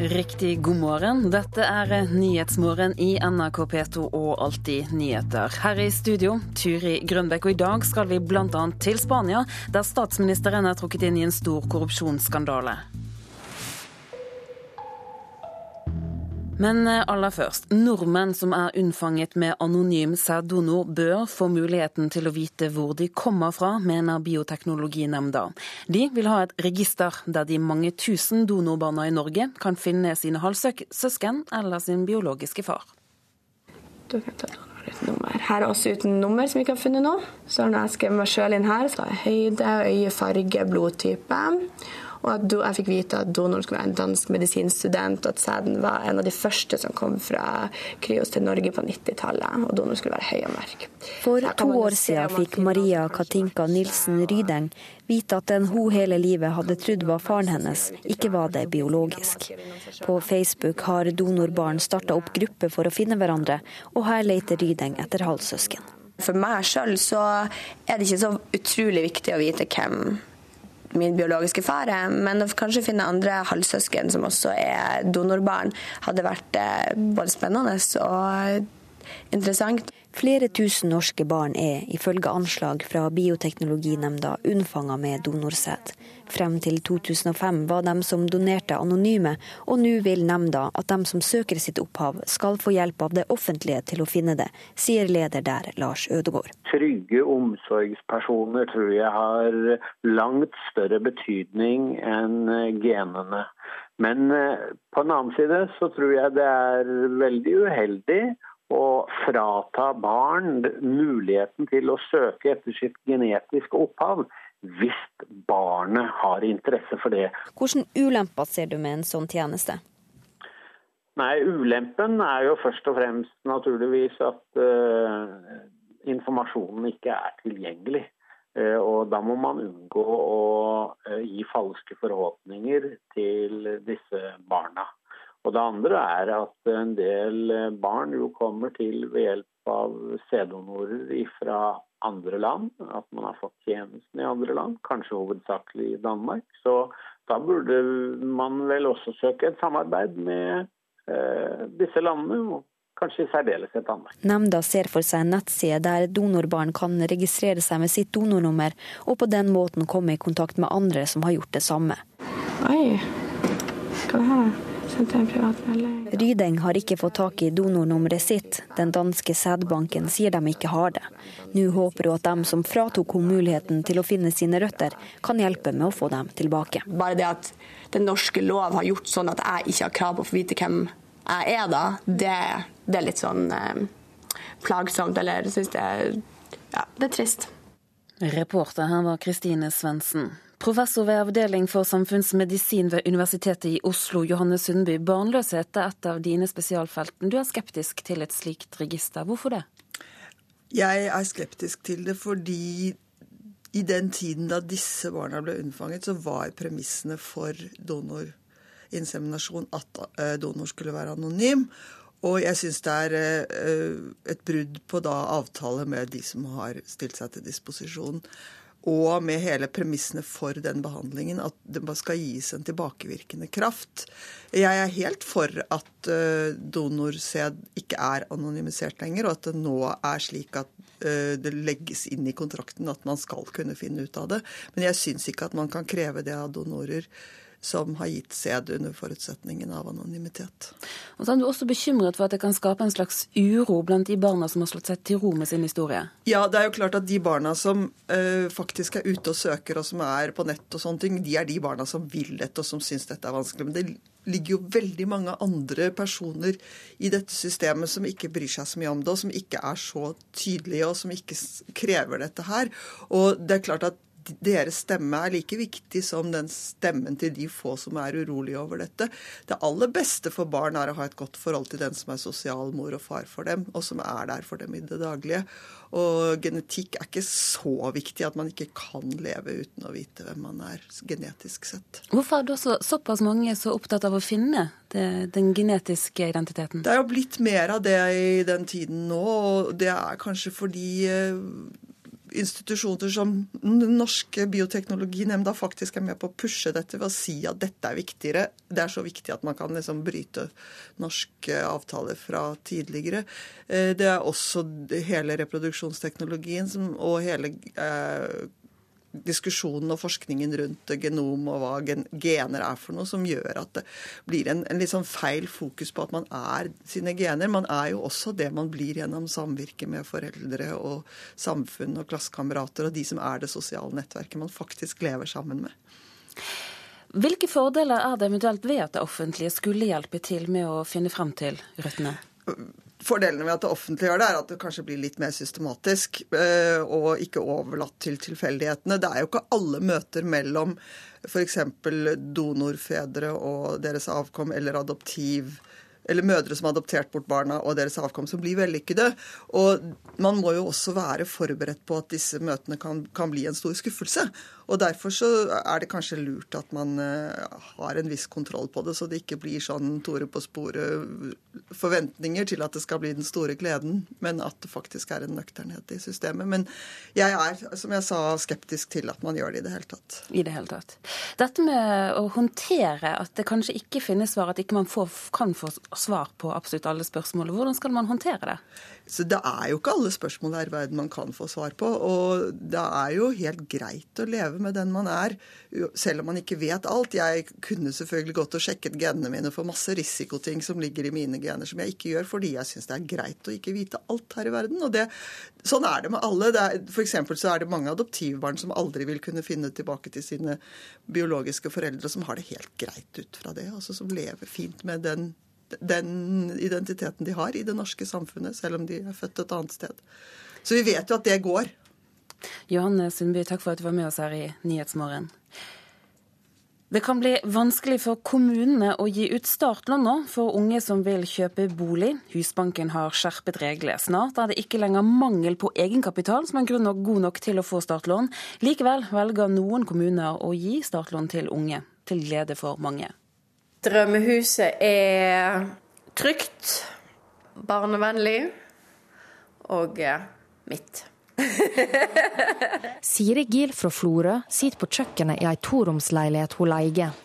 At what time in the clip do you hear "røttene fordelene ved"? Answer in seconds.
331.82-333.54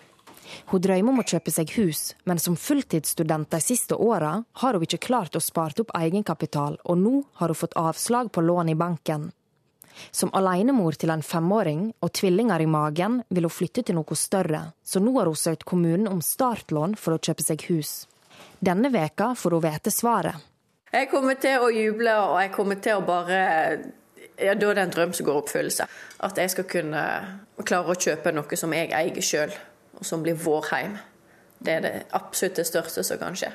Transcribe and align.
Hun 0.71 0.79
drømmer 0.79 1.11
om 1.11 1.19
å 1.19 1.27
kjøpe 1.27 1.51
seg 1.51 1.75
hus, 1.75 2.13
men 2.23 2.39
som 2.39 2.55
fulltidsstudent 2.55 3.51
de 3.51 3.59
siste 3.59 3.99
åra 3.99 4.37
har 4.61 4.79
hun 4.79 4.87
ikke 4.87 5.03
klart 5.09 5.35
å 5.35 5.43
spare 5.43 5.83
opp 5.83 5.91
egenkapital, 5.99 6.79
og 6.87 7.01
nå 7.03 7.17
har 7.41 7.51
hun 7.51 7.63
fått 7.65 7.75
avslag 7.75 8.31
på 8.31 8.45
lån 8.47 8.71
i 8.71 8.79
banken. 8.79 9.33
Som 10.11 10.33
alenemor 10.33 10.97
til 10.99 11.13
en 11.13 11.23
femåring 11.23 11.87
og 12.03 12.13
tvillinger 12.15 12.61
i 12.61 12.67
magen 12.69 13.21
vil 13.29 13.47
hun 13.47 13.53
flytte 13.53 13.83
til 13.85 13.97
noe 13.97 14.17
større, 14.19 14.61
så 14.83 15.01
nå 15.03 15.13
har 15.19 15.29
hun 15.31 15.39
søkt 15.39 15.65
kommunen 15.67 16.09
om 16.11 16.21
startlån 16.23 16.97
for 16.99 17.15
å 17.15 17.21
kjøpe 17.21 17.45
seg 17.45 17.67
hus. 17.69 18.05
Denne 18.59 18.91
veka 18.91 19.33
får 19.35 19.57
hun 19.57 19.65
vite 19.65 19.93
svaret. 19.93 20.51
Jeg 20.95 21.09
kommer 21.11 21.35
til 21.41 21.59
å 21.59 21.71
juble, 21.73 22.11
og 22.29 22.37
jeg 22.39 22.51
kommer 22.55 22.79
til 22.79 22.99
å 22.99 23.05
bare 23.05 23.39
ja, 24.39 24.53
Da 24.55 24.69
er 24.69 24.75
det 24.75 24.83
en 24.83 24.93
drøm 24.93 25.13
som 25.15 25.25
går 25.25 25.35
i 25.35 25.41
oppfyllelse. 25.43 25.87
At 26.27 26.37
jeg 26.39 26.51
skal 26.51 26.67
kunne 26.71 27.01
klare 27.63 27.91
å 27.93 27.99
kjøpe 27.99 28.33
noe 28.35 28.59
som 28.59 28.73
jeg 28.75 28.91
eier 28.91 29.23
sjøl, 29.23 29.53
og 29.95 30.07
som 30.07 30.23
blir 30.23 30.35
vår 30.39 30.71
heim. 30.71 30.97
Det 31.59 31.71
er 31.71 31.83
det 31.85 31.93
absolutt 32.13 32.59
det 32.59 32.67
største 32.67 33.03
som 33.03 33.19
kan 33.21 33.37
skje. 33.37 33.51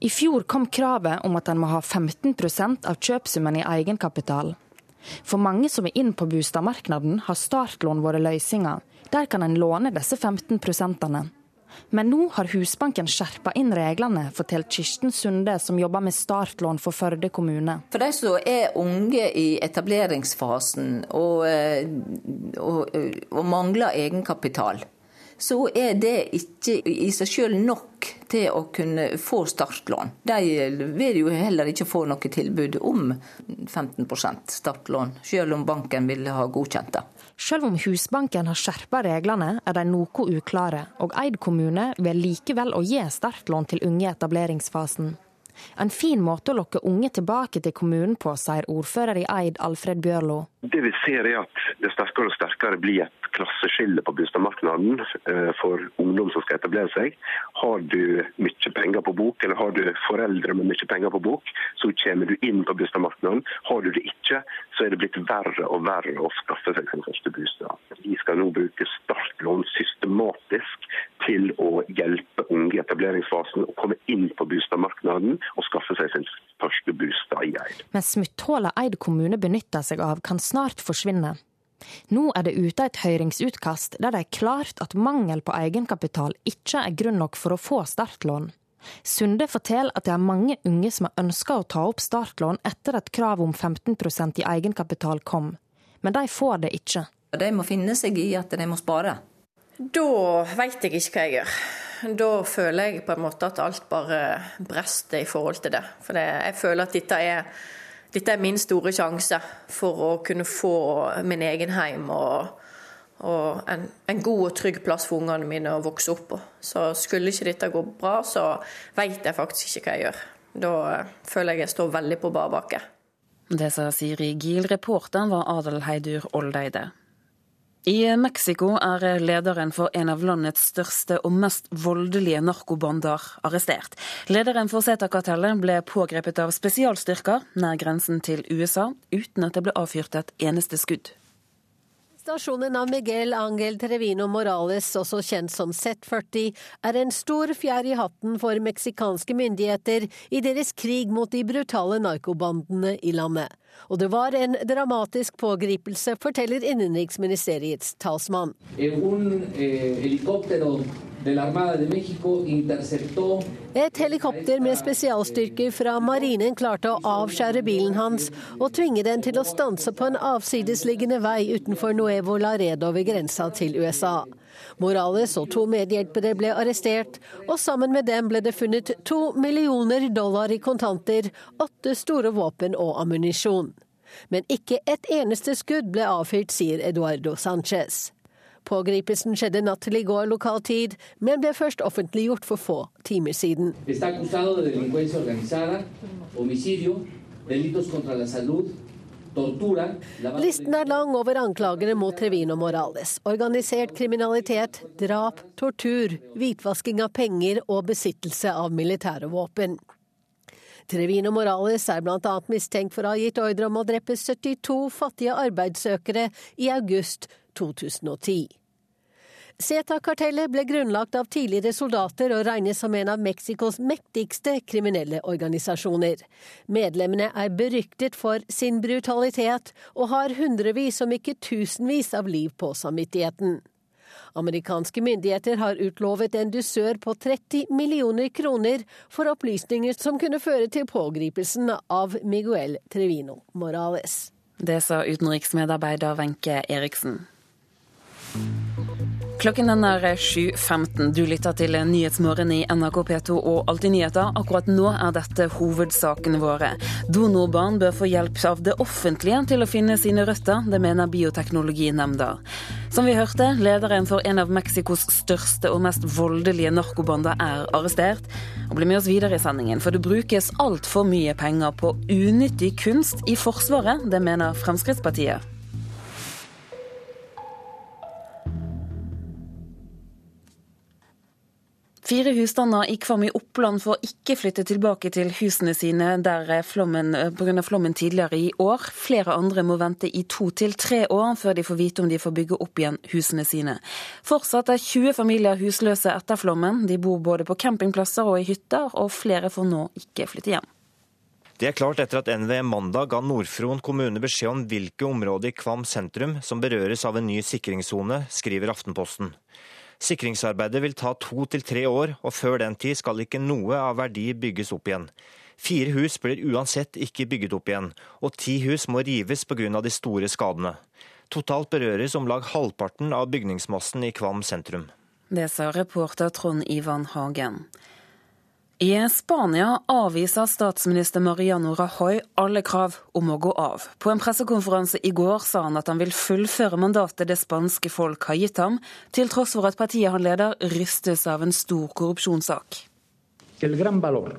I 0.00 0.10
fjor 0.10 0.46
kom 0.48 0.66
kravet 0.70 1.26
om 1.26 1.34
at 1.36 1.50
en 1.50 1.60
må 1.60 1.68
ha 1.72 1.80
15% 1.82 2.86
av 2.88 3.00
kjøpsummen 3.02 3.58
i 3.60 3.66
egenkapital. 3.66 4.54
For 5.02 5.40
mange 5.40 5.70
som 5.72 5.88
er 5.88 5.96
inn 5.98 6.12
på 6.12 6.28
boligmarkedet, 6.30 7.26
har 7.26 7.38
startlån 7.38 8.02
vært 8.04 8.24
løsninga. 8.24 8.78
Der 9.10 9.26
kan 9.26 9.42
en 9.42 9.58
låne 9.58 9.92
disse 9.94 10.16
15 10.16 10.60
prosentene. 10.62 11.26
Men 11.94 12.10
nå 12.10 12.28
har 12.34 12.50
Husbanken 12.50 13.08
skjerpa 13.10 13.52
inn 13.58 13.72
reglene, 13.74 14.28
forteller 14.34 14.68
Kirsten 14.70 15.12
Sunde, 15.14 15.56
som 15.62 15.78
jobber 15.78 16.02
med 16.04 16.14
startlån 16.14 16.78
for 16.82 16.94
Førde 16.94 17.30
kommune. 17.30 17.80
For 17.90 18.02
de 18.02 18.10
som 18.14 18.38
er 18.46 18.76
unge 18.78 19.26
i 19.38 19.48
etableringsfasen 19.62 21.04
og, 21.16 21.44
eh, 21.48 21.90
og, 22.58 22.94
og 23.30 23.46
mangler 23.46 23.96
egenkapital, 23.98 24.82
så 25.40 25.68
er 25.74 25.94
det 26.00 26.16
ikke 26.36 26.76
i 26.84 27.08
seg 27.14 27.28
selv 27.28 27.60
nok 27.64 28.08
til 28.30 28.50
å 28.52 28.66
kunne 28.74 29.06
få 29.20 29.42
startlån. 29.48 30.12
De 30.22 30.38
vil 30.96 31.20
jo 31.22 31.32
heller 31.32 31.70
ikke 31.72 31.88
få 31.88 32.04
noe 32.10 32.32
tilbud 32.32 32.76
om 32.84 33.14
15% 33.66 34.52
startlån, 34.60 35.16
selv 35.24 35.56
om 35.56 35.64
banken 35.68 36.08
ville 36.10 36.34
ha 36.36 36.44
godkjent 36.46 36.92
det. 36.96 37.04
Selv 37.40 37.70
om 37.70 37.78
Husbanken 37.80 38.50
har 38.52 38.58
skjerpa 38.58 39.00
reglene, 39.06 39.54
er 39.64 39.78
de 39.78 39.86
noe 39.88 40.28
uklare, 40.28 40.84
og 41.00 41.16
Eid 41.22 41.40
kommune 41.40 41.90
vil 41.96 42.20
likevel 42.20 42.74
å 42.76 42.84
gi 42.84 43.00
startlån 43.08 43.72
til 43.72 43.84
unge 43.88 44.04
i 44.04 44.12
etableringsfasen. 44.12 45.14
En 45.80 45.90
fin 45.90 46.20
måte 46.22 46.52
å 46.52 46.60
lokke 46.60 46.82
unge 46.86 47.10
tilbake 47.20 47.62
til 47.64 47.74
kommunen 47.76 48.16
på, 48.20 48.34
sier 48.36 48.68
ordfører 48.70 49.22
i 49.22 49.26
Eid 49.30 49.60
Alfred 49.60 50.02
Bjørlo. 50.04 50.44
Det 50.60 50.82
vi 50.84 50.92
ser 51.04 51.24
er 51.24 51.38
at 51.40 51.62
det 51.80 51.88
sterkere 51.94 52.28
og 52.28 52.36
sterkere 52.36 52.76
blir 52.80 53.06
et 53.06 53.30
klasseskille 53.32 54.02
på 54.04 54.12
boligmarkedet 54.18 55.06
eh, 55.30 55.50
for 55.60 55.82
ungdom 56.02 56.28
som 56.34 56.44
skal 56.44 56.58
etablere 56.58 56.90
seg. 56.92 57.16
Har 57.62 57.80
du 57.92 58.20
mye 58.42 58.72
penger 58.76 59.04
på 59.06 59.14
bok, 59.16 59.44
eller 59.44 59.56
har 59.56 59.72
du 59.76 59.82
foreldre 60.06 60.56
med 60.58 60.68
mye 60.68 60.88
penger 60.90 61.14
på 61.14 61.22
bok, 61.30 61.52
så 61.80 61.92
kommer 62.02 62.28
du 62.28 62.36
inn 62.46 62.64
på 62.68 62.76
boligmarkedet. 62.76 63.54
Har 63.70 63.86
du 63.86 63.90
det 63.96 64.04
ikke, 64.12 64.42
så 64.76 64.84
er 64.84 64.92
det 64.92 65.00
blitt 65.00 65.16
verre 65.30 65.68
og 65.68 65.86
verre 65.88 66.16
å 66.20 66.32
skaffe 66.42 66.74
seg 66.76 66.92
sin 66.92 67.06
første 67.06 67.32
bostad. 67.36 67.96
Vi 68.04 68.18
skal 68.20 68.40
nå 68.42 68.50
bruke 68.56 68.88
startlån 68.98 69.64
systematisk 69.72 70.90
til 71.24 71.50
å 71.62 71.84
hjelpe 71.88 72.46
unge 72.50 72.76
i 72.76 72.82
etableringsfasen 72.82 73.64
å 73.64 73.76
komme 73.80 73.96
inn 74.12 74.28
på 74.36 74.44
boligmarkedet 74.44 74.60
og 75.56 75.66
skaffe 75.66 75.96
seg 75.98 76.10
sin 76.14 76.26
første 76.60 76.94
bostad 76.96 77.46
i 77.48 77.54
Eid. 77.54 77.84
Men 77.94 78.04
smutthullet 78.04 78.76
Eid 78.80 78.98
kommune 79.02 79.38
benytter 79.40 79.84
seg 79.86 80.02
av, 80.04 80.22
kan 80.26 80.42
snart 80.42 80.82
forsvinne. 80.84 81.36
Nå 82.12 82.26
er 82.36 82.44
det 82.44 82.56
ute 82.58 82.86
et 82.86 83.00
høringsutkast 83.02 83.96
der 84.04 84.12
det 84.12 84.24
er 84.24 84.34
klart 84.36 84.82
at 84.84 84.94
mangel 84.94 85.40
på 85.40 85.54
egenkapital 85.56 86.34
ikke 86.48 86.84
er 86.84 86.96
grunn 86.96 87.20
nok 87.22 87.38
for 87.40 87.56
å 87.56 87.60
få 87.60 87.82
startlån. 87.88 88.50
Sunde 89.04 89.48
forteller 89.48 89.92
at 89.96 90.06
det 90.06 90.12
er 90.14 90.22
mange 90.24 90.56
unge 90.68 90.90
som 90.92 91.08
har 91.08 91.24
ønska 91.24 91.58
å 91.60 91.66
ta 91.68 91.84
opp 91.88 92.00
startlån 92.00 92.62
etter 92.68 92.96
at 92.96 93.10
kravet 93.12 93.44
om 93.44 93.52
15% 93.52 94.40
i 94.40 94.46
egenkapital 94.48 95.20
kom, 95.20 95.54
men 96.00 96.16
de 96.16 96.24
får 96.28 96.64
det 96.64 96.72
ikke. 96.76 97.04
De 97.40 97.50
må 97.54 97.66
finne 97.66 97.94
seg 97.96 98.16
i 98.18 98.30
at 98.38 98.56
de 98.56 98.66
må 98.66 98.78
spare. 98.80 99.18
Da 99.78 100.44
veit 100.56 100.82
jeg 100.84 100.98
ikke 100.98 101.14
hva 101.14 101.26
jeg 101.26 101.36
gjør. 101.38 101.60
Da 102.00 102.30
føler 102.48 102.88
jeg 102.88 103.04
på 103.04 103.12
en 103.16 103.24
måte 103.26 103.50
at 103.50 103.60
alt 103.60 103.84
bare 103.90 104.40
brester 104.58 105.20
i 105.20 105.28
forhold 105.28 105.60
til 105.60 105.74
det. 105.74 105.82
For 106.04 106.16
det, 106.16 106.24
jeg 106.46 106.56
føler 106.60 106.88
at 106.88 106.96
dette 106.96 107.20
er 107.20 107.52
dette 108.10 108.32
er 108.34 108.42
min 108.42 108.58
store 108.58 108.90
sjanse 108.94 109.38
for 109.70 110.02
å 110.02 110.10
kunne 110.26 110.46
få 110.48 110.74
min 111.26 111.44
egen 111.46 111.70
heim 111.76 112.08
og, 112.10 112.64
og 113.22 113.60
en, 113.70 113.84
en, 114.10 114.22
god 114.24 114.40
og 114.48 114.56
trygg 114.58 114.80
plass 114.82 115.06
for 115.06 115.22
ungene 115.22 115.46
mine 115.46 115.76
å 115.76 115.84
vokse 115.84 116.10
opp 116.10 116.24
på. 116.32 116.40
Så 116.60 116.88
skulle 116.98 117.30
ikke 117.30 117.46
dette 117.52 117.70
gå 117.70 117.84
bra, 118.00 118.16
så 118.26 118.56
vet 118.96 119.22
jeg 119.22 119.36
faktisk 119.36 119.78
ikke 119.78 119.84
hva 119.84 119.98
jeg 119.98 120.06
gjør. 120.08 120.24
Da 120.64 120.72
føler 121.30 121.54
jeg 121.54 121.68
jeg 121.68 121.74
står 121.76 121.92
veldig 122.00 122.18
på 122.24 122.32
bar 122.34 122.50
bakke. 122.50 122.82
Det 123.50 123.70
sa 123.74 123.88
Siri 123.94 124.32
Giel. 124.38 124.66
Reporteren 124.70 125.30
var 125.30 125.46
Adel 125.50 125.84
Heidur 125.86 126.26
Oldeide. 126.38 126.88
I 127.88 128.16
Mexico 128.16 128.74
er 128.76 129.22
lederen 129.24 129.70
for 129.72 129.88
en 129.96 130.10
av 130.12 130.20
landets 130.20 130.66
største 130.68 131.16
og 131.24 131.32
mest 131.32 131.70
voldelige 131.72 132.42
narkobander 132.44 133.22
arrestert. 133.48 133.96
Lederen 134.28 134.68
for 134.68 134.84
Zeta-kartellet 134.84 135.62
ble 135.62 135.78
pågrepet 135.88 136.42
av 136.44 136.52
spesialstyrker 136.52 137.46
nær 137.56 137.80
grensen 137.80 138.20
til 138.20 138.44
USA, 138.52 138.90
uten 139.08 139.48
at 139.48 139.56
det 139.56 139.64
ble 139.64 139.74
avfyrt 139.80 140.20
et 140.20 140.34
eneste 140.44 140.76
skudd. 140.76 141.14
Stasjonen 142.20 142.76
av 142.76 142.90
Miguel 142.92 143.32
Angel 143.32 143.78
Trevino 143.80 144.26
Morales, 144.28 144.90
også 145.00 145.22
kjent 145.24 145.48
som 145.48 145.72
Z40, 145.72 146.52
er 146.84 146.98
en 147.00 147.16
stor 147.16 147.54
fjær 147.56 147.88
i 147.88 147.96
hatten 147.96 148.36
for 148.42 148.60
meksikanske 148.60 149.32
myndigheter 149.40 150.04
i 150.28 150.44
deres 150.44 150.74
krig 150.76 151.08
mot 151.08 151.32
de 151.32 151.40
brutale 151.48 151.96
narkobandene 152.04 152.98
i 153.00 153.16
landet. 153.16 153.56
Og 153.90 153.98
det 153.98 154.08
var 154.12 154.34
en 154.34 154.56
dramatisk 154.68 155.36
pågripelse, 155.36 156.16
forteller 156.22 156.64
innenriksministeriets 156.64 157.94
talsmann. 157.98 158.54
Eh, 158.78 158.86
et 163.74 163.98
helikopter 163.98 164.60
med 164.60 164.78
spesialstyrker 164.78 165.70
fra 165.70 165.98
marinen 166.00 166.54
klarte 166.56 166.94
å 166.94 167.00
avskjære 167.04 167.62
bilen 167.66 167.94
hans 167.98 168.30
og 168.56 168.72
tvinge 168.78 169.04
den 169.04 169.22
til 169.26 169.36
å 169.36 169.44
stanse 169.44 169.92
på 169.92 170.08
en 170.08 170.16
avsidesliggende 170.16 171.20
vei 171.20 171.50
utenfor 171.52 171.92
Nuevo 171.98 172.38
Laredo 172.40 172.92
ved 172.96 173.10
grensa 173.10 173.50
til 173.52 173.76
USA. 173.82 174.24
Morales 174.80 175.36
og 175.36 175.50
to 175.52 175.66
medhjelpere 175.68 176.32
ble 176.38 176.52
arrestert, 176.56 177.18
og 177.46 177.58
sammen 177.60 177.92
med 177.92 178.08
dem 178.08 178.30
ble 178.30 178.40
det 178.44 178.54
funnet 178.56 178.94
to 179.08 179.32
millioner 179.36 180.08
dollar 180.14 180.52
i 180.52 180.60
kontanter, 180.62 181.28
åtte 181.60 181.94
store 181.98 182.32
våpen 182.36 182.76
og 182.78 182.96
ammunisjon. 183.02 183.74
Men 184.28 184.46
ikke 184.50 184.80
et 184.90 185.06
eneste 185.12 185.54
skudd 185.58 185.92
ble 185.94 186.06
avfyrt, 186.08 186.50
sier 186.54 186.82
Eduardo 186.82 187.36
Sanchez. 187.36 188.08
Pågripelsen 188.68 189.36
skjedde 189.38 189.62
natt 189.64 189.80
til 189.86 189.96
i 189.98 190.04
går 190.06 190.28
lokal 190.30 190.60
tid, 190.64 190.96
men 191.18 191.40
ble 191.42 191.52
først 191.56 191.80
offentliggjort 191.84 192.44
for 192.46 192.60
få 192.60 192.78
timer 193.08 193.36
siden. 193.36 193.72
Listen 199.34 200.74
er 200.74 200.88
lang 200.90 201.14
over 201.14 201.38
anklagene 201.38 201.94
mot 201.94 202.16
Trevino 202.18 202.56
Morales. 202.56 203.18
Organisert 203.22 203.94
kriminalitet, 203.96 204.82
drap, 204.98 205.40
tortur, 205.56 206.16
hvitvasking 206.34 207.02
av 207.04 207.12
penger 207.14 207.62
og 207.68 207.86
besittelse 207.92 208.50
av 208.50 208.74
militære 208.74 209.30
våpen. 209.30 209.78
Trevino 210.90 211.30
Morales 211.30 211.86
er 211.92 212.02
bl.a. 212.02 212.36
mistenkt 212.50 212.96
for 212.96 213.06
å 213.06 213.14
ha 213.14 213.20
gitt 213.20 213.38
ordre 213.38 213.70
om 213.70 213.78
å 213.78 213.86
drepe 213.86 214.16
72 214.18 214.80
fattige 214.90 215.36
arbeidssøkere 215.38 216.30
i 216.58 216.72
august 216.74 217.30
2010. 217.58 218.59
CETA-kartellet 219.60 220.48
ble 220.48 220.64
grunnlagt 220.64 221.14
av 221.20 221.26
tidligere 221.28 221.74
soldater 221.76 222.32
og 222.32 222.46
regnes 222.48 222.78
som 222.80 222.94
en 222.96 223.10
av 223.12 223.20
Mexicos 223.20 223.76
mektigste 223.78 224.54
kriminelle 224.64 225.20
organisasjoner. 225.28 226.22
Medlemmene 226.72 227.28
er 227.36 227.50
beryktet 227.52 228.16
for 228.16 228.40
sin 228.48 228.80
brutalitet 228.80 229.74
og 229.92 230.08
har 230.14 230.32
hundrevis, 230.38 231.02
om 231.04 231.12
ikke 231.12 231.36
tusenvis, 231.44 232.14
av 232.16 232.28
liv 232.28 232.54
på 232.56 232.72
samvittigheten. 232.74 233.58
Amerikanske 234.40 235.02
myndigheter 235.04 235.60
har 235.60 235.76
utlovet 235.76 236.34
en 236.34 236.50
dusør 236.50 236.96
på 237.02 237.14
30 237.14 237.68
millioner 237.74 238.28
kroner 238.28 238.86
for 239.12 239.28
opplysninger 239.28 239.92
som 239.98 240.18
kunne 240.22 240.40
føre 240.40 240.70
til 240.72 240.88
pågripelsen 240.88 241.74
av 241.74 242.16
Miguel 242.24 242.78
Trevino 242.88 243.42
Morales. 243.52 244.30
Det 244.56 244.80
sa 244.84 245.04
utenriksmedarbeider 245.04 246.16
Wenche 246.16 246.62
Eriksen. 246.68 247.26
Klokken 249.40 249.70
er 249.72 250.02
7.15. 250.20 251.14
Du 251.16 251.22
lytter 251.24 251.54
til 251.56 251.72
Nyhetsmorgen 251.72 252.50
i 252.52 252.58
NRK 252.68 252.98
P2 253.08 253.38
og 253.38 253.70
Alltid 253.72 253.94
nyheter. 253.94 254.34
Akkurat 254.36 254.66
nå 254.68 254.90
er 254.92 255.14
dette 255.16 255.46
hovedsakene 255.54 256.36
våre. 256.42 256.74
Donorbarn 257.08 257.78
bør 257.80 257.94
få 257.96 258.10
hjelp 258.10 258.36
av 258.44 258.58
det 258.66 258.74
offentlige 258.84 259.38
til 259.48 259.64
å 259.64 259.68
finne 259.70 259.96
sine 259.96 260.26
røtter. 260.28 260.66
Det 260.68 260.80
mener 260.84 261.08
Bioteknologinemnda. 261.08 262.28
Som 262.92 263.08
vi 263.08 263.14
hørte, 263.16 263.46
lederen 263.56 264.04
for 264.10 264.20
en 264.28 264.42
av 264.42 264.52
Mexicos 264.52 265.06
største 265.08 265.72
og 265.72 265.80
mest 265.86 266.04
voldelige 266.18 266.74
narkobander 266.76 267.40
er 267.40 267.64
arrestert. 267.72 268.28
Og 268.68 268.76
bli 268.76 268.90
med 268.90 268.98
oss 269.00 269.08
videre 269.08 269.38
i 269.38 269.40
sendingen, 269.40 269.80
for 269.80 269.96
det 269.96 270.02
brukes 270.04 270.50
altfor 270.60 271.08
mye 271.08 271.32
penger 271.32 271.72
på 271.80 271.94
unyttig 272.12 272.74
kunst 272.84 273.24
i 273.24 273.38
Forsvaret. 273.40 274.04
Det 274.04 274.20
mener 274.20 274.52
Fremskrittspartiet. 274.66 275.48
Fire 282.10 282.32
husstander 282.34 282.90
i 282.90 282.96
Kvam 282.96 283.22
i 283.22 283.28
Oppland 283.30 283.78
får 283.82 284.00
ikke 284.02 284.34
flytte 284.34 284.64
tilbake 284.66 285.12
til 285.14 285.28
husene 285.30 285.76
sine 285.78 286.16
der 286.18 286.48
flommen, 286.66 287.14
pga. 287.38 287.62
flommen 287.62 287.94
tidligere 287.94 288.34
i 288.34 288.48
år. 288.58 288.82
Flere 288.90 289.36
andre 289.38 289.62
må 289.62 289.76
vente 289.78 290.10
i 290.10 290.24
to 290.26 290.48
til 290.50 290.74
tre 290.74 291.04
år 291.06 291.38
før 291.38 291.54
de 291.54 291.62
får 291.68 291.78
vite 291.78 292.02
om 292.02 292.10
de 292.10 292.18
får 292.18 292.34
bygge 292.34 292.58
opp 292.66 292.82
igjen 292.82 292.98
husene 293.12 293.46
sine. 293.46 293.76
Fortsatt 294.26 294.74
er 294.74 294.82
20 294.82 295.14
familier 295.20 295.62
husløse 295.62 296.10
etter 296.10 296.42
flommen. 296.42 296.82
De 296.90 296.98
bor 296.98 297.22
både 297.22 297.46
på 297.46 297.54
campingplasser 297.54 298.26
og 298.26 298.40
i 298.40 298.48
hytter, 298.50 298.90
og 298.90 299.14
flere 299.14 299.46
får 299.46 299.70
nå 299.70 299.86
ikke 300.02 300.26
flytte 300.34 300.56
hjem. 300.56 300.70
Det 301.62 301.70
er 301.70 301.78
klart 301.78 302.02
etter 302.02 302.24
at 302.24 302.36
NVE 302.42 302.64
mandag 302.66 303.14
ga 303.14 303.22
Nord-Fron 303.22 303.78
kommune 303.86 304.18
beskjed 304.18 304.50
om 304.50 304.66
hvilke 304.66 305.06
områder 305.06 305.54
i 305.54 305.54
Kvam 305.54 305.86
sentrum 305.86 306.40
som 306.42 306.58
berøres 306.58 307.06
av 307.06 307.22
en 307.22 307.30
ny 307.30 307.38
sikringssone, 307.38 308.24
skriver 308.34 308.74
Aftenposten. 308.74 309.30
Sikringsarbeidet 310.00 310.80
vil 310.82 310.96
ta 310.96 311.12
to 311.20 311.44
til 311.44 311.62
tre 311.62 311.84
år, 311.88 312.14
og 312.24 312.32
før 312.32 312.58
den 312.62 312.76
tid 312.80 312.96
skal 312.96 313.20
ikke 313.20 313.40
noe 313.42 313.76
av 313.76 313.98
verdi 314.00 314.30
bygges 314.32 314.72
opp 314.72 314.88
igjen. 314.88 315.10
Fire 315.60 315.92
hus 315.92 316.16
blir 316.22 316.40
uansett 316.48 316.96
ikke 316.96 317.26
bygget 317.28 317.52
opp 317.52 317.68
igjen, 317.68 317.90
og 318.24 318.32
ti 318.40 318.56
hus 318.64 318.88
må 318.88 319.04
rives 319.04 319.44
pga. 319.44 319.82
de 319.84 319.92
store 319.92 320.28
skadene. 320.28 320.76
Totalt 321.28 321.70
berøres 321.70 322.16
om 322.16 322.26
lag 322.26 322.42
halvparten 322.42 323.12
av 323.12 323.28
bygningsmassen 323.28 324.04
i 324.04 324.10
Kvam 324.10 324.42
sentrum. 324.42 324.88
Det 325.28 325.50
sa 325.50 325.70
reporter 325.70 326.30
Trond 326.30 326.64
Ivan 326.66 327.04
Hagen. 327.04 327.66
I 328.82 328.94
Spania 329.12 329.82
avviser 329.92 330.46
statsminister 330.48 331.20
Mariano 331.20 331.74
Rajoy 331.76 332.22
alle 332.40 332.62
krav 332.64 332.94
om 333.12 333.28
å 333.28 333.34
gå 333.36 333.50
av. 333.52 333.82
På 334.00 334.08
en 334.08 334.22
pressekonferanse 334.22 334.96
i 335.04 335.10
går 335.12 335.42
sa 335.44 335.66
han 335.66 335.76
at 335.76 335.90
han 335.92 336.00
vil 336.00 336.14
fullføre 336.16 336.78
mandatet 336.80 337.28
det 337.28 337.36
spanske 337.36 337.90
folk 337.92 338.24
har 338.30 338.38
gitt 338.40 338.56
ham, 338.56 338.78
til 339.12 339.28
tross 339.28 339.52
for 339.58 339.68
at 339.68 339.76
partiet 339.76 340.08
han 340.14 340.24
leder 340.24 340.56
rystes 340.72 341.26
av 341.28 341.44
en 341.44 341.52
stor 341.52 341.92
korrupsjonssak. 341.92 342.80
El 343.60 343.76
gran 343.76 344.00
valor 344.00 344.38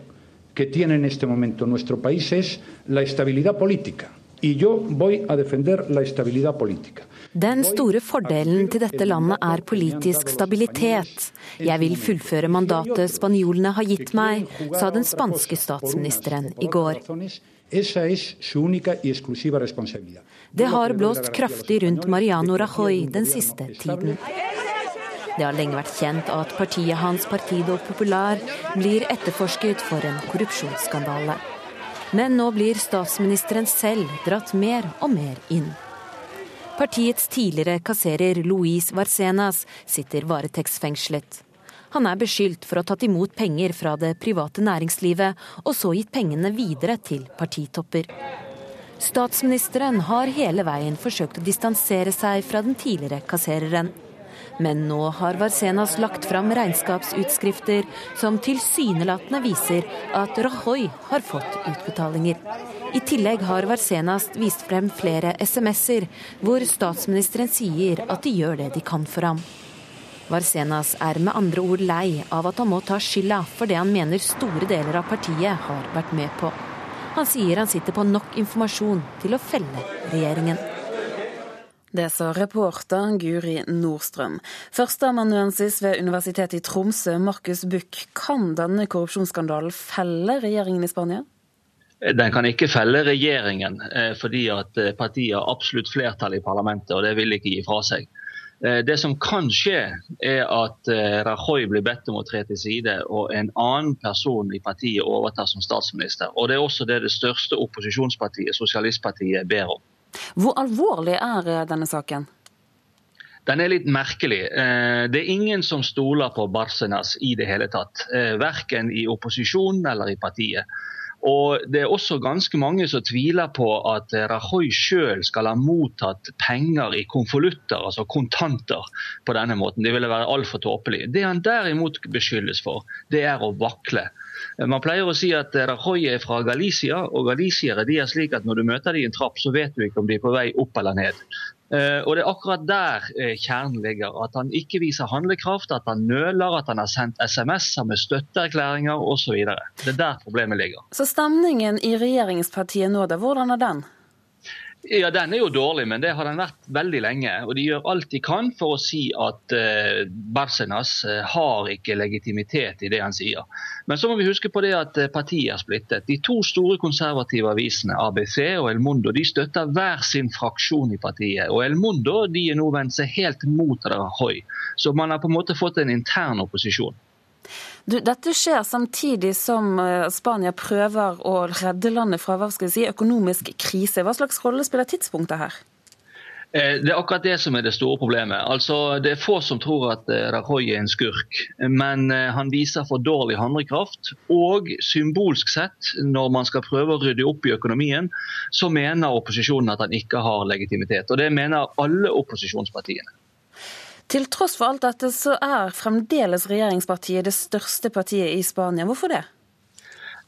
que 0.58 0.66
tiene 0.74 0.98
en 0.98 1.06
este 1.06 1.30
momento 1.30 1.68
nuestro 1.68 2.02
país 2.02 2.32
es 2.34 2.58
la 2.88 3.04
estabilidad 3.04 3.60
política. 3.60 4.10
Y 4.42 4.56
yo 4.56 4.74
voy 4.76 5.22
a 5.30 5.36
defender 5.36 5.86
la 5.92 6.02
estabilidad 6.02 6.58
política. 6.58 7.04
Den 7.32 7.64
store 7.64 8.02
fordelen 8.04 8.66
til 8.68 8.82
dette 8.84 9.06
landet 9.08 9.38
er 9.40 9.62
politisk 9.64 10.28
stabilitet. 10.34 11.30
Jeg 11.64 11.80
vil 11.80 11.94
fullføre 11.96 12.50
mandatet 12.52 13.08
spanjolene 13.14 13.72
har 13.78 13.88
gitt 13.88 14.12
meg, 14.18 14.50
sa 14.76 14.90
den 14.92 15.06
spanske 15.08 15.56
statsministeren 15.56 16.50
i 16.60 16.68
går. 16.68 17.00
Det 20.52 20.68
har 20.74 20.94
blåst 21.00 21.30
kraftig 21.32 21.78
rundt 21.86 22.08
Mariano 22.12 22.58
Rajoy 22.60 23.06
den 23.08 23.26
siste 23.26 23.70
tiden. 23.80 24.18
Det 25.38 25.46
har 25.46 25.56
lenge 25.56 25.78
vært 25.78 25.94
kjent 25.96 26.28
at 26.36 26.52
partiet 26.58 27.00
hans, 27.00 27.24
Partido 27.32 27.78
Popular, 27.86 28.42
blir 28.76 29.06
etterforsket 29.08 29.80
for 29.80 30.04
en 30.04 30.20
korrupsjonsskandale. 30.34 31.38
Men 32.12 32.36
nå 32.36 32.50
blir 32.52 32.76
statsministeren 32.76 33.72
selv 33.72 34.12
dratt 34.28 34.52
mer 34.52 34.84
og 35.00 35.16
mer 35.16 35.40
inn. 35.48 35.72
Partiets 36.82 37.28
tidligere 37.28 37.80
kasserer 37.80 38.40
Luis 38.44 38.92
Varcenas 38.92 39.68
sitter 39.86 40.22
varetektsfengslet. 40.26 41.44
Han 41.94 42.08
er 42.10 42.18
beskyldt 42.18 42.66
for 42.66 42.80
å 42.80 42.82
ha 42.82 42.88
tatt 42.90 43.06
imot 43.06 43.36
penger 43.38 43.76
fra 43.78 43.92
det 44.02 44.16
private 44.24 44.64
næringslivet, 44.66 45.38
og 45.62 45.76
så 45.78 45.92
gitt 45.94 46.10
pengene 46.10 46.50
videre 46.56 46.96
til 46.98 47.28
partitopper. 47.38 48.10
Statsministeren 48.98 50.02
har 50.10 50.34
hele 50.34 50.66
veien 50.66 50.98
forsøkt 50.98 51.38
å 51.38 51.46
distansere 51.46 52.10
seg 52.18 52.42
fra 52.50 52.64
den 52.66 52.74
tidligere 52.74 53.22
kassereren. 53.30 53.94
Men 54.62 54.84
nå 54.88 55.00
har 55.18 55.40
Varsenas 55.42 55.98
lagt 55.98 56.26
fram 56.30 56.52
regnskapsutskrifter 56.54 57.88
som 58.20 58.38
tilsynelatende 58.38 59.40
viser 59.42 59.88
at 60.14 60.38
Rajoy 60.38 60.86
har 61.10 61.26
fått 61.26 61.58
utbetalinger. 61.66 62.38
I 62.94 63.00
tillegg 63.08 63.42
har 63.48 63.66
Varsenas 63.66 64.30
vist 64.36 64.62
frem 64.68 64.92
flere 64.94 65.34
SMS-er 65.40 66.06
hvor 66.44 66.62
statsministeren 66.68 67.50
sier 67.50 68.04
at 68.08 68.22
de 68.28 68.36
gjør 68.38 68.60
det 68.62 68.70
de 68.76 68.86
kan 68.86 69.08
for 69.10 69.32
ham. 69.32 69.42
Varsenas 70.32 70.94
er 71.02 71.20
med 71.20 71.36
andre 71.36 71.64
ord 71.64 71.82
lei 71.84 72.22
av 72.30 72.52
at 72.52 72.62
han 72.62 72.70
må 72.72 72.84
ta 72.86 73.00
skylda 73.02 73.42
for 73.56 73.68
det 73.72 73.80
han 73.80 73.92
mener 73.92 74.22
store 74.22 74.70
deler 74.70 75.02
av 75.02 75.10
partiet 75.10 75.66
har 75.70 75.90
vært 75.96 76.14
med 76.16 76.30
på. 76.40 76.52
Han 77.18 77.28
sier 77.28 77.60
han 77.60 77.72
sitter 77.72 77.96
på 77.96 78.06
nok 78.08 78.38
informasjon 78.40 79.02
til 79.24 79.36
å 79.36 79.42
felle 79.42 79.88
regjeringen. 80.14 80.71
Det 81.92 82.08
sa 82.08 82.30
reporter 82.32 83.18
Guri 83.20 83.58
Nordstrøm. 83.68 84.38
Førsteamanuensis 84.72 85.82
ved 85.84 86.00
Universitetet 86.00 86.62
i 86.62 86.64
Tromsø, 86.64 87.18
Markus 87.20 87.66
Buch. 87.68 88.06
Kan 88.16 88.54
denne 88.56 88.86
korrupsjonsskandalen 88.88 89.76
felle 89.76 90.38
regjeringen 90.40 90.88
i 90.88 90.92
Spania? 90.92 91.26
Den 92.02 92.32
kan 92.34 92.48
ikke 92.48 92.72
felle 92.72 93.04
regjeringen, 93.06 93.76
eh, 93.92 94.14
fordi 94.18 94.48
at 94.50 94.80
eh, 94.80 94.96
partiet 94.98 95.36
har 95.36 95.52
absolutt 95.52 95.92
flertall 95.92 96.34
i 96.34 96.42
parlamentet, 96.42 96.96
og 96.96 97.04
det 97.04 97.12
vil 97.20 97.36
ikke 97.36 97.52
gi 97.52 97.62
fra 97.68 97.82
seg. 97.86 98.08
Eh, 98.64 98.80
det 98.88 98.96
som 99.04 99.18
kan 99.20 99.52
skje, 99.52 99.84
er 100.24 100.42
at 100.48 100.90
Rajoy 101.28 101.68
blir 101.70 101.84
bedt 101.86 102.08
om 102.10 102.22
å 102.22 102.26
tre 102.26 102.46
til 102.48 102.58
side, 102.58 103.02
og 103.12 103.36
en 103.36 103.52
annen 103.60 103.98
person 104.00 104.50
i 104.56 104.64
partiet 104.64 105.04
overtar 105.04 105.52
som 105.52 105.62
statsminister. 105.62 106.32
Og 106.40 106.48
Det 106.48 106.56
er 106.56 106.64
også 106.64 106.88
det 106.88 107.04
det 107.04 107.12
største 107.12 107.60
opposisjonspartiet, 107.60 108.56
Sosialistpartiet, 108.56 109.44
ber 109.52 109.76
om. 109.76 109.84
Hvor 110.36 110.56
alvorlig 110.60 111.18
er 111.18 111.50
eh, 111.50 111.66
denne 111.70 111.88
saken? 111.90 112.28
Den 113.50 113.62
er 113.64 113.72
litt 113.74 113.88
merkelig. 113.90 114.44
Eh, 114.54 115.04
det 115.12 115.24
er 115.24 115.34
ingen 115.34 115.64
som 115.66 115.84
stoler 115.86 116.34
på 116.36 116.48
Barcenas 116.54 117.16
i 117.26 117.34
det 117.40 117.50
hele 117.50 117.68
tatt. 117.74 118.06
Eh, 118.14 118.36
verken 118.42 118.92
i 118.94 119.08
opposisjonen 119.10 119.88
eller 119.90 120.14
i 120.14 120.20
partiet. 120.22 120.70
Og 121.22 121.62
Det 121.70 121.84
er 121.84 121.92
også 121.94 122.18
ganske 122.18 122.58
mange 122.58 122.88
som 122.90 123.04
tviler 123.06 123.52
på 123.54 123.68
at 123.86 124.10
Rajoy 124.32 124.72
sjøl 124.74 125.22
skal 125.22 125.46
ha 125.46 125.54
mottatt 125.54 126.32
penger 126.42 126.96
i 126.98 127.04
konvolutter, 127.06 127.78
altså 127.78 128.08
kontanter, 128.10 128.82
på 129.26 129.36
denne 129.38 129.54
måten. 129.60 129.86
Det 129.86 129.94
ville 129.94 130.10
være 130.10 130.26
altfor 130.34 130.64
tåpelig. 130.66 131.12
Det 131.14 131.22
han 131.22 131.44
derimot 131.46 132.02
beskyldes 132.10 132.64
for, 132.66 132.88
det 133.14 133.22
er 133.30 133.38
å 133.38 133.54
vakle. 133.54 134.08
Man 134.60 134.84
pleier 134.84 135.08
å 135.08 135.16
si 135.18 135.32
at 135.38 135.56
Rajoy 135.56 136.10
er 136.12 136.22
fra 136.24 136.42
Galicia, 136.48 137.04
og 137.08 137.30
galiciere 137.32 137.86
er 137.86 138.10
slik 138.10 138.36
at 138.38 138.46
når 138.48 138.62
du 138.62 138.68
møter 138.68 138.94
dem 138.94 139.04
i 139.04 139.08
en 139.10 139.16
trapp, 139.16 139.40
så 139.42 139.54
vet 139.54 139.76
du 139.76 139.86
ikke 139.86 140.02
om 140.02 140.10
de 140.10 140.18
er 140.18 140.24
på 140.24 140.34
vei 140.34 140.52
opp 140.60 140.78
eller 140.82 140.98
ned. 140.98 141.26
Eh, 141.72 142.02
og 142.04 142.18
Det 142.18 142.24
er 142.24 142.28
akkurat 142.28 142.64
der 142.68 143.06
eh, 143.16 143.36
kjernen 143.40 143.80
ligger. 143.84 144.16
At 144.26 144.36
han 144.36 144.52
ikke 144.52 144.82
viser 144.84 145.08
handlekraft, 145.08 145.72
at 145.72 145.88
han 145.88 146.04
nøler, 146.08 146.58
at 146.60 146.68
han 146.68 146.82
har 146.82 146.92
sendt 146.92 147.22
SMS-er 147.24 147.88
med 147.88 148.02
støtteerklæringer 148.02 149.00
osv. 149.00 149.40
Det 149.86 149.94
er 149.94 150.00
der 150.00 150.20
problemet 150.26 150.60
ligger. 150.60 150.84
Så 150.92 151.08
stemningen 151.08 151.80
i 151.80 151.96
regjeringspartiet 151.96 152.92
nå, 152.92 153.08
da, 153.08 153.20
hvordan 153.22 153.56
er 153.56 153.62
den? 153.62 153.84
Ja, 154.84 155.12
Den 155.12 155.34
er 155.34 155.38
jo 155.38 155.50
dårlig, 155.50 155.84
men 155.88 156.02
det 156.02 156.16
har 156.18 156.26
den 156.26 156.40
vært 156.42 156.66
veldig 156.74 157.02
lenge. 157.06 157.32
og 157.46 157.54
De 157.56 157.66
gjør 157.68 157.86
alt 157.92 158.08
de 158.10 158.22
kan 158.24 158.50
for 158.58 158.76
å 158.76 158.80
si 158.82 159.04
at 159.14 159.54
eh, 159.54 160.08
Barcenas 160.10 160.94
uh, 161.06 161.22
har 161.30 161.70
ikke 161.70 161.98
legitimitet 162.00 162.82
i 162.82 162.90
det 162.90 163.02
han 163.04 163.14
sier. 163.14 163.46
Men 163.86 164.02
så 164.02 164.10
må 164.10 164.18
vi 164.18 164.26
huske 164.26 164.50
på 164.50 164.64
det 164.66 164.74
at 164.74 164.98
uh, 164.98 165.06
partiet 165.14 165.54
er 165.54 165.62
splittet. 165.62 166.08
De 166.10 166.18
to 166.26 166.40
store 166.48 166.80
konservative 166.82 167.54
avisene, 167.54 167.94
ABC 167.94 168.40
og 168.56 168.72
El 168.72 168.82
Mundo, 168.82 169.14
de 169.14 169.26
støtter 169.28 169.70
hver 169.70 170.02
sin 170.08 170.34
fraksjon 170.34 170.98
i 170.98 171.02
partiet. 171.02 171.54
Og 171.54 171.62
El 171.68 171.78
Mundo 171.78 172.26
de 172.32 172.48
er 172.50 172.58
nå 172.58 172.72
vendt 172.74 172.98
seg 172.98 173.14
helt 173.20 173.46
mot 173.46 173.86
Rajoy. 173.86 174.42
Så 174.82 174.98
man 174.98 175.14
har 175.14 175.22
på 175.22 175.30
en 175.30 175.38
måte 175.38 175.58
fått 175.58 175.78
en 175.78 175.94
intern 175.94 176.42
opposisjon. 176.42 176.98
Du, 177.86 177.98
dette 178.04 178.34
skjer 178.38 178.62
samtidig 178.68 179.34
som 179.38 179.80
eh, 179.82 180.08
Spania 180.14 180.54
prøver 180.54 181.22
å 181.26 181.36
redde 181.50 181.94
landet 181.94 182.22
fra 182.22 182.38
hva 182.38 182.52
skal 182.54 182.70
vi 182.70 182.76
si, 182.76 182.88
økonomisk 182.90 183.54
krise. 183.58 184.06
Hva 184.06 184.14
slags 184.18 184.42
rolle 184.46 184.66
spiller 184.68 184.90
tidspunktet 184.90 185.42
her? 185.42 185.56
Eh, 186.54 186.78
det 186.84 186.92
er 186.92 187.00
akkurat 187.00 187.26
det 187.26 187.40
som 187.42 187.58
er 187.58 187.66
det 187.66 187.74
store 187.74 187.98
problemet. 187.98 188.38
Altså, 188.38 189.00
det 189.02 189.16
er 189.16 189.24
få 189.24 189.40
som 189.42 189.60
tror 189.64 189.88
at 189.96 190.12
eh, 190.14 190.28
Rajoy 190.36 190.70
er 190.70 190.84
en 190.84 190.92
skurk. 190.92 191.42
Men 191.64 192.12
han 192.12 192.52
viser 192.54 192.86
for 192.90 193.02
dårlig 193.02 193.40
handlekraft. 193.42 194.14
Og 194.30 194.70
symbolsk 194.86 195.50
sett, 195.50 195.96
når 196.06 196.30
man 196.38 196.50
skal 196.50 196.66
prøve 196.68 197.00
å 197.00 197.02
rydde 197.02 197.26
opp 197.26 197.50
i 197.50 197.56
økonomien, 197.56 198.12
så 198.54 198.70
mener 198.70 199.18
opposisjonen 199.18 199.74
at 199.74 199.82
han 199.82 199.98
ikke 199.98 200.22
har 200.22 200.46
legitimitet. 200.52 201.10
Og 201.10 201.18
det 201.24 201.32
mener 201.34 201.74
alle 201.82 202.14
opposisjonspartiene. 202.14 203.21
Til 204.12 204.26
tross 204.28 204.58
for 204.60 204.68
alt 204.68 204.84
dette, 204.84 205.08
så 205.16 205.38
er 205.40 205.72
fremdeles 205.72 206.50
regjeringspartiet 206.52 207.24
det 207.24 207.32
største 207.32 207.88
partiet 207.96 208.34
i 208.36 208.42
Spania. 208.44 208.84
Hvorfor 208.90 209.14
det? 209.14 209.22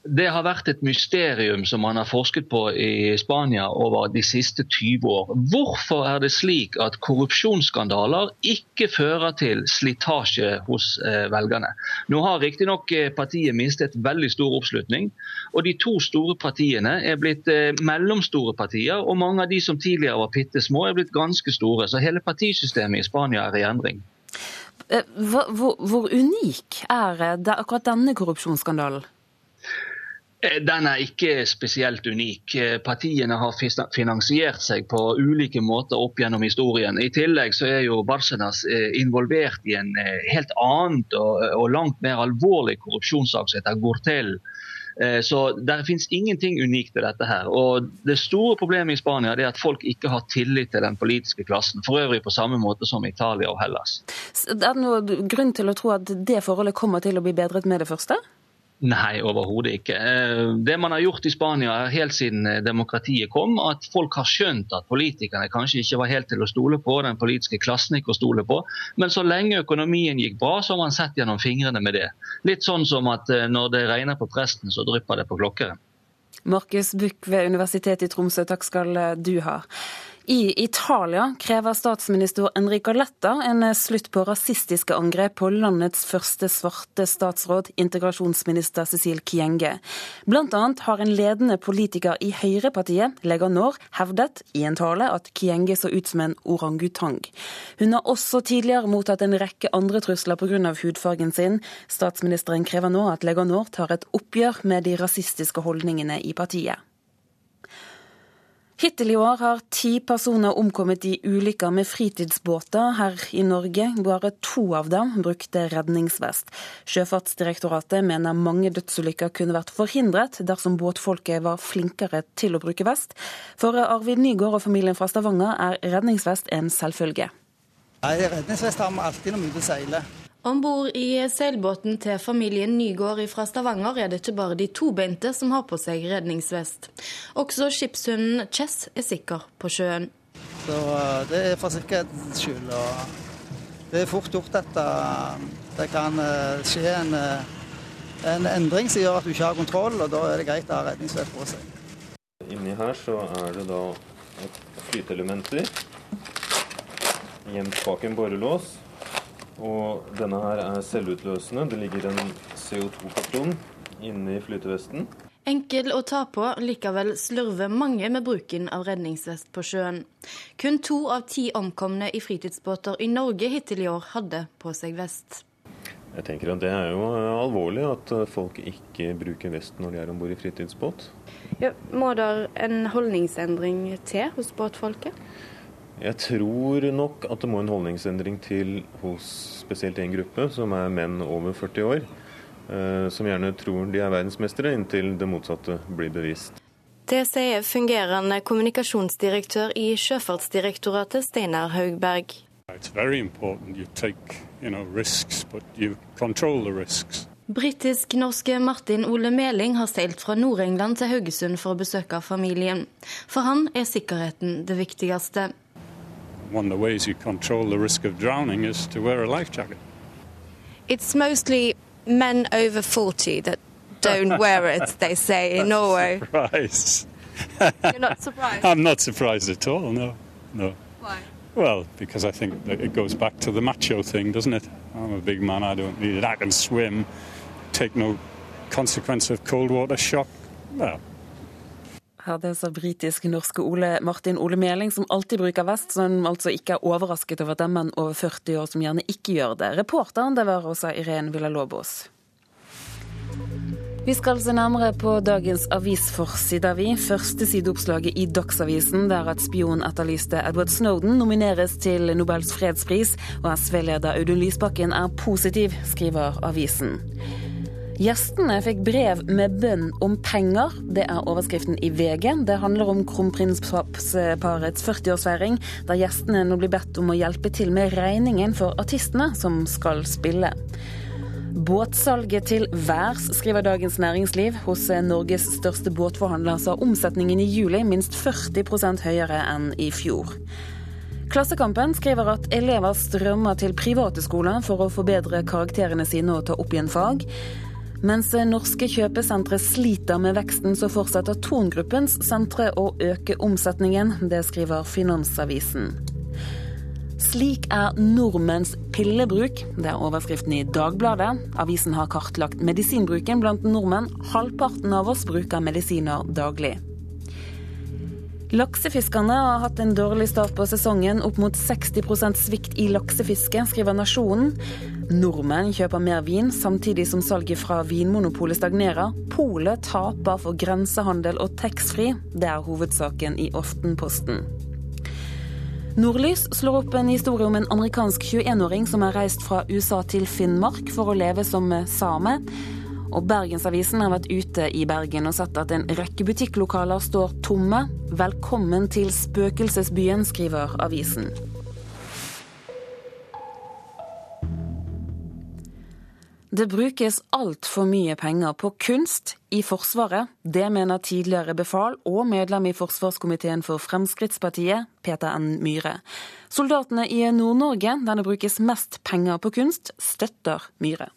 Det 0.04 0.26
har 0.28 0.44
vært 0.44 0.68
et 0.68 0.82
mysterium 0.84 1.62
som 1.64 1.80
man 1.86 1.96
har 1.96 2.08
forsket 2.10 2.50
på 2.52 2.66
i 2.76 3.14
Spania 3.16 3.70
over 3.72 4.10
de 4.12 4.20
siste 4.26 4.66
20 4.68 5.08
år. 5.08 5.30
Hvorfor 5.54 6.04
er 6.10 6.20
det 6.20 6.34
slik 6.36 6.76
at 6.84 6.98
korrupsjonsskandaler 7.00 8.34
ikke 8.44 8.90
fører 8.92 9.32
til 9.40 9.64
slitasje 9.72 10.58
hos 10.68 10.98
eh, 11.08 11.30
velgerne? 11.32 11.72
Nå 12.12 12.20
har 12.26 12.44
riktignok 12.44 12.92
eh, 12.92 13.14
partiet 13.16 13.56
mistet 13.56 13.96
veldig 13.96 14.34
stor 14.36 14.60
oppslutning, 14.60 15.08
og 15.56 15.64
de 15.70 15.78
to 15.80 15.96
store 16.04 16.36
partiene 16.36 16.98
er 17.08 17.16
blitt 17.24 17.48
eh, 17.48 17.72
mellomstore 17.80 18.58
partier. 18.60 19.00
Og 19.00 19.16
mange 19.24 19.48
av 19.48 19.56
de 19.56 19.62
som 19.64 19.80
tidligere 19.80 20.20
var 20.20 20.36
bitte 20.36 20.60
små, 20.68 20.90
er 20.90 21.00
blitt 21.00 21.16
ganske 21.16 21.56
store. 21.56 21.88
Så 21.88 22.04
hele 22.04 22.20
partisystemet 22.20 23.00
i 23.00 23.08
Spania 23.08 23.48
er 23.48 23.62
i 23.62 23.66
endring. 23.72 24.04
Hvor, 24.92 25.48
hvor, 25.48 25.80
hvor 25.80 26.12
unik 26.12 26.84
er 26.92 27.30
akkurat 27.40 27.88
denne 27.88 28.12
korrupsjonsskandalen? 28.20 29.08
Eh, 30.44 30.60
den 30.62 30.88
er 30.90 31.02
ikke 31.04 31.46
spesielt 31.48 32.08
unik. 32.08 32.56
Eh, 32.60 32.76
partiene 32.84 33.38
har 33.40 33.56
finansiert 33.96 34.62
seg 34.64 34.90
på 34.92 35.02
ulike 35.20 35.64
måter 35.64 36.02
opp 36.02 36.20
gjennom 36.20 36.44
historien. 36.44 37.00
I 37.00 37.12
tillegg 37.14 37.56
så 37.56 37.70
er 37.70 37.82
jo 37.88 38.02
Barcenas 38.08 38.64
eh, 38.68 38.92
involvert 39.00 39.64
i 39.64 39.78
en 39.80 39.94
helt 40.34 40.52
annet 40.60 41.16
og, 41.16 41.66
langt 41.72 42.00
mer 42.04 42.20
alvorlig 42.26 42.78
korrupsjonssak 42.84 43.50
som 43.50 43.60
heter 43.62 43.80
Gortel. 43.82 44.38
Så 45.26 45.58
Det 45.58 45.74
finnes 45.88 46.06
ingenting 46.14 46.60
unikt 46.62 46.94
ved 46.94 47.02
dette. 47.02 47.26
her. 47.26 47.48
Og 47.50 47.90
Det 48.06 48.18
store 48.20 48.56
problemet 48.56 48.94
i 48.94 49.02
Spania 49.02 49.32
er 49.34 49.48
at 49.48 49.58
folk 49.58 49.82
ikke 49.82 50.10
har 50.10 50.22
tillit 50.30 50.70
til 50.72 50.82
den 50.86 50.96
politiske 50.96 51.44
klassen. 51.44 51.82
For 51.86 51.98
øvrig 51.98 52.22
på 52.22 52.30
samme 52.30 52.60
måte 52.62 52.86
som 52.86 53.06
Italia 53.06 53.50
og 53.50 53.58
Hellas. 53.58 54.04
Er 54.46 54.54
det 54.54 54.76
noen 54.78 55.28
grunn 55.28 55.54
til 55.54 55.66
å 55.66 55.74
tro 55.74 55.96
at 55.98 56.06
det 56.06 56.44
forholdet 56.44 56.76
kommer 56.78 57.02
til 57.02 57.18
å 57.18 57.26
bli 57.26 57.34
bedret 57.34 57.66
med 57.66 57.82
det 57.82 57.90
første? 57.90 58.22
Nei, 58.84 59.22
overhodet 59.24 59.78
ikke. 59.78 59.96
Eh, 59.96 60.50
det 60.68 60.76
man 60.82 60.92
har 60.92 61.00
gjort 61.00 61.24
i 61.26 61.32
Spania 61.32 61.76
helt 61.92 62.16
siden 62.16 62.44
eh, 62.50 62.60
demokratiet 62.66 63.32
kom, 63.32 63.56
at 63.64 63.88
folk 63.94 64.18
har 64.20 64.28
skjønt 64.28 64.76
at 64.76 64.90
politikerne 64.92 65.48
kanskje 65.54 65.80
ikke 65.86 66.02
var 66.02 66.12
helt 66.12 66.28
til 66.28 66.44
å 66.44 66.50
stole 66.50 66.82
på, 66.84 66.98
den 67.06 67.20
politiske 67.20 67.62
klassen 67.64 67.96
ikke 67.96 68.12
å 68.12 68.18
stole 68.18 68.44
på. 68.48 68.60
Men 69.00 69.14
så 69.14 69.24
lenge 69.24 69.62
økonomien 69.64 70.20
gikk 70.20 70.36
bra, 70.42 70.58
så 70.60 70.76
har 70.76 70.84
man 70.84 70.96
sett 70.96 71.16
gjennom 71.16 71.40
fingrene 71.40 71.80
med 71.80 71.96
det. 71.96 72.10
Litt 72.50 72.68
sånn 72.68 72.84
som 72.90 73.08
at 73.14 73.32
eh, 73.32 73.48
når 73.48 73.72
det 73.72 73.86
regner 73.88 74.20
på 74.20 74.28
presten, 74.28 74.74
så 74.74 74.84
drypper 74.88 75.22
det 75.22 75.30
på 75.32 75.40
klokkeren. 75.40 75.80
Markus 76.44 76.92
Buch 77.00 77.30
ved 77.32 77.48
Universitetet 77.54 78.10
i 78.10 78.12
Tromsø, 78.12 78.44
takk 78.44 78.68
skal 78.68 78.98
du 79.16 79.38
ha. 79.46 79.62
I 80.26 80.64
Italia 80.64 81.36
krever 81.40 81.74
statsminister 81.74 82.50
Enrica 82.56 82.94
Letta 82.94 83.34
en 83.44 83.76
slutt 83.76 84.06
på 84.12 84.22
rasistiske 84.24 84.96
angrep 84.96 85.34
på 85.42 85.50
landets 85.52 86.06
første 86.08 86.48
svarte 86.48 87.04
statsråd, 87.12 87.74
integrasjonsminister 87.76 88.88
Cecil 88.88 89.20
Kienge. 89.28 89.74
Blant 90.24 90.56
annet 90.56 90.86
har 90.86 91.04
en 91.04 91.12
ledende 91.12 91.58
politiker 91.60 92.16
i 92.24 92.30
høyrepartiet, 92.32 93.20
Lega 93.28 93.50
Nord, 93.52 93.82
hevdet 94.00 94.46
i 94.56 94.64
en 94.64 94.80
tale 94.80 95.12
at 95.12 95.28
Kienge 95.36 95.76
så 95.76 95.92
ut 95.92 96.08
som 96.08 96.24
en 96.24 96.38
orangutang. 96.48 97.20
Hun 97.84 97.98
har 97.98 98.08
også 98.08 98.40
tidligere 98.48 98.88
mottatt 98.88 99.28
en 99.28 99.36
rekke 99.36 99.74
andre 99.76 100.00
trusler 100.08 100.40
pga. 100.40 100.72
hudfargen 100.72 101.36
sin. 101.36 101.60
Statsministeren 101.92 102.64
krever 102.64 102.96
nå 102.96 103.10
at 103.12 103.28
Lega 103.28 103.44
Nord 103.44 103.76
tar 103.76 103.92
et 103.92 104.08
oppgjør 104.16 104.64
med 104.64 104.88
de 104.88 104.96
rasistiske 104.96 105.68
holdningene 105.68 106.22
i 106.24 106.32
partiet. 106.32 106.80
Hittil 108.84 109.14
i 109.14 109.16
år 109.16 109.38
har 109.40 109.62
ti 109.72 110.02
personer 110.04 110.58
omkommet 110.60 111.06
i 111.08 111.14
ulykker 111.24 111.72
med 111.72 111.88
fritidsbåter 111.88 112.98
her 112.98 113.22
i 113.32 113.40
Norge. 113.48 113.86
Bare 114.04 114.34
to 114.44 114.66
av 114.76 114.90
dem 114.92 115.14
brukte 115.24 115.70
redningsvest. 115.72 116.52
Sjøfartsdirektoratet 116.92 118.04
mener 118.04 118.36
mange 118.36 118.74
dødsulykker 118.76 119.32
kunne 119.40 119.56
vært 119.56 119.72
forhindret 119.72 120.42
dersom 120.44 120.76
båtfolket 120.82 121.46
var 121.46 121.64
flinkere 121.64 122.26
til 122.36 122.60
å 122.60 122.62
bruke 122.66 122.84
vest. 122.84 123.16
For 123.56 123.80
Arvid 123.86 124.20
Nygaard 124.20 124.60
og 124.60 124.66
familien 124.66 125.00
fra 125.00 125.08
Stavanger 125.08 125.56
er 125.56 125.80
redningsvest 125.96 126.52
en 126.52 126.68
selvfølge. 126.68 127.30
Nei, 128.04 128.18
Redningsvest 128.20 128.84
har 128.84 128.92
vi 128.92 129.00
alltid 129.00 129.38
når 129.38 129.46
vi 129.48 129.64
er 129.64 129.68
seiler. 129.70 130.23
Om 130.44 130.60
bord 130.60 130.90
i 131.00 131.24
seilbåten 131.32 131.96
til 132.04 132.18
familien 132.20 132.74
Nygård 132.76 133.22
fra 133.32 133.46
Stavanger 133.48 133.96
er 133.96 134.10
det 134.12 134.18
ikke 134.20 134.34
bare 134.36 134.58
de 134.60 134.66
tobeinte 134.76 135.32
som 135.32 135.54
har 135.56 135.64
på 135.70 135.80
seg 135.80 136.04
redningsvest. 136.12 136.90
Også 137.40 137.70
skipshunden 137.72 138.50
Chess 138.52 138.90
er 138.92 139.08
sikker 139.08 139.46
på 139.56 139.72
sjøen. 139.72 140.10
Så 140.66 140.82
eh, 140.98 141.24
Det 141.32 141.42
er 141.54 141.56
for 141.62 141.72
sikkerhets 141.72 142.44
skyld. 142.44 142.68
Og 142.76 143.16
Det 143.94 144.02
er 144.02 144.12
fort 144.12 144.28
gjort 144.36 144.60
at 144.60 144.82
det 145.78 145.88
kan 145.94 146.20
skje 146.68 146.92
en, 146.92 147.16
en 148.36 148.48
endring 148.52 148.92
som 148.92 149.00
gjør 149.06 149.22
at 149.22 149.24
du 149.24 149.32
ikke 149.32 149.48
har 149.48 149.60
kontroll, 149.64 149.96
og 150.02 150.12
da 150.12 150.26
er 150.28 150.42
det 150.42 150.48
greit 150.50 150.72
å 150.72 150.80
ha 150.82 150.90
redningsvest 150.90 151.38
på 151.38 151.48
seg. 151.54 151.68
Inni 152.52 152.76
her 152.76 152.98
så 153.00 153.22
er 153.46 153.54
det 153.62 153.70
da 153.70 153.84
flyteelementer 154.90 155.70
gjemt 157.54 157.86
bak 157.86 158.04
en 158.04 158.18
borrelås. 158.18 158.74
Og 159.62 160.10
denne 160.18 160.40
her 160.42 160.64
er 160.64 160.82
selvutløsende. 160.86 161.68
Det 161.70 161.80
ligger 161.84 162.10
en 162.10 162.34
CO2-patron 162.58 163.54
inni 164.04 164.40
flytevesten. 164.42 165.08
Enkel 165.46 165.92
å 165.92 166.00
ta 166.08 166.22
på, 166.32 166.46
likevel 166.64 167.18
slurver 167.20 167.68
mange 167.68 168.08
med 168.10 168.24
bruken 168.24 168.70
av 168.72 168.86
redningsvest 168.88 169.50
på 169.52 169.64
sjøen. 169.68 170.04
Kun 170.56 170.80
to 170.80 171.02
av 171.12 171.26
ti 171.28 171.50
omkomne 171.52 172.08
i 172.16 172.22
fritidsbåter 172.24 173.02
i 173.04 173.10
Norge 173.12 173.50
hittil 173.52 173.84
i 173.84 173.90
år 173.92 174.08
hadde 174.14 174.46
på 174.64 174.72
seg 174.78 174.96
vest. 174.96 175.44
Jeg 176.14 176.26
tenker 176.30 176.54
at 176.54 176.62
Det 176.62 176.70
er 176.70 176.92
jo 176.94 177.08
alvorlig 177.42 177.84
at 177.90 178.14
folk 178.30 178.60
ikke 178.62 179.12
bruker 179.20 179.52
vest 179.52 179.80
når 179.82 179.96
de 179.96 180.02
er 180.04 180.14
om 180.14 180.22
bord 180.22 180.32
i 180.32 180.38
fritidsbåt. 180.40 181.10
Ja, 181.60 181.74
må 181.92 182.14
det 182.16 182.30
en 182.56 182.86
holdningsendring 182.94 183.98
til 184.08 184.30
hos 184.38 184.54
båtfolket? 184.56 185.18
Jeg 186.04 186.18
tror 186.20 186.84
nok 186.92 187.30
at 187.32 187.40
det 187.40 187.48
må 187.48 187.62
en 187.64 187.72
holdningsendring 187.72 188.42
til 188.44 188.82
hos 189.00 189.24
spesielt 189.62 190.02
en 190.04 190.12
gruppe, 190.12 190.50
som 190.52 190.76
er 190.76 190.92
menn 190.92 191.22
over 191.24 191.56
40 191.56 191.86
år. 191.88 192.04
Eh, 192.68 193.08
som 193.08 193.28
gjerne 193.28 193.54
tror 193.56 193.88
de 193.92 194.02
er 194.04 194.12
verdensmestere, 194.12 194.74
inntil 194.76 195.14
det 195.20 195.30
motsatte 195.32 195.78
blir 195.88 196.12
bevist. 196.12 196.60
Det 197.08 197.22
sier 197.28 197.64
fungerende 197.68 198.42
kommunikasjonsdirektør 198.44 199.72
i 199.80 199.94
Sjøfartsdirektoratet, 200.00 201.24
Steinar 201.24 201.72
Haugberg. 201.72 202.36
Britisk-norske 207.54 208.60
Martin 208.60 209.04
Ole 209.06 209.32
Meling 209.32 209.76
har 209.76 209.92
seilt 209.92 210.24
fra 210.24 210.36
Nord-England 210.40 211.00
til 211.00 211.12
Haugesund 211.12 211.60
for 211.60 211.76
å 211.76 211.80
besøke 211.80 212.20
familien. 212.24 212.88
For 213.28 213.44
han 213.48 213.68
er 213.76 213.88
sikkerheten 213.88 214.64
det 214.68 214.80
viktigste 214.80 215.52
one 216.54 216.66
of 216.66 216.70
the 216.70 216.78
ways 216.78 217.08
you 217.08 217.16
control 217.16 217.66
the 217.66 217.80
risk 217.80 218.06
of 218.06 218.20
drowning 218.20 218.64
is 218.64 218.88
to 218.88 219.02
wear 219.02 219.24
a 219.24 219.30
life 219.30 219.52
jacket. 219.52 219.78
It's 220.88 221.16
mostly 221.16 221.76
men 222.06 222.48
over 222.52 222.82
40 222.82 223.42
that 223.42 223.60
don't 224.02 224.38
wear 224.40 224.68
it, 224.68 224.96
they 225.00 225.16
say 225.16 225.58
in 225.58 225.70
Norway. 225.70 226.20
Surprise. 226.20 227.08
You're 227.60 228.00
not 228.00 228.22
surprised? 228.22 228.66
I'm 228.66 228.84
not 228.84 229.02
surprised 229.02 229.50
at 229.50 229.68
all, 229.68 229.92
no. 229.92 230.16
No. 230.54 230.76
Why? 231.00 231.20
Well, 231.56 231.86
because 231.98 232.26
I 232.26 232.32
think 232.32 232.68
it 232.68 232.94
goes 232.94 233.14
back 233.14 233.40
to 233.42 233.52
the 233.52 233.62
macho 233.62 234.02
thing, 234.02 234.32
doesn't 234.32 234.54
it? 234.54 234.68
I'm 234.96 235.14
a 235.14 235.20
big 235.20 235.42
man, 235.42 235.64
I 235.64 235.76
don't 235.76 236.00
need 236.00 236.16
it. 236.18 236.24
I 236.24 236.36
can 236.36 236.52
swim, 236.52 237.06
take 237.72 237.96
no 237.96 238.18
consequence 238.70 239.30
of 239.30 239.44
cold 239.44 239.72
water 239.72 239.98
shock. 239.98 240.28
Well, 240.74 241.00
Her 242.24 242.38
det 242.40 242.54
sa 242.56 242.70
britisk-norske 242.72 243.60
Ole 243.60 243.98
Martin 244.00 244.38
Ole 244.40 244.56
Meling, 244.56 244.94
som 244.96 245.04
alltid 245.12 245.42
bruker 245.42 245.66
vest, 245.68 245.92
som 245.92 246.22
altså 246.30 246.54
ikke 246.56 246.78
er 246.78 246.86
overrasket 246.88 247.44
over 247.44 247.52
at 247.52 247.60
det 247.60 247.66
er 247.66 247.74
menn 247.76 247.90
over 248.00 248.16
40 248.16 248.62
år 248.62 248.70
som 248.72 248.86
gjerne 248.86 249.04
ikke 249.12 249.36
gjør 249.42 249.58
det. 249.60 249.74
Reporteren 249.82 250.38
det 250.38 250.46
var 250.48 250.64
også 250.64 250.94
Irene 250.96 251.34
Villalobos. 251.36 251.92
Vi 254.08 254.16
skal 254.16 254.40
se 254.40 254.56
nærmere 254.56 254.94
på 255.00 255.18
dagens 255.24 255.68
avisforsider, 255.76 256.80
vi. 256.80 256.90
Førstesideoppslaget 256.96 258.16
i 258.16 258.26
Dagsavisen 258.32 259.10
der 259.12 259.28
at 259.32 259.44
spionetterlyste 259.44 260.40
Edward 260.48 260.72
Snowden 260.72 261.20
nomineres 261.20 261.76
til 261.84 262.12
Nobels 262.16 262.56
fredspris, 262.56 263.18
og 263.44 263.52
SV-leder 263.60 264.16
Audun 264.16 264.40
Lysbakken 264.40 264.96
er 264.96 265.12
positiv, 265.20 265.76
skriver 265.92 266.40
avisen. 266.44 267.02
Gjestene 268.02 268.56
fikk 268.66 268.80
brev 268.88 269.20
med 269.30 269.60
bønn 269.62 269.92
om 270.02 270.16
penger. 270.26 270.74
Det 270.96 271.04
er 271.06 271.28
overskriften 271.30 271.76
i 271.86 271.92
VG. 271.94 272.26
Det 272.48 272.56
handler 272.58 272.90
om 272.90 273.04
kronprinsparets 273.06 274.08
40-årsfeiring, 274.82 275.60
der 275.86 276.00
gjestene 276.02 276.42
nå 276.48 276.58
blir 276.58 276.72
bedt 276.74 276.98
om 276.98 277.12
å 277.14 277.18
hjelpe 277.18 277.52
til 277.54 277.70
med 277.76 277.94
regningen 277.94 278.56
for 278.58 278.74
artistene 278.82 279.30
som 279.38 279.62
skal 279.70 280.02
spille. 280.10 280.50
Båtsalget 281.54 282.48
til 282.50 282.66
værs, 282.74 283.28
skriver 283.38 283.62
Dagens 283.62 284.00
Næringsliv. 284.02 284.58
Hos 284.66 284.88
Norges 285.06 285.46
største 285.60 285.94
båtforhandler 285.94 286.58
er 286.58 286.82
omsetningen 286.82 287.44
i 287.44 287.46
juli 287.46 287.84
minst 287.86 288.18
40% 288.18 289.06
høyere 289.06 289.44
enn 289.52 289.70
i 289.78 289.92
fjor. 289.94 290.34
Klassekampen 291.34 291.94
skriver 291.98 292.32
at 292.34 292.50
elever 292.54 292.98
strømmer 292.98 293.54
til 293.62 293.78
private 293.78 294.22
skoler 294.26 294.66
for 294.66 294.82
å 294.82 294.90
forbedre 294.94 295.44
karakterene 295.46 296.06
sine 296.10 296.34
og 296.34 296.50
ta 296.50 296.58
opp 296.58 296.74
igjen 296.74 296.90
fag. 296.90 297.28
Mens 298.04 298.34
norske 298.36 298.90
kjøpesentre 298.92 299.56
sliter 299.64 300.20
med 300.20 300.36
veksten, 300.36 300.74
så 300.76 300.90
fortsetter 300.92 301.38
Tongruppens 301.40 302.18
sentre 302.28 302.68
å 302.76 302.90
øke 303.00 303.38
omsetningen. 303.40 304.18
Det 304.28 304.42
skriver 304.44 304.84
Finansavisen. 304.84 305.94
Slik 307.24 307.70
er 307.72 307.96
nordmenns 307.96 308.74
pillebruk. 308.92 309.64
Det 309.78 309.88
er 309.88 310.04
overskriften 310.04 310.52
i 310.58 310.66
Dagbladet. 310.68 311.32
Avisen 311.64 311.96
har 311.96 312.12
kartlagt 312.12 312.60
medisinbruken 312.60 313.40
blant 313.40 313.64
nordmenn. 313.64 314.12
Halvparten 314.34 314.92
av 314.92 315.08
oss 315.14 315.24
bruker 315.30 315.64
medisiner 315.64 316.28
daglig. 316.28 316.76
Laksefiskerne 318.54 319.34
har 319.34 319.64
hatt 319.64 319.80
en 319.82 319.96
dårlig 319.98 320.28
start 320.30 320.52
på 320.54 320.68
sesongen, 320.70 321.24
opp 321.26 321.40
mot 321.42 321.56
60% 321.58 322.38
svikt 322.38 322.76
i 322.78 322.86
laksefiske, 322.92 323.64
skriver 323.72 323.96
Nasjonen. 323.98 324.52
Nordmenn 325.12 325.74
kjøper 325.76 326.00
mer 326.00 326.22
vin, 326.24 326.52
samtidig 326.54 327.06
som 327.10 327.22
salget 327.24 327.60
fra 327.60 327.82
Vinmonopolet 327.88 328.56
stagnerer. 328.60 329.12
Polet 329.34 329.82
taper 329.84 330.38
for 330.40 330.56
grensehandel 330.56 331.40
og 331.44 331.58
taxfree. 331.60 332.16
Det 332.32 332.48
er 332.48 332.64
hovedsaken 332.64 333.36
i 333.42 333.50
Aftenposten. 333.58 334.46
Nordlys 336.00 336.48
slår 336.56 336.80
opp 336.80 336.96
en 336.98 337.12
historie 337.12 337.46
om 337.46 337.58
en 337.60 337.68
amerikansk 337.74 338.24
21-åring 338.32 338.88
som 338.90 339.04
har 339.06 339.14
reist 339.18 339.44
fra 339.46 339.62
USA 339.70 340.00
til 340.10 340.24
Finnmark 340.26 340.90
for 340.96 341.12
å 341.12 341.18
leve 341.18 341.46
som 341.46 341.68
same. 341.90 342.40
Og 343.14 343.28
Bergensavisen 343.30 344.02
har 344.02 344.14
vært 344.16 344.32
ute 344.32 344.70
i 344.74 344.88
Bergen 344.90 345.30
og 345.30 345.36
sett 345.38 345.60
at 345.60 345.74
en 345.76 345.86
rekke 346.00 346.26
butikklokaler 346.26 347.04
står 347.04 347.36
tomme. 347.46 347.84
Velkommen 348.10 348.88
til 348.94 349.12
spøkelsesbyen, 349.14 350.26
skriver 350.26 350.74
avisen. 350.82 351.30
Det 356.54 356.68
brukes 356.70 357.16
altfor 357.34 357.88
mye 357.90 358.14
penger 358.14 358.54
på 358.54 358.70
kunst 358.78 359.32
i 359.50 359.64
Forsvaret. 359.66 360.30
Det 360.46 360.68
mener 360.70 361.00
tidligere 361.02 361.56
befal 361.58 361.96
og 362.06 362.28
medlem 362.30 362.68
i 362.70 362.74
forsvarskomiteen 362.78 363.64
for 363.66 363.82
Fremskrittspartiet, 363.82 364.86
Peter 365.02 365.34
N. 365.34 365.56
Myhre. 365.66 365.96
Soldatene 366.54 367.08
i 367.10 367.24
Nord-Norge, 367.34 367.96
der 368.06 368.22
det 368.22 368.26
brukes 368.28 368.60
mest 368.62 369.00
penger 369.02 369.42
på 369.42 369.50
kunst, 369.56 369.96
støtter 369.98 370.70
Myhre. 370.78 371.10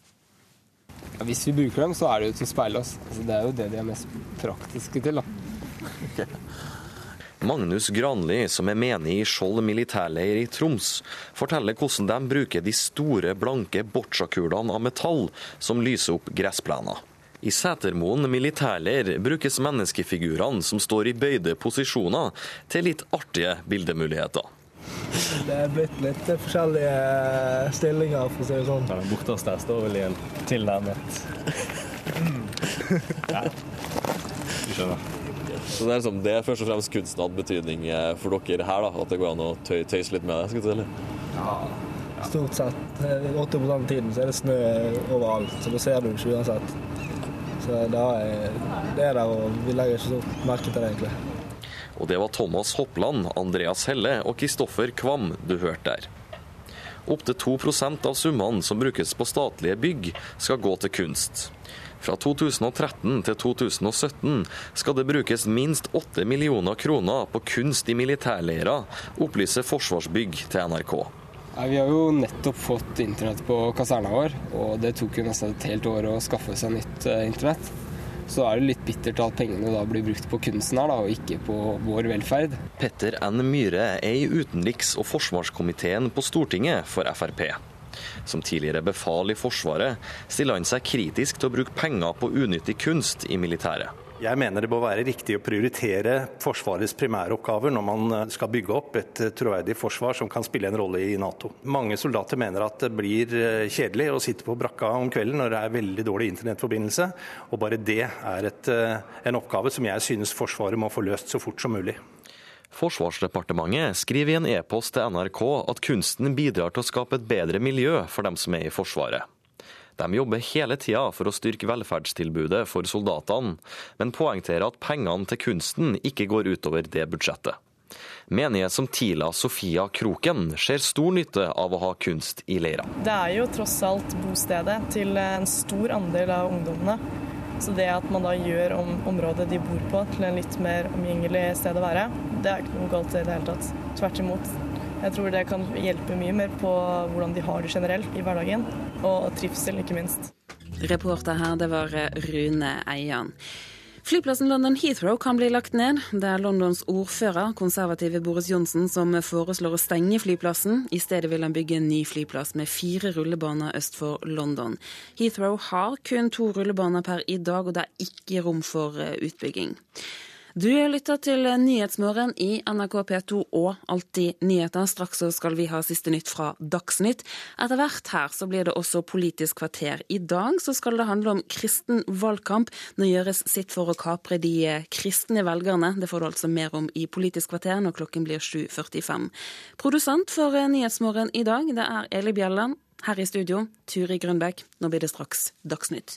Ja, 1.18 1.28
hvis 1.28 1.44
vi 1.50 1.52
bruker 1.60 1.84
dem, 1.84 1.92
så 2.00 2.08
er 2.14 2.24
det 2.24 2.30
jo 2.30 2.38
til 2.38 2.48
å 2.48 2.52
speile 2.54 2.80
oss. 2.80 2.94
Altså, 3.10 3.28
det 3.28 3.36
er 3.36 3.44
jo 3.44 3.52
det 3.60 3.68
de 3.74 3.82
er 3.82 3.88
mest 3.92 4.18
praktiske 4.40 5.04
til. 5.04 5.20
da. 5.20 5.26
Okay. 6.16 6.24
Magnus 7.46 7.88
Granli, 7.88 8.48
som 8.48 8.68
er 8.68 8.74
menig 8.74 9.20
i 9.20 9.26
Skjold 9.28 9.62
militærleir 9.62 10.40
i 10.40 10.46
Troms, 10.50 11.02
forteller 11.36 11.76
hvordan 11.78 12.08
de 12.08 12.30
bruker 12.32 12.64
de 12.64 12.72
store, 12.74 13.36
blanke 13.38 13.84
boccia-kulene 13.86 14.74
av 14.74 14.82
metall 14.82 15.28
som 15.62 15.82
lyser 15.84 16.16
opp 16.18 16.32
gressplener. 16.34 16.98
I 17.46 17.52
Setermoen 17.54 18.26
militærleir 18.32 19.12
brukes 19.22 19.60
menneskefigurene 19.62 20.64
som 20.66 20.80
står 20.82 21.12
i 21.12 21.14
bøyde 21.14 21.54
posisjoner, 21.54 22.32
til 22.72 22.88
litt 22.88 23.04
artige 23.14 23.60
bildemuligheter. 23.70 24.48
Det 25.46 25.54
er 25.54 25.70
blitt 25.70 26.00
litt 26.02 26.26
forskjellige 26.26 26.96
stillinger, 27.78 28.32
for 28.32 28.42
å 28.42 28.48
si 28.48 28.56
det 28.56 28.66
sånn. 28.66 28.88
Ja, 28.90 28.98
den 29.02 29.12
borteste 29.12 29.54
står 29.62 29.86
vel 29.86 30.00
i 30.00 30.02
en 30.08 30.18
tilnærmet 30.50 31.22
ja. 33.34 33.44
Du 33.46 34.74
skjønner. 34.74 35.15
Så 35.76 35.84
det 35.84 35.92
er, 35.92 35.98
liksom, 36.00 36.22
det 36.24 36.32
er 36.32 36.46
først 36.46 36.64
og 36.64 36.70
fremst 36.70 36.92
kunsten 36.94 37.20
hatt 37.20 37.36
betydning 37.36 37.82
eh, 37.92 38.12
for 38.20 38.38
dere 38.48 38.64
her? 38.64 38.86
da, 38.86 38.92
At 39.02 39.12
det 39.12 39.18
går 39.20 39.34
an 39.34 39.44
å 39.44 39.50
tøy, 39.66 39.82
tøyse 39.84 40.16
litt 40.16 40.24
med 40.24 40.40
det? 40.40 40.48
skal 40.54 40.64
du 40.64 40.70
si, 40.72 40.88
Ja, 41.36 41.56
stort 42.24 42.56
sett. 42.56 42.82
80 43.36 43.70
av 43.74 43.86
tiden 43.90 44.12
så 44.16 44.24
er 44.24 44.32
det 44.32 44.36
snø 44.40 44.58
overalt, 45.12 45.52
så 45.60 45.72
da 45.74 45.82
ser 45.82 46.00
du 46.00 46.12
ikke 46.14 46.32
uansett. 46.32 46.76
Så 47.66 47.80
det 47.92 48.02
er, 48.02 48.52
det 48.96 49.04
er 49.10 49.18
der, 49.18 49.24
og 49.26 49.56
vi 49.66 49.74
legger 49.76 49.98
ikke 49.98 50.14
så 50.14 50.46
merke 50.48 50.70
til 50.70 50.80
det, 50.80 50.92
egentlig. 50.94 51.12
Og 51.96 52.08
det 52.08 52.18
var 52.20 52.32
Thomas 52.32 52.74
Hoppland, 52.76 53.28
Andreas 53.36 53.86
Helle 53.88 54.20
og 54.24 54.36
Kristoffer 54.40 54.92
Kvam 54.96 55.34
du 55.48 55.58
hørte 55.60 55.96
der. 55.96 56.08
Opptil 57.06 57.36
2% 57.38 58.06
av 58.08 58.16
summene 58.18 58.64
som 58.66 58.80
brukes 58.80 59.12
på 59.14 59.26
statlige 59.28 59.76
bygg, 59.78 60.08
skal 60.42 60.58
gå 60.58 60.72
til 60.82 60.90
kunst. 60.90 61.50
Fra 62.06 62.14
2013 62.22 63.24
til 63.26 63.34
2017 63.42 64.44
skal 64.78 64.94
det 64.94 65.06
brukes 65.08 65.46
minst 65.50 65.88
8 65.90 66.22
millioner 66.28 66.78
kroner 66.78 67.26
på 67.32 67.40
kunst 67.56 67.88
i 67.90 67.96
militærleirer, 67.98 68.86
opplyser 69.18 69.66
Forsvarsbygg 69.66 70.38
til 70.52 70.70
NRK. 70.70 70.94
Vi 71.56 71.80
har 71.80 71.90
jo 71.90 72.12
nettopp 72.14 72.58
fått 72.60 73.02
internett 73.02 73.42
på 73.48 73.58
kaserna 73.74 74.12
vår, 74.12 74.38
og 74.54 74.78
det 74.82 74.94
tok 75.00 75.18
jo 75.18 75.26
nesten 75.26 75.56
et 75.56 75.68
helt 75.72 75.90
år 75.90 76.10
å 76.12 76.16
skaffe 76.22 76.54
seg 76.54 76.76
nytt 76.76 77.10
eh, 77.10 77.24
internett. 77.26 77.74
Så 78.30 78.44
er 78.46 78.60
det 78.60 78.70
litt 78.70 78.82
bittert 78.86 79.22
at 79.24 79.38
pengene 79.38 79.72
da 79.72 79.82
blir 79.88 80.04
brukt 80.06 80.30
på 80.30 80.38
kunsten 80.46 80.78
her, 80.78 80.92
da, 80.92 81.02
og 81.02 81.10
ikke 81.10 81.40
på 81.46 81.56
vår 81.86 82.10
velferd. 82.12 82.54
Petter 82.78 83.18
N. 83.24 83.42
Myhre 83.50 83.96
er 83.98 84.18
i 84.20 84.28
utenriks- 84.30 84.94
og 85.00 85.08
forsvarskomiteen 85.10 86.12
på 86.14 86.22
Stortinget 86.26 86.86
for 86.90 87.08
Frp. 87.18 87.48
Som 88.24 88.44
tidligere 88.44 88.84
befal 88.86 89.32
i 89.32 89.38
Forsvaret 89.38 90.02
stiller 90.28 90.58
han 90.58 90.68
seg 90.68 90.84
kritisk 90.86 91.40
til 91.40 91.50
å 91.50 91.56
bruke 91.58 91.76
penger 91.76 92.16
på 92.20 92.32
unyttig 92.32 92.78
kunst 92.86 93.28
i 93.30 93.38
militæret. 93.40 94.06
Jeg 94.16 94.38
mener 94.40 94.64
det 94.64 94.70
bør 94.72 94.80
være 94.86 95.02
riktig 95.04 95.34
å 95.36 95.42
prioritere 95.44 96.14
Forsvarets 96.40 96.94
primæroppgaver 96.96 97.74
når 97.74 97.84
man 97.84 98.14
eh, 98.16 98.22
skal 98.32 98.48
bygge 98.54 98.72
opp 98.72 98.96
et 98.96 99.20
eh, 99.20 99.32
troverdig 99.36 99.76
forsvar 99.76 100.16
som 100.16 100.30
kan 100.32 100.46
spille 100.46 100.70
en 100.70 100.78
rolle 100.80 101.02
i 101.04 101.18
Nato. 101.20 101.50
Mange 101.68 101.98
soldater 102.00 102.40
mener 102.40 102.64
at 102.64 102.80
det 102.86 102.92
blir 102.96 103.36
eh, 103.36 103.66
kjedelig 103.68 104.08
å 104.14 104.22
sitte 104.24 104.48
på 104.48 104.56
brakka 104.56 104.94
om 104.96 105.12
kvelden 105.12 105.36
når 105.42 105.52
det 105.52 105.60
er 105.60 105.76
veldig 105.76 106.08
dårlig 106.08 106.32
internettforbindelse, 106.32 107.10
og 107.52 107.60
bare 107.60 107.76
det 107.76 108.02
er 108.08 108.48
et, 108.48 108.72
en 109.28 109.36
oppgave 109.42 109.74
som 109.74 109.84
jeg 109.92 110.08
synes 110.08 110.32
Forsvaret 110.36 110.80
må 110.80 110.88
få 110.92 111.04
løst 111.04 111.36
så 111.36 111.42
fort 111.42 111.60
som 111.60 111.76
mulig. 111.76 111.98
Forsvarsdepartementet 112.76 113.96
skriver 113.96 114.34
i 114.34 114.36
en 114.36 114.48
e-post 114.50 114.94
til 114.96 115.08
NRK 115.14 115.42
at 115.72 115.80
kunsten 115.84 116.34
bidrar 116.36 116.74
til 116.74 116.84
å 116.84 116.88
skape 116.90 117.16
et 117.16 117.28
bedre 117.28 117.60
miljø 117.62 118.02
for 118.12 118.28
dem 118.28 118.36
som 118.36 118.56
er 118.58 118.68
i 118.68 118.74
Forsvaret. 118.74 119.24
De 119.96 120.08
jobber 120.12 120.42
hele 120.52 120.76
tida 120.76 121.06
for 121.16 121.28
å 121.28 121.32
styrke 121.32 121.68
velferdstilbudet 121.70 122.66
for 122.68 122.84
soldatene, 122.84 123.54
men 123.96 124.12
poengterer 124.12 124.66
at 124.66 124.76
pengene 124.84 125.24
til 125.30 125.40
kunsten 125.40 125.96
ikke 126.04 126.28
går 126.28 126.52
utover 126.52 126.84
det 126.84 127.06
budsjettet. 127.08 127.56
Menige 128.28 128.68
som 128.74 128.88
Tila 128.90 129.30
Sofia 129.32 129.86
Kroken 129.88 130.50
ser 130.58 130.82
stor 130.82 131.14
nytte 131.14 131.46
av 131.48 131.72
å 131.72 131.78
ha 131.80 131.92
kunst 131.94 132.42
i 132.50 132.58
leira. 132.60 132.84
Det 133.06 133.14
er 133.14 133.36
jo 133.38 133.46
tross 133.54 133.78
alt 133.86 134.16
bostedet 134.24 134.80
til 134.92 135.16
en 135.22 135.46
stor 135.48 135.94
andel 135.94 136.34
av 136.34 136.50
ungdommene. 136.50 136.98
Så 137.60 137.72
det 137.76 137.86
at 137.88 138.04
man 138.12 138.26
da 138.26 138.34
gjør 138.36 138.74
om 138.76 138.90
området 139.08 139.48
de 139.50 139.58
bor 139.62 139.84
på 139.92 140.02
til 140.14 140.26
en 140.28 140.36
litt 140.36 140.58
mer 140.62 140.90
omgjengelig 140.92 141.44
sted 141.60 141.78
å 141.78 141.84
være, 141.84 142.08
det 142.44 142.52
er 142.52 142.64
ikke 142.64 142.76
noe 142.76 142.90
galt 142.92 143.14
i 143.14 143.22
det 143.22 143.32
hele 143.32 143.48
tatt. 143.48 143.70
Tvert 143.96 144.20
imot. 144.22 144.50
Jeg 145.02 145.14
tror 145.16 145.32
det 145.32 145.44
kan 145.48 145.64
hjelpe 145.76 146.18
mye 146.18 146.34
mer 146.36 146.52
på 146.60 146.72
hvordan 147.12 147.36
de 147.36 147.44
har 147.44 147.64
det 147.64 147.72
generelt 147.72 148.16
i 148.16 148.24
hverdagen, 148.24 148.66
og 149.04 149.30
trivsel, 149.40 149.80
ikke 149.82 149.96
minst. 149.96 150.32
Reporter 150.90 151.38
her, 151.40 151.56
det 151.56 151.70
var 151.72 151.92
Rune 152.26 152.76
Eian. 152.92 153.32
Flyplassen 154.06 154.48
London 154.48 154.76
Heathrow 154.76 155.16
kan 155.16 155.36
bli 155.36 155.48
lagt 155.50 155.72
ned. 155.74 155.98
Det 156.14 156.28
er 156.30 156.38
Londons 156.38 156.84
ordfører, 156.86 157.50
konservative 157.58 158.20
Boris 158.22 158.46
Johnsen, 158.46 158.84
som 158.86 159.10
foreslår 159.18 159.74
å 159.74 159.80
stenge 159.82 160.20
flyplassen. 160.22 160.84
I 160.94 161.00
stedet 161.02 161.26
vil 161.32 161.42
han 161.42 161.56
bygge 161.56 161.80
en 161.80 161.88
ny 161.90 162.04
flyplass 162.06 162.54
med 162.54 162.70
fire 162.70 163.10
rullebaner 163.16 163.74
øst 163.74 163.98
for 163.98 164.22
London. 164.22 164.76
Heathrow 165.18 165.58
har 165.72 165.98
kun 166.06 166.30
to 166.30 166.52
rullebaner 166.54 167.02
per 167.02 167.26
i 167.26 167.40
dag, 167.42 167.66
og 167.66 167.74
det 167.74 167.82
er 167.82 168.06
ikke 168.06 168.46
rom 168.46 168.62
for 168.62 168.94
eh, 169.02 169.18
utbygging. 169.26 169.74
Du 170.56 170.70
lytter 170.88 171.18
til 171.20 171.44
Nyhetsmorgen 171.60 172.30
i 172.40 172.62
NRK 172.64 172.94
P2 173.10 173.42
og 173.58 173.74
Alltid 173.92 174.40
nyheter. 174.40 174.86
Straks 174.88 175.20
skal 175.36 175.52
vi 175.58 175.66
ha 175.68 175.82
siste 175.84 176.08
nytt 176.08 176.32
fra 176.32 176.54
Dagsnytt. 176.56 177.26
Etter 177.60 177.76
hvert 177.76 178.08
her 178.08 178.32
så 178.32 178.48
blir 178.48 178.64
det 178.64 178.72
også 178.72 179.02
Politisk 179.04 179.58
kvarter. 179.60 180.00
I 180.08 180.16
dag 180.16 180.56
så 180.64 180.72
skal 180.72 180.96
det 180.96 181.10
handle 181.10 181.34
om 181.34 181.44
kristen 181.52 182.00
valgkamp. 182.08 182.72
Nå 182.96 183.04
gjøres 183.04 183.44
sitt 183.44 183.68
for 183.76 183.92
å 183.92 183.98
kapre 184.00 184.40
de 184.40 184.80
kristne 184.88 185.44
velgerne. 185.44 185.92
Det 186.00 186.08
får 186.08 186.24
du 186.24 186.28
altså 186.30 186.48
mer 186.48 186.72
om 186.72 186.88
i 186.96 187.04
Politisk 187.04 187.52
kvarter 187.52 187.84
når 187.84 187.98
klokken 188.00 188.24
blir 188.24 188.40
7.45. 188.40 189.28
Produsent 189.76 190.32
for 190.32 190.56
Nyhetsmorgen 190.56 191.36
i 191.36 191.44
dag, 191.44 191.68
det 191.68 191.84
er 191.84 192.08
Eli 192.16 192.32
Bjelland. 192.32 192.80
Her 193.04 193.20
i 193.20 193.28
studio, 193.28 193.66
Turi 193.84 194.16
Grønbekk. 194.16 194.64
Nå 194.80 194.88
blir 194.88 195.04
det 195.04 195.12
straks 195.12 195.50
Dagsnytt. 195.68 196.16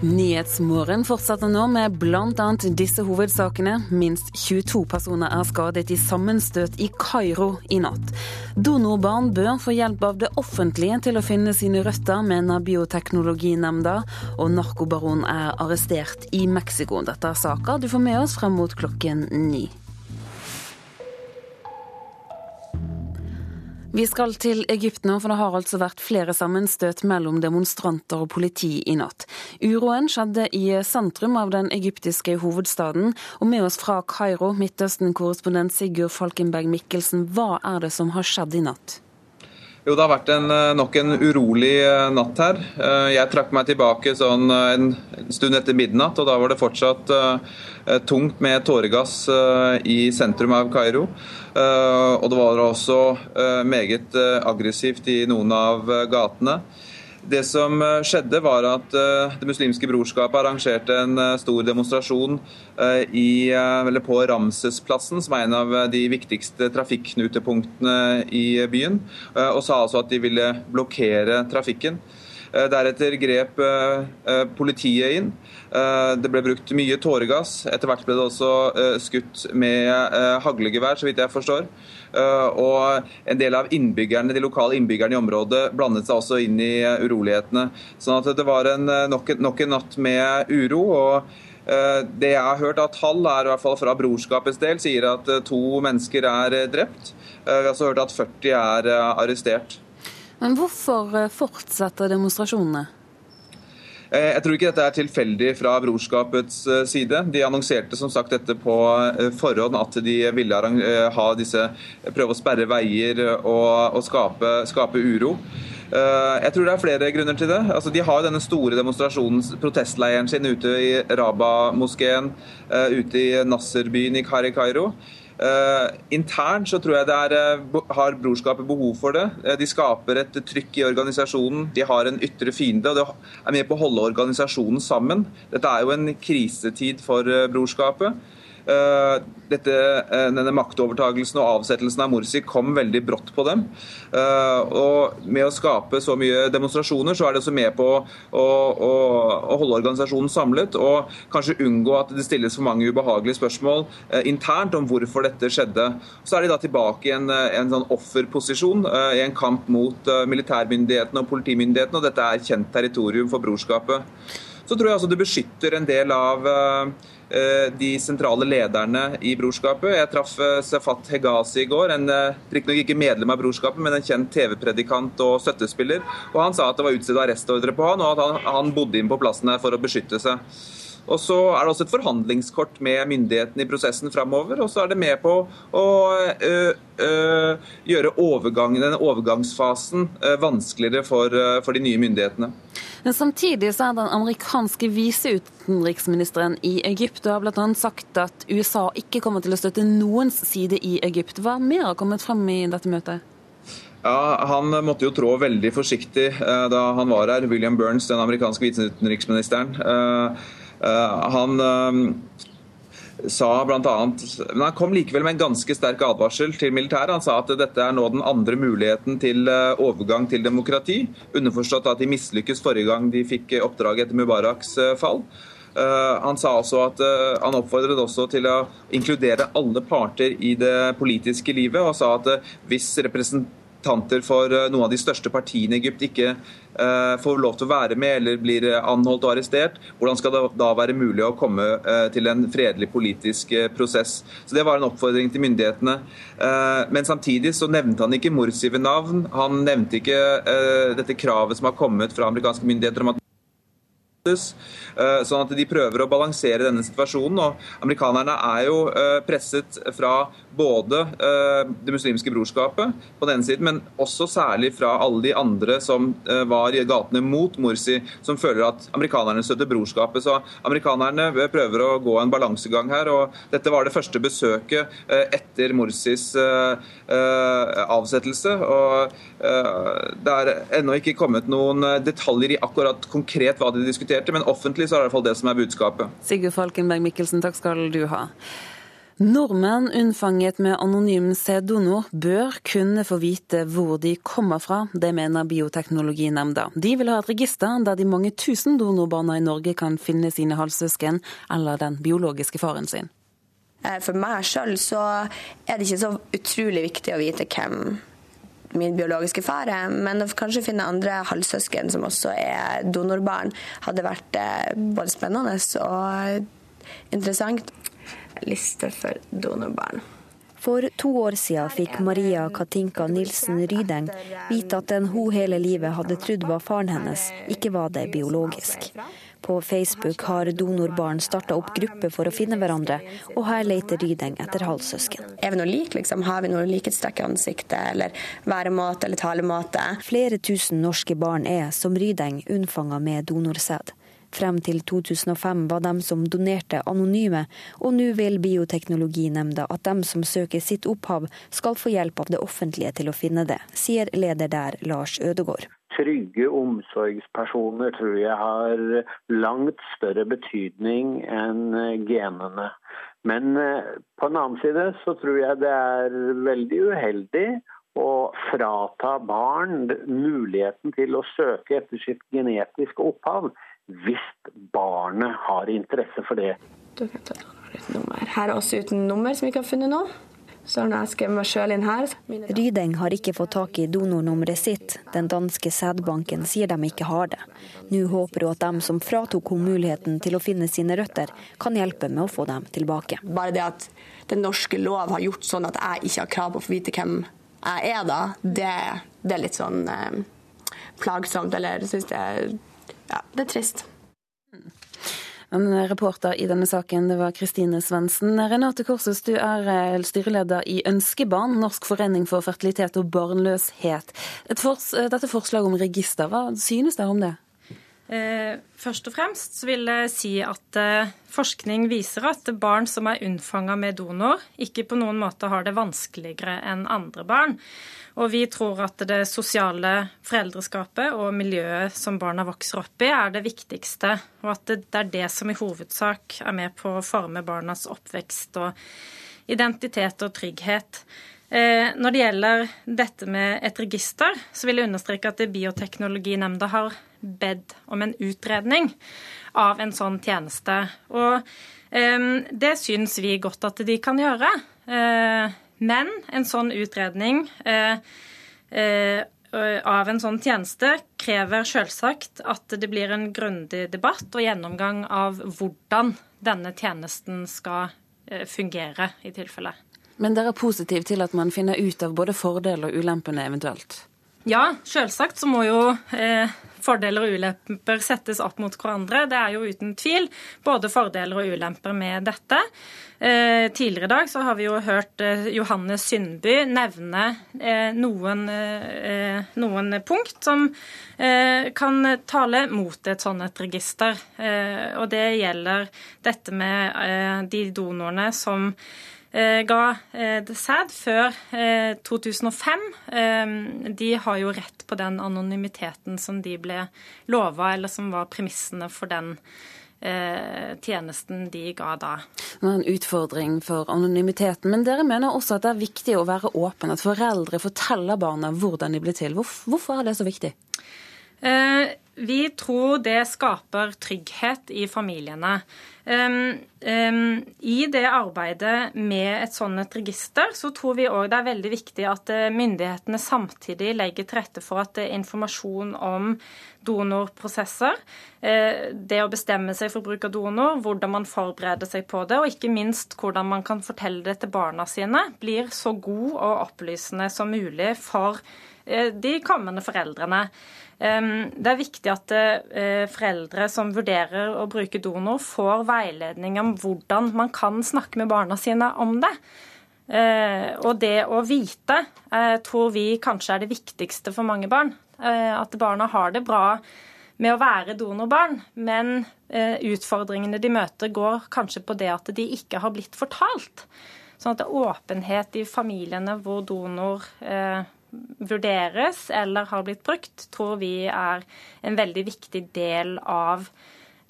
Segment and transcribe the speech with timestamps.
[0.00, 2.44] Nyhetsmorgen fortsetter nå med bl.a.
[2.72, 3.74] disse hovedsakene.
[3.92, 8.14] Minst 22 personer er skadet i sammenstøt i Kairo i natt.
[8.56, 13.98] Donorbarn bør få hjelp av det offentlige til å finne sine røtter, mener Bioteknologinemnda.
[14.40, 17.04] Og narkobaron er arrestert i Mexico.
[17.04, 19.66] Dette er saker du får med oss frem mot klokken ni.
[23.92, 28.30] Vi skal til Egypt nå, for det har altså vært flere sammenstøt mellom demonstranter og
[28.30, 29.26] politi i natt.
[29.58, 33.16] Uroen skjedde i sentrum av den egyptiske hovedstaden.
[33.42, 38.54] Og med oss fra Kairo, Midtøsten-korrespondent Sigurd Falkenberg Mikkelsen, hva er det som har skjedd
[38.60, 39.00] i natt?
[39.80, 42.58] Jo, Det har vært en, eh, nok en urolig eh, natt her.
[42.76, 44.90] Eh, jeg trakk meg tilbake sånn en
[45.32, 47.08] stund etter midnatt, og da var det fortsatt
[48.06, 49.14] tungt med tåregass
[49.88, 51.06] i sentrum av Kairo.
[51.56, 52.98] Og det var også
[53.64, 54.14] meget
[54.44, 56.60] aggressivt i noen av gatene.
[57.20, 62.38] Det som eh, skjedde, var at eh, Det muslimske brorskapet arrangerte en eh, stor demonstrasjon
[63.12, 63.52] i,
[64.06, 68.96] på Ramsesplassen, som er en av de viktigste trafikknutepunktene i byen,
[69.36, 71.98] og sa altså at de ville blokkere trafikken.
[72.50, 73.60] Deretter grep
[74.58, 75.28] politiet inn.
[75.70, 77.52] Det ble brukt mye tåregass.
[77.70, 78.50] Etter hvert ble det også
[79.02, 79.90] skutt med
[80.42, 81.68] haglegevær, så vidt jeg forstår.
[82.10, 86.58] Eh, og en del av innbyggerne, de lokale innbyggerne i området blandet seg også inn
[86.62, 87.68] i eh, urolighetene.
[88.02, 90.84] Sånn at det var en, eh, nok, nok en natt med uro.
[90.90, 91.38] og
[91.70, 95.28] det jeg har hørt av tall, er i hvert fall fra brorskapets del, sier at
[95.46, 97.12] to mennesker er drept.
[97.44, 99.76] Vi har også hørt at 40 er arrestert.
[100.40, 102.86] Men hvorfor fortsetter demonstrasjonene?
[104.10, 107.22] Eh, jeg tror ikke dette er tilfeldig fra brorskapets eh, side.
[107.30, 108.76] De annonserte som sagt dette på
[109.06, 110.62] eh, forhånd, at de ville
[111.14, 111.66] ha disse,
[112.10, 115.36] prøve å sperre veier og, og skape, skape, uro.
[115.90, 117.64] Jeg tror det er flere grunner til det.
[117.74, 122.28] Altså, de har denne store demonstrasjonen, protestleiren sin ute i Raba-moskeen,
[122.94, 124.92] ute i Nasser-byen i Kairo.
[125.40, 129.24] Uh, internt så tror jeg det er, uh, har brorskapet behov for det.
[129.40, 131.70] Uh, de skaper et trykk i organisasjonen.
[131.72, 133.06] De har en ytre fiende, og det
[133.48, 135.24] er med på å holde organisasjonen sammen.
[135.52, 138.20] Dette er jo en krisetid for brorskapet.
[138.66, 139.72] Eh, dette,
[140.10, 143.64] eh, denne maktovertagelsen og avsettelsen av Morsi kom veldig brått på dem.
[144.12, 148.04] Eh, og Med å skape så mye demonstrasjoner, så er det også med på å,
[148.34, 148.92] å,
[149.52, 153.86] å holde organisasjonen samlet, og kanskje unngå at det stilles for mange ubehagelige spørsmål
[154.26, 155.86] internt om hvorfor dette skjedde.
[156.24, 161.22] Så er de da tilbake i en, en sånn offerposisjon i en kamp mot militærmyndighetene
[161.22, 164.02] og politimyndighetene, og dette er kjent territorium for brorskapet.
[164.66, 166.46] så tror jeg altså det beskytter en del av
[167.78, 169.92] de sentrale lederne i brorskapet.
[169.94, 170.32] Jeg traff
[170.66, 172.10] Safat Hegazi i går, en
[172.50, 176.02] riktignok ikke medlem av brorskapet, men en kjent TV-predikant og støttespiller.
[176.32, 178.98] og Han sa at det var utstedt arrestordre på han, og at han, han bodde
[178.98, 180.42] inn på plassen her for å beskytte seg.
[181.10, 184.60] Og så er det også et forhandlingskort med myndighetene i prosessen framover.
[184.62, 185.32] Og så er det med på
[185.74, 185.86] å
[186.30, 186.52] ø,
[187.02, 187.10] ø,
[187.88, 191.34] gjøre overgangen, denne overgangsfasen ø, vanskeligere for,
[191.64, 192.52] for, de nye myndighetene.
[193.02, 197.66] Men Samtidig så er den amerikanske viseutenriksministeren i Egypt og har bl.a.
[197.78, 201.40] sagt at USA ikke kommer til å støtte noens side i Egypt.
[201.42, 203.26] Hva mer har kommet frem i dette møtet?
[204.04, 208.64] Ja, Han måtte jo trå veldig forsiktig da han var her, William Burns, den amerikanske
[208.64, 209.74] viseutenriksministeren.
[210.80, 212.14] Eh, han eh,
[213.28, 214.22] sa blant annet,
[214.54, 217.12] men Han kom likevel med en ganske sterk advarsel til militæret.
[217.12, 221.02] Han sa at dette er nå den andre muligheten til eh, overgang til demokrati.
[221.36, 225.24] Underforstått at de mislykkes forrige gang de fikk oppdraget etter Mubaraks fall.
[225.70, 227.00] Han sa også at
[227.44, 228.56] han oppfordret også til å
[228.90, 232.26] inkludere alle parter i det politiske livet, og sa at
[232.66, 233.59] hvis representanter
[234.26, 236.34] for noen av de største partiene i Egypt ikke
[236.80, 240.32] Eh, får lov til å være med eller blir eh, anholdt og arrestert, hvordan skal
[240.32, 244.20] det da være mulig å komme eh, til en fredelig politisk prosess?
[244.46, 245.96] Så Det var en oppfordring til myndighetene.
[246.94, 249.24] Men samtidig så nevnte han ikke Morsi ved navn.
[249.34, 250.18] Han nevnte ikke
[250.96, 253.18] dette kravet som har kommet fra amerikanske myndigheter om at
[255.26, 257.38] Sånn at de prøver å balansere denne situasjonen.
[257.40, 258.78] og Amerikanerne er jo
[259.26, 261.06] presset fra både
[261.84, 266.10] Det muslimske brorskapet på den ene siden, men også særlig fra alle de andre som
[266.50, 270.24] var i gatene mot Morsi, som føler at amerikanerne støtter brorskapet.
[270.24, 273.08] Så amerikanerne prøver å gå en balansegang her.
[273.08, 276.34] og Dette var det første besøket etter Morsis
[277.86, 278.56] avsettelse.
[278.60, 284.46] og Det er ennå ikke kommet noen detaljer i akkurat konkret hva de diskuterte, men
[284.50, 286.20] offentlig så er det i hvert fall det som er budskapet.
[286.26, 288.26] Sigurd Falkenberg Mikkelsen, takk skal du ha.
[289.20, 294.78] Nordmenn unnfanget med anonym sæddonor bør kunne få vite hvor de kommer fra.
[294.96, 296.70] Det mener Bioteknologinemnda.
[296.72, 300.56] De vil ha et register der de mange tusen donorbarna i Norge kan finne sine
[300.56, 301.18] halvsøsken
[301.52, 303.10] eller den biologiske faren sin.
[304.00, 305.02] For meg sjøl så
[305.68, 307.98] er det ikke så utrolig viktig å vite hvem
[308.80, 313.52] min biologiske far er, men å kanskje finne andre halvsøsken som også er donorbarn,
[313.84, 316.48] hadde vært eh, både spennende og
[317.12, 317.68] interessant
[318.46, 320.00] liste for donorbarn.
[320.60, 324.10] For to år siden fikk Maria Katinka Nilsen Rydeng
[324.50, 328.90] vite at den hun hele livet hadde trodd var faren hennes, ikke var det biologisk.
[329.40, 332.98] På Facebook har donorbarn starta opp grupper for å finne hverandre,
[333.32, 335.32] og her leter Rydeng etter halvsøsken.
[335.40, 336.26] Er vi noe like, liksom?
[336.28, 338.12] Har vi noe likhetstrekk i ansiktet, eller
[338.44, 339.86] væremåte eller talemåte?
[340.04, 343.94] Flere tusen norske barn er, som Rydeng, unnfanga med donorsæd.
[344.30, 347.46] Frem til 2005 var de som donerte anonyme,
[347.80, 352.40] og nå vil Bioteknologinemnda at de som søker sitt opphav, skal få hjelp av det
[352.42, 355.66] offentlige til å finne det, sier leder der Lars Ødegård.
[355.96, 358.84] Trygge omsorgspersoner tror jeg har
[359.32, 361.74] langt større betydning enn
[362.08, 362.70] genene.
[363.26, 366.14] Men eh, på en annen side så tror jeg det er
[366.46, 367.48] veldig uheldig
[367.98, 373.50] å frata barn muligheten til å søke etter sitt genetiske opphav
[373.86, 374.26] hvis
[374.72, 376.56] barnet har interesse for det.
[378.34, 380.04] Her er også uten nummer, som vi ikke har funnet nå.
[380.64, 382.12] Så har jeg skrevet meg selv inn her.
[382.54, 384.98] Rydeng har ikke fått tak i donornummeret sitt.
[385.14, 387.40] Den danske sædbanken sier de ikke har det.
[387.90, 391.78] Nå håper hun at de som fratok henne muligheten til å finne sine røtter, kan
[391.78, 393.18] hjelpe med å få dem tilbake.
[393.24, 393.88] Bare det at
[394.30, 396.94] den norske lov har gjort sånn at jeg ikke har krav på å få vite
[396.94, 397.22] hvem
[397.60, 398.74] jeg er da, det,
[399.24, 400.20] det er litt sånn eh,
[401.02, 401.56] plagsomt.
[401.56, 402.52] Eller jeg syns det er
[403.10, 403.84] ja, det er trist.
[405.50, 408.38] En reporter i denne saken det var Kristine Svendsen.
[408.38, 414.14] Renate Korsus, du er eh, styreleder i Ønskebarn, Norsk forening for fertilitet og barnløshet.
[414.60, 417.34] Fors dette forslaget om register, hva synes dere om det?
[418.10, 423.22] Eh, først og fremst vil jeg si at eh, forskning viser at barn som er
[423.22, 427.54] unnfanga med donor, ikke på noen måte har det vanskeligere enn andre barn.
[428.18, 429.94] Og vi tror at det sosiale
[430.26, 435.14] foreldreskapet og miljøet som barna vokser opp i, er det viktigste, og at det er
[435.14, 438.84] det som i hovedsak er med på å forme barnas oppvekst og
[439.54, 441.04] identitet og trygghet.
[441.50, 446.94] Eh, når det gjelder dette med et register, så vil jeg understreke at Bioteknologinemnda har
[447.20, 448.92] bedt om en utredning
[449.58, 450.76] av en sånn tjeneste.
[451.10, 451.42] Og
[451.90, 454.52] eh, det syns vi godt at de kan gjøre.
[454.86, 457.98] Eh, men en sånn utredning eh,
[459.50, 465.40] av en sånn tjeneste krever selvsagt at det blir en grundig debatt og gjennomgang av
[465.42, 467.90] hvordan denne tjenesten skal
[468.46, 469.72] fungere, i tilfelle.
[470.20, 474.02] Men dere er positive til at man finner ut av både fordeler og ulempene eventuelt?
[474.48, 475.80] Ja, selvsagt så må jo
[476.16, 476.48] eh,
[476.80, 479.26] fordeler og ulemper settes opp mot hverandre.
[479.28, 480.30] Det er jo uten tvil
[480.64, 482.60] både fordeler og ulemper med dette.
[483.20, 487.26] Eh, tidligere i dag så har vi jo hørt eh, Johannes Syndby nevne
[487.60, 490.70] eh, noen, eh, noen, punkt som
[491.18, 494.16] eh, kan tale mot et sånt et register.
[494.40, 495.88] Eh, og det gjelder
[496.24, 498.70] dette med de donorene som
[499.30, 501.34] ga eh, sæd før
[502.02, 502.86] 2005.
[503.12, 503.52] Eh,
[503.94, 506.86] de har jo rett på den anonymiteten som de ble
[507.30, 509.36] lova, eller som var premissene for den
[510.00, 512.14] tjenesten de ga da.
[512.32, 516.22] Det er en utfordring for anonymiteten, men dere mener også at det er viktig å
[516.24, 519.36] være åpen, at foreldre forteller barna hvordan de blir til.
[519.36, 520.54] Hvorfor er det så viktig?
[522.20, 525.60] Vi tror det skaper trygghet i familiene.
[527.60, 532.04] I det arbeidet med et sånt register, så tror vi òg det er veldig viktig
[532.10, 536.34] at eh, myndighetene samtidig legger til rette for at er informasjon om
[536.84, 537.96] donorprosesser,
[538.40, 542.48] det å bestemme seg for bruk av donor, hvordan man forbereder seg på det, og
[542.48, 547.28] ikke minst hvordan man kan fortelle det til barna sine, blir så god og opplysende
[547.32, 548.40] som mulig for
[548.88, 550.46] de kommende foreldrene.
[551.00, 557.30] Det er viktig at eh, foreldre som vurderer å bruke donor, får veiledning om hvordan
[557.38, 559.30] man kan snakke med barna sine om det.
[560.12, 564.92] Eh, og det å vite eh, tror vi kanskje er det viktigste for mange barn.
[565.20, 566.78] At barna har det bra
[567.40, 572.80] med å være donorbarn, men utfordringene de møter, går kanskje på det at de ikke
[572.80, 573.84] har blitt fortalt.
[574.40, 577.26] Sånn at det er åpenhet i familiene hvor donor
[578.38, 581.44] vurderes eller har blitt brukt, tror vi er
[581.86, 583.68] en veldig viktig del av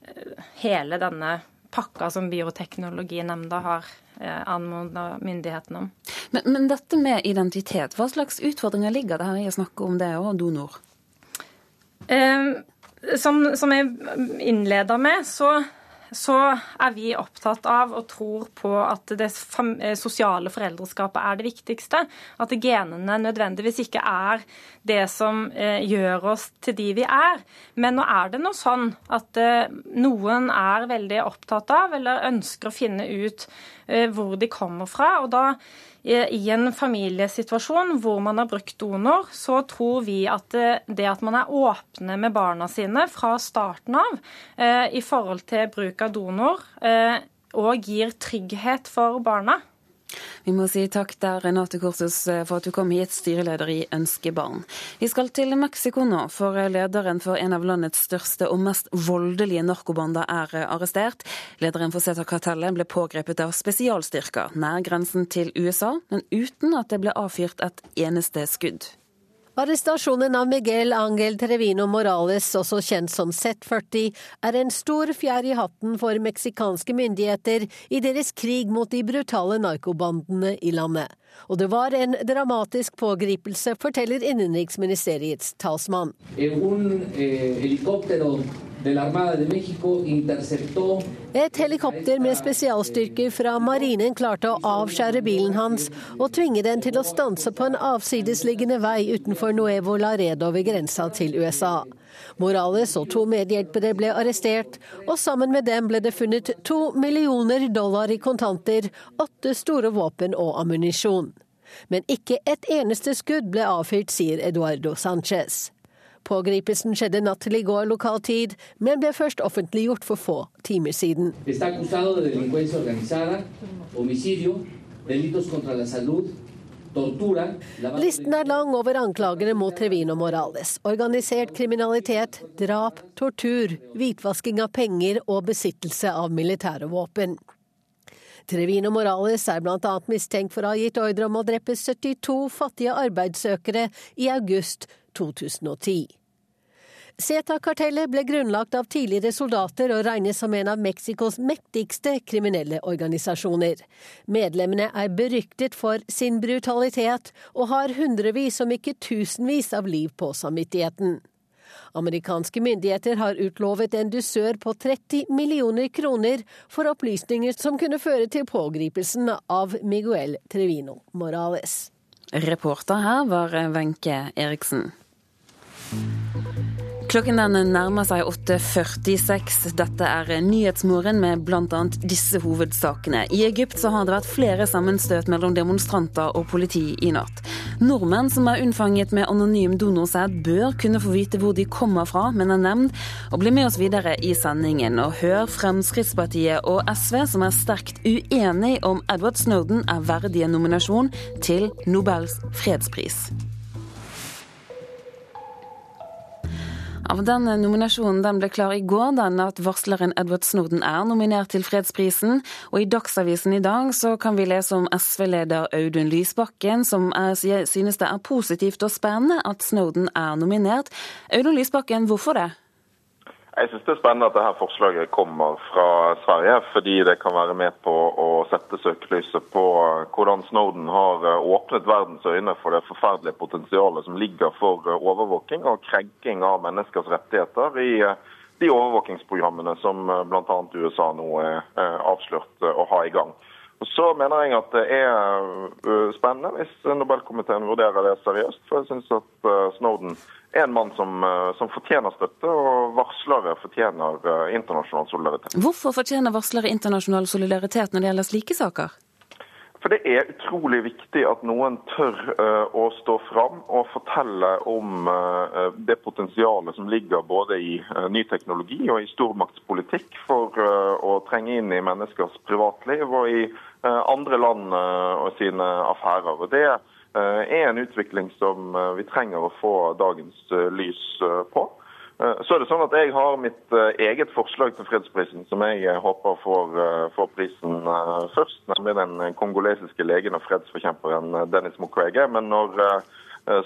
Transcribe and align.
eh, 0.03 0.45
hele 0.63 0.99
denne 1.01 1.41
pakka 1.71 2.11
som 2.11 2.31
Bioteknologinemnda 2.31 3.61
har 3.65 3.91
eh, 4.21 4.43
anmoda 4.49 5.19
myndighetene 5.21 5.85
om. 5.85 5.91
Men, 6.31 6.43
men, 6.47 6.69
dette 6.69 6.99
med 6.99 7.27
identitet, 7.27 7.97
hva 7.99 8.09
slags 8.11 8.41
utfordringer 8.41 8.95
ligger 8.95 9.19
det 9.21 9.29
her 9.31 9.43
i 9.43 9.49
å 9.51 9.59
snakke 9.59 9.87
om 9.87 9.99
det 10.01 10.13
og 10.19 10.35
donor? 10.41 10.81
Eh, 12.11 12.51
som, 13.17 13.43
som 13.57 13.73
jeg 13.73 13.93
innleda 14.41 14.99
med, 14.99 15.27
så 15.27 15.61
så 16.13 16.37
er 16.81 16.95
vi 16.95 17.13
opptatt 17.17 17.67
av 17.71 17.93
og 17.95 18.07
tror 18.11 18.49
på 18.59 18.73
at 18.83 19.13
det 19.19 19.29
eh, 19.31 19.97
sosiale 19.99 20.51
foreldreskapet 20.53 21.21
er 21.23 21.39
det 21.39 21.47
viktigste. 21.47 22.03
At 22.43 22.55
genene 22.63 23.19
nødvendigvis 23.23 23.83
ikke 23.85 24.03
er 24.03 24.43
det 24.87 25.05
som 25.13 25.47
eh, 25.53 25.81
gjør 25.87 26.33
oss 26.33 26.49
til 26.65 26.77
de 26.79 26.89
vi 26.99 27.07
er. 27.07 27.45
Men 27.79 28.01
nå 28.01 28.07
er 28.07 28.33
det 28.33 28.43
noe 28.43 28.57
sånn 28.57 28.91
at 29.13 29.41
eh, 29.41 29.71
noen 29.95 30.51
er 30.55 30.89
veldig 30.91 31.23
opptatt 31.27 31.71
av 31.75 31.95
eller 31.99 32.27
ønsker 32.31 32.71
å 32.71 32.75
finne 32.75 33.07
ut 33.07 33.47
hvor 34.15 34.37
de 34.39 34.47
kommer 34.47 34.87
fra. 34.87 35.17
og 35.19 35.33
da 35.33 35.57
i 36.03 36.41
en 36.49 36.71
familiesituasjon 36.73 37.99
hvor 38.01 38.23
man 38.25 38.41
har 38.41 38.49
brukt 38.49 38.79
donor, 38.81 39.29
så 39.37 39.61
tror 39.69 40.05
vi 40.07 40.23
at 40.31 40.49
det 40.89 41.09
at 41.09 41.25
man 41.27 41.37
er 41.43 41.51
åpne 41.53 42.17
med 42.21 42.33
barna 42.33 42.69
sine 42.73 43.05
fra 43.13 43.35
starten 43.43 43.99
av 44.01 44.17
eh, 44.57 44.87
i 44.97 45.03
forhold 45.05 45.45
til 45.51 45.69
bruk 45.75 46.07
av 46.07 46.15
donor, 46.15 46.65
og 46.81 47.73
eh, 47.75 47.83
gir 47.85 48.15
trygghet 48.17 48.89
for 48.91 49.21
barna. 49.25 49.61
Vi 50.45 50.55
må 50.57 50.67
si 50.71 50.87
takk 50.91 51.15
der, 51.23 51.41
Renate 51.45 51.81
Korsus, 51.83 52.23
for 52.49 52.59
at 52.59 52.67
du 52.67 52.73
kom 52.75 52.91
hit, 52.95 53.13
styreleder 53.15 53.71
i 53.71 53.79
Ønskebarn. 53.95 54.65
Vi 55.01 55.09
skal 55.11 55.31
til 55.35 55.55
Mexico 55.61 56.05
nå, 56.09 56.27
for 56.33 56.57
lederen 56.73 57.23
for 57.23 57.39
en 57.41 57.57
av 57.57 57.67
landets 57.67 58.05
største 58.09 58.49
og 58.51 58.63
mest 58.65 58.91
voldelige 58.93 59.65
narkobander 59.67 60.27
er 60.29 60.57
arrestert. 60.67 61.27
Lederen 61.63 61.95
for 61.95 62.03
Zeta-kartellet 62.05 62.77
ble 62.77 62.89
pågrepet 62.89 63.45
av 63.45 63.55
spesialstyrker 63.57 64.57
nær 64.61 64.81
grensen 64.87 65.29
til 65.31 65.53
USA, 65.59 65.97
men 66.11 66.25
uten 66.33 66.77
at 66.79 66.91
det 66.93 67.03
ble 67.05 67.15
avfyrt 67.17 67.63
et 67.65 67.85
eneste 68.09 68.47
skudd. 68.51 68.91
Arrestasjonen 69.61 70.37
av 70.37 70.47
Miguel 70.49 70.93
Angel 70.97 71.35
Trevino 71.37 71.85
Morales, 71.91 72.47
også 72.57 72.79
kjent 72.81 73.13
som 73.13 73.33
Z40, 73.35 74.07
er 74.47 74.57
en 74.57 74.71
stor 74.73 75.11
fjær 75.13 75.45
i 75.45 75.53
hatten 75.59 75.99
for 76.01 76.17
meksikanske 76.23 76.95
myndigheter 76.97 77.67
i 77.93 78.01
deres 78.01 78.33
krig 78.33 78.73
mot 78.73 78.89
de 78.89 79.03
brutale 79.05 79.59
narkobandene 79.61 80.55
i 80.65 80.73
landet. 80.73 81.13
Og 81.51 81.59
det 81.59 81.67
var 81.73 81.95
en 81.95 82.17
dramatisk 82.27 82.97
pågripelse, 82.97 83.75
forteller 83.81 84.23
innenriksministeriets 84.23 85.55
talsmann. 85.59 86.13
Eh, 86.37 86.53
et 91.33 91.57
helikopter 91.57 92.19
med 92.19 92.39
spesialstyrker 92.39 93.31
fra 93.31 93.59
marinen 93.61 94.15
klarte 94.15 94.55
å 94.55 94.61
avskjære 94.65 95.21
bilen 95.27 95.55
hans 95.59 95.91
og 96.17 96.31
tvinge 96.33 96.63
den 96.65 96.81
til 96.81 96.97
å 96.97 97.05
stanse 97.05 97.53
på 97.53 97.69
en 97.69 97.77
avsidesliggende 97.77 98.81
vei 98.81 99.11
utenfor 99.13 99.53
Nuevo 99.53 99.99
Laredo 100.01 100.49
ved 100.55 100.71
grensa 100.71 101.11
til 101.13 101.37
USA. 101.37 101.83
Morales 102.43 102.97
og 103.01 103.09
to 103.13 103.25
medhjelpere 103.29 103.93
ble 103.99 104.13
arrestert, 104.15 104.79
og 105.07 105.19
sammen 105.19 105.53
med 105.55 105.69
dem 105.69 105.91
ble 105.91 106.01
det 106.05 106.15
funnet 106.17 106.53
to 106.67 106.93
millioner 106.99 107.69
dollar 107.75 108.11
i 108.11 108.21
kontanter, 108.23 108.91
åtte 109.19 109.55
store 109.55 109.93
våpen 109.95 110.35
og 110.35 110.57
ammunisjon. 110.61 111.33
Men 111.89 112.07
ikke 112.11 112.41
et 112.51 112.67
eneste 112.71 113.15
skudd 113.15 113.51
ble 113.55 113.67
avfyrt, 113.67 114.11
sier 114.11 114.43
Eduardo 114.43 114.97
Sanchez. 114.99 115.69
Pågripelsen 116.27 116.95
skjedde 116.99 117.23
natt 117.25 117.41
til 117.45 117.57
i 117.57 117.63
går 117.67 117.89
lokal 117.91 118.21
tid, 118.23 118.55
men 118.79 119.01
ble 119.01 119.13
først 119.17 119.41
offentliggjort 119.41 120.05
for 120.05 120.21
få 120.21 120.39
timer 120.67 120.93
siden. 120.93 121.33
Listen 126.95 128.35
er 128.35 128.49
lang 128.51 128.75
over 128.75 128.99
anklagene 128.99 129.55
mot 129.55 129.77
Trevino 129.77 130.17
Morales. 130.19 130.79
Organisert 130.83 131.55
kriminalitet, 131.57 132.41
drap, 132.59 132.99
tortur, 133.15 133.77
hvitvasking 133.95 134.59
av 134.63 134.73
penger 134.75 135.21
og 135.29 135.45
besittelse 135.53 136.11
av 136.11 136.35
militære 136.35 136.91
våpen. 136.91 137.37
Trevino 138.51 138.91
Morales 138.91 139.47
er 139.53 139.63
bl.a. 139.63 139.97
mistenkt 140.11 140.55
for 140.57 140.67
å 140.67 140.73
ha 140.73 140.81
gitt 140.81 140.99
ordre 140.99 141.29
om 141.31 141.39
å 141.39 141.47
drepe 141.47 141.77
72 141.79 142.41
fattige 142.51 142.97
arbeidssøkere 142.99 143.87
i 144.19 144.31
august 144.35 144.89
2010. 145.15 146.20
CETA-kartellet 147.21 148.09
ble 148.11 148.23
grunnlagt 148.25 148.75
av 148.75 148.87
tidligere 148.89 149.33
soldater 149.33 149.93
og 149.93 150.05
regnes 150.07 150.39
som 150.41 150.55
en 150.57 150.71
av 150.73 150.81
Mexicos 150.81 151.37
mektigste 151.39 152.15
kriminelle 152.25 152.81
organisasjoner. 152.81 153.83
Medlemmene 154.25 154.89
er 154.97 155.11
beryktet 155.13 155.77
for 155.77 156.01
sin 156.09 156.41
brutalitet 156.41 157.33
og 157.53 157.69
har 157.75 157.93
hundrevis, 157.99 158.61
om 158.65 158.73
ikke 158.73 158.97
tusenvis, 158.97 159.75
av 159.77 159.89
liv 159.91 160.15
på 160.17 160.33
samvittigheten. 160.37 161.19
Amerikanske 161.93 162.63
myndigheter 162.63 163.17
har 163.21 163.35
utlovet 163.35 163.95
en 163.95 164.11
dusør 164.11 164.57
på 164.63 164.75
30 164.75 165.31
millioner 165.35 165.89
kroner 165.89 166.45
for 166.69 166.89
opplysninger 166.91 167.53
som 167.59 167.79
kunne 167.79 168.01
føre 168.01 168.31
til 168.31 168.47
pågripelsen 168.49 169.29
av 169.31 169.77
Miguel 169.83 170.39
Trevino 170.51 171.01
Morales. 171.13 171.91
Reporter 172.33 173.03
her 173.03 173.27
var 173.27 173.59
Wenche 173.75 174.31
Eriksen. 174.39 174.93
Klokken 177.11 177.41
den 177.43 177.73
nærmer 177.75 178.05
seg 178.07 178.21
8.46. 178.23 179.73
Dette 179.75 180.07
er 180.07 180.29
Nyhetsmorgen 180.47 181.19
med 181.19 181.41
bl.a. 181.43 181.81
disse 182.07 182.39
hovedsakene. 182.39 183.25
I 183.35 183.41
Egypt 183.49 183.81
så 183.83 183.91
har 183.91 184.07
det 184.07 184.15
vært 184.15 184.29
flere 184.31 184.69
sammenstøt 184.71 185.27
mellom 185.27 185.57
demonstranter 185.57 186.31
og 186.39 186.47
politi 186.53 186.93
i 187.03 187.11
natt. 187.17 187.43
Nordmenn 187.83 188.31
som 188.31 188.47
er 188.47 188.63
unnfanget 188.63 189.11
med 189.17 189.27
anonym 189.27 189.75
donorsæd 189.81 190.39
bør 190.47 190.79
kunne 190.79 191.03
få 191.03 191.17
vite 191.17 191.43
hvor 191.43 191.59
de 191.59 191.67
kommer 191.67 192.07
fra, 192.07 192.29
men 192.31 192.55
er 192.55 192.63
nevnt. 192.63 193.05
Og 193.35 193.43
bli 193.43 193.57
med 193.59 193.73
oss 193.73 193.83
videre 193.83 194.15
i 194.23 194.31
sendingen 194.39 195.03
og 195.03 195.19
hør 195.19 195.51
Fremskrittspartiet 195.51 196.63
og 196.63 196.87
SV 196.95 197.25
som 197.35 197.43
er 197.43 197.59
sterkt 197.59 197.99
uenig 198.07 198.77
om 198.87 199.03
Edward 199.11 199.43
Snowden 199.43 199.83
er 199.91 200.07
verdig 200.07 200.47
en 200.47 200.55
nominasjon 200.55 201.11
til 201.43 201.73
Nobels 201.91 202.39
fredspris. 202.55 203.25
Av 207.09 207.23
den 207.25 207.47
nominasjonen 207.63 208.21
den 208.23 208.39
ble 208.43 208.51
klar 208.53 208.75
i 208.77 208.83
går, 208.85 209.15
den 209.17 209.41
at 209.41 209.61
varsleren 209.65 210.13
Edward 210.21 210.45
Snowden 210.45 210.83
er 210.85 211.07
nominert 211.09 211.51
til 211.55 211.65
fredsprisen. 211.65 212.43
Og 212.75 212.83
i 212.83 212.89
Dagsavisen 212.93 213.57
i 213.57 213.63
dag 213.65 213.95
så 213.97 214.17
kan 214.21 214.37
vi 214.37 214.45
lese 214.51 214.77
om 214.77 214.89
SV-leder 214.93 215.71
Audun 215.73 216.11
Lysbakken, 216.13 216.85
som 216.85 217.09
er, 217.17 217.35
synes 217.67 218.01
det 218.01 218.09
er 218.11 218.25
positivt 218.25 218.85
og 218.85 218.93
spennende 218.93 219.41
at 219.49 219.65
Snowden 219.65 220.11
er 220.15 220.37
nominert. 220.37 220.93
Audun 221.33 221.57
Lysbakken, 221.57 222.11
hvorfor 222.11 222.37
det? 222.37 222.51
Jeg 223.61 223.69
synes 223.69 223.83
det 223.85 223.93
er 223.93 223.99
spennende 224.01 224.29
at 224.31 224.37
dette 224.39 224.57
forslaget 224.57 225.11
kommer 225.13 225.59
fra 225.69 226.15
Sverige, 226.25 226.61
fordi 226.73 226.95
det 227.05 227.19
kan 227.21 227.35
være 227.37 227.55
med 227.55 227.75
på 227.85 227.93
å 227.93 228.29
sette 228.49 228.79
søkelyset 228.81 229.51
på 229.53 229.65
hvordan 230.15 230.47
Snowden 230.49 230.89
har 230.89 231.27
eh, 231.29 231.45
åpnet 231.57 231.85
verdens 231.85 232.25
øyne 232.25 232.55
for 232.63 232.73
det 232.73 232.81
forferdelige 232.89 233.37
potensialet 233.37 234.09
som 234.09 234.17
ligger 234.17 234.57
for 234.57 234.89
eh, 234.89 234.97
overvåking 234.97 235.69
og 235.69 235.85
krenking 235.91 236.41
av 236.41 236.65
menneskers 236.65 237.13
rettigheter 237.13 237.77
i 237.85 238.01
eh, 238.01 238.17
de 238.65 238.73
overvåkingsprogrammene 238.73 239.77
som 239.85 240.09
bl.a. 240.09 240.59
USA 240.81 241.13
nå 241.21 241.29
er 241.45 241.61
avslørt 241.77 242.65
å 242.65 242.89
ha 242.89 243.05
i 243.05 243.13
gang. 243.13 243.37
Og 243.81 243.89
Så 243.93 244.11
mener 244.17 244.45
jeg 244.45 244.57
at 244.57 244.73
det 244.73 244.87
er 245.05 246.11
spennende 246.17 246.57
hvis 246.57 246.73
Nobelkomiteen 246.85 247.69
vurderer 247.69 248.09
det 248.09 248.19
seriøst. 248.25 248.61
For 248.69 248.81
jeg 248.81 248.91
synes 248.91 249.09
at 249.17 249.49
Snowden 249.79 250.17
en 250.53 250.73
mann 250.73 250.91
som, 250.97 251.25
eh, 251.25 251.57
som, 251.59 251.69
fortjener 251.69 252.11
støtte, 252.17 252.47
og 252.47 252.97
varslere 252.99 253.55
fortjener 253.63 254.19
eh, 254.27 254.57
internasjonal 254.59 255.07
solidaritet. 255.11 255.55
Hvorfor 255.63 255.95
fortjener 255.95 256.35
varslere 256.35 256.73
internasjonal 256.73 257.31
solidaritet 257.31 257.95
når 257.95 258.01
det 258.01 258.11
gjelder 258.11 258.29
slike 258.31 258.59
saker? 258.59 258.99
For 259.81 259.89
Det 259.89 260.03
er 260.05 260.29
utrolig 260.29 260.83
viktig 260.85 261.23
at 261.25 261.41
noen 261.49 261.79
tør 261.95 262.19
uh, 262.37 262.67
å 262.77 262.91
stå 262.99 263.15
fram 263.31 263.63
og 263.65 263.87
fortelle 263.95 264.51
om 264.69 265.09
det 265.89 265.97
potensialet 266.05 266.77
som 266.77 266.91
ligger 266.93 267.25
både 267.25 267.57
i 267.57 267.79
ny 268.13 268.27
teknologi 268.29 268.77
og 268.91 269.01
i 269.01 269.09
stormaktspolitikk 269.15 270.21
for 270.27 270.53
å 270.61 271.15
trenge 271.31 271.57
inn 271.63 271.73
i 271.73 271.81
menneskers 271.81 272.37
privatliv 272.45 273.09
og 273.09 273.33
i 273.33 273.47
andre 273.89 274.37
land 274.45 274.77
og 274.77 275.33
sine 275.41 275.73
affærer. 275.95 276.37
Og 276.37 276.53
Det 276.53 276.67
Eh, 276.69 276.90
er 277.19 277.69
en 277.69 277.79
utvikling 277.79 278.31
som 278.39 278.75
eh, 278.77 278.95
vi 279.01 279.05
trenger 279.11 279.47
å 279.47 279.53
få 279.61 279.75
dagens 279.99 280.37
eh, 280.53 280.69
lys 280.75 281.03
på. 281.55 281.69
Så 282.21 282.53
er 282.53 282.61
det 282.61 282.67
sånn 282.69 282.83
at 282.85 282.93
Jeg 282.93 283.15
har 283.17 283.39
mitt 283.41 283.73
eget 283.97 284.29
forslag 284.35 284.75
til 284.77 284.85
fredsprisen, 284.85 285.47
som 285.49 285.63
jeg 285.65 285.95
håper 286.05 286.35
får, 286.43 286.75
får 287.15 287.31
prisen 287.33 287.79
først. 288.35 288.59
Nemlig 288.69 288.93
den 288.99 289.39
kongolesiske 289.41 290.05
legen 290.05 290.37
og 290.37 290.45
fredsforkjemperen 290.45 291.33
Dennis 291.49 291.79
Mukwege. 291.81 292.27
Men 292.29 292.53
når 292.53 292.77
Eh, 292.77 293.01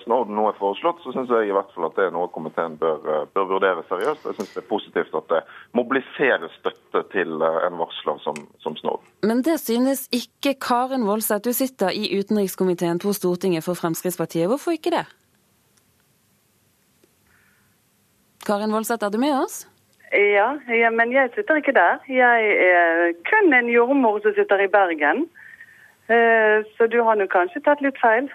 Snowden 0.05 0.37
nå 0.39 0.47
er 0.49 0.57
foreslått, 0.59 1.03
så 1.05 1.13
syns 1.15 1.33
jeg 1.33 1.49
i 1.51 1.55
hvert 1.55 1.73
fall 1.75 1.89
at 1.89 1.97
det 1.99 2.07
er 2.07 2.15
noe 2.15 2.31
komiteen 2.33 2.77
bør, 2.81 3.03
eh, 3.11 3.27
bør 3.37 3.51
vurdere 3.51 3.85
seriøst. 3.89 4.25
Jeg 4.29 4.39
syns 4.39 4.55
det 4.55 4.63
er 4.63 4.69
positivt 4.71 5.19
at 5.19 5.29
det 5.33 5.41
mobiliserer 5.77 6.49
støtte 6.59 7.05
til 7.13 7.45
eh, 7.45 7.59
en 7.67 7.77
varsler 7.81 8.23
som, 8.25 8.39
som 8.65 8.79
Snowden. 8.81 9.13
Men 9.27 9.43
det 9.47 9.59
synes 9.63 10.07
ikke 10.15 10.55
Karin 10.63 11.07
Woldseth. 11.09 11.45
Du 11.45 11.53
sitter 11.53 11.93
i 11.93 12.09
utenrikskomiteen 12.19 13.03
på 13.03 13.13
Stortinget 13.17 13.67
for 13.67 13.79
Fremskrittspartiet. 13.79 14.49
Hvorfor 14.49 14.77
ikke 14.79 14.95
det? 14.95 15.05
Karin 18.47 18.73
Woldseth, 18.75 19.05
er 19.05 19.11
du 19.11 19.19
med 19.19 19.37
oss? 19.37 19.65
Ja, 20.15 20.53
ja, 20.71 20.91
men 20.91 21.13
jeg 21.13 21.31
sitter 21.35 21.59
ikke 21.59 21.75
der. 21.75 21.99
Jeg 22.09 22.51
er 22.71 23.15
kun 23.27 23.55
en 23.57 23.71
jordmor 23.73 24.21
som 24.23 24.35
sitter 24.37 24.63
i 24.63 24.71
Bergen. 24.71 25.27
Eh, 26.07 26.67
så 26.77 26.87
du 26.87 27.01
har 27.01 27.17
nå 27.17 27.27
kanskje 27.33 27.63
tatt 27.65 27.81
litt 27.85 27.97
feil. 27.97 28.29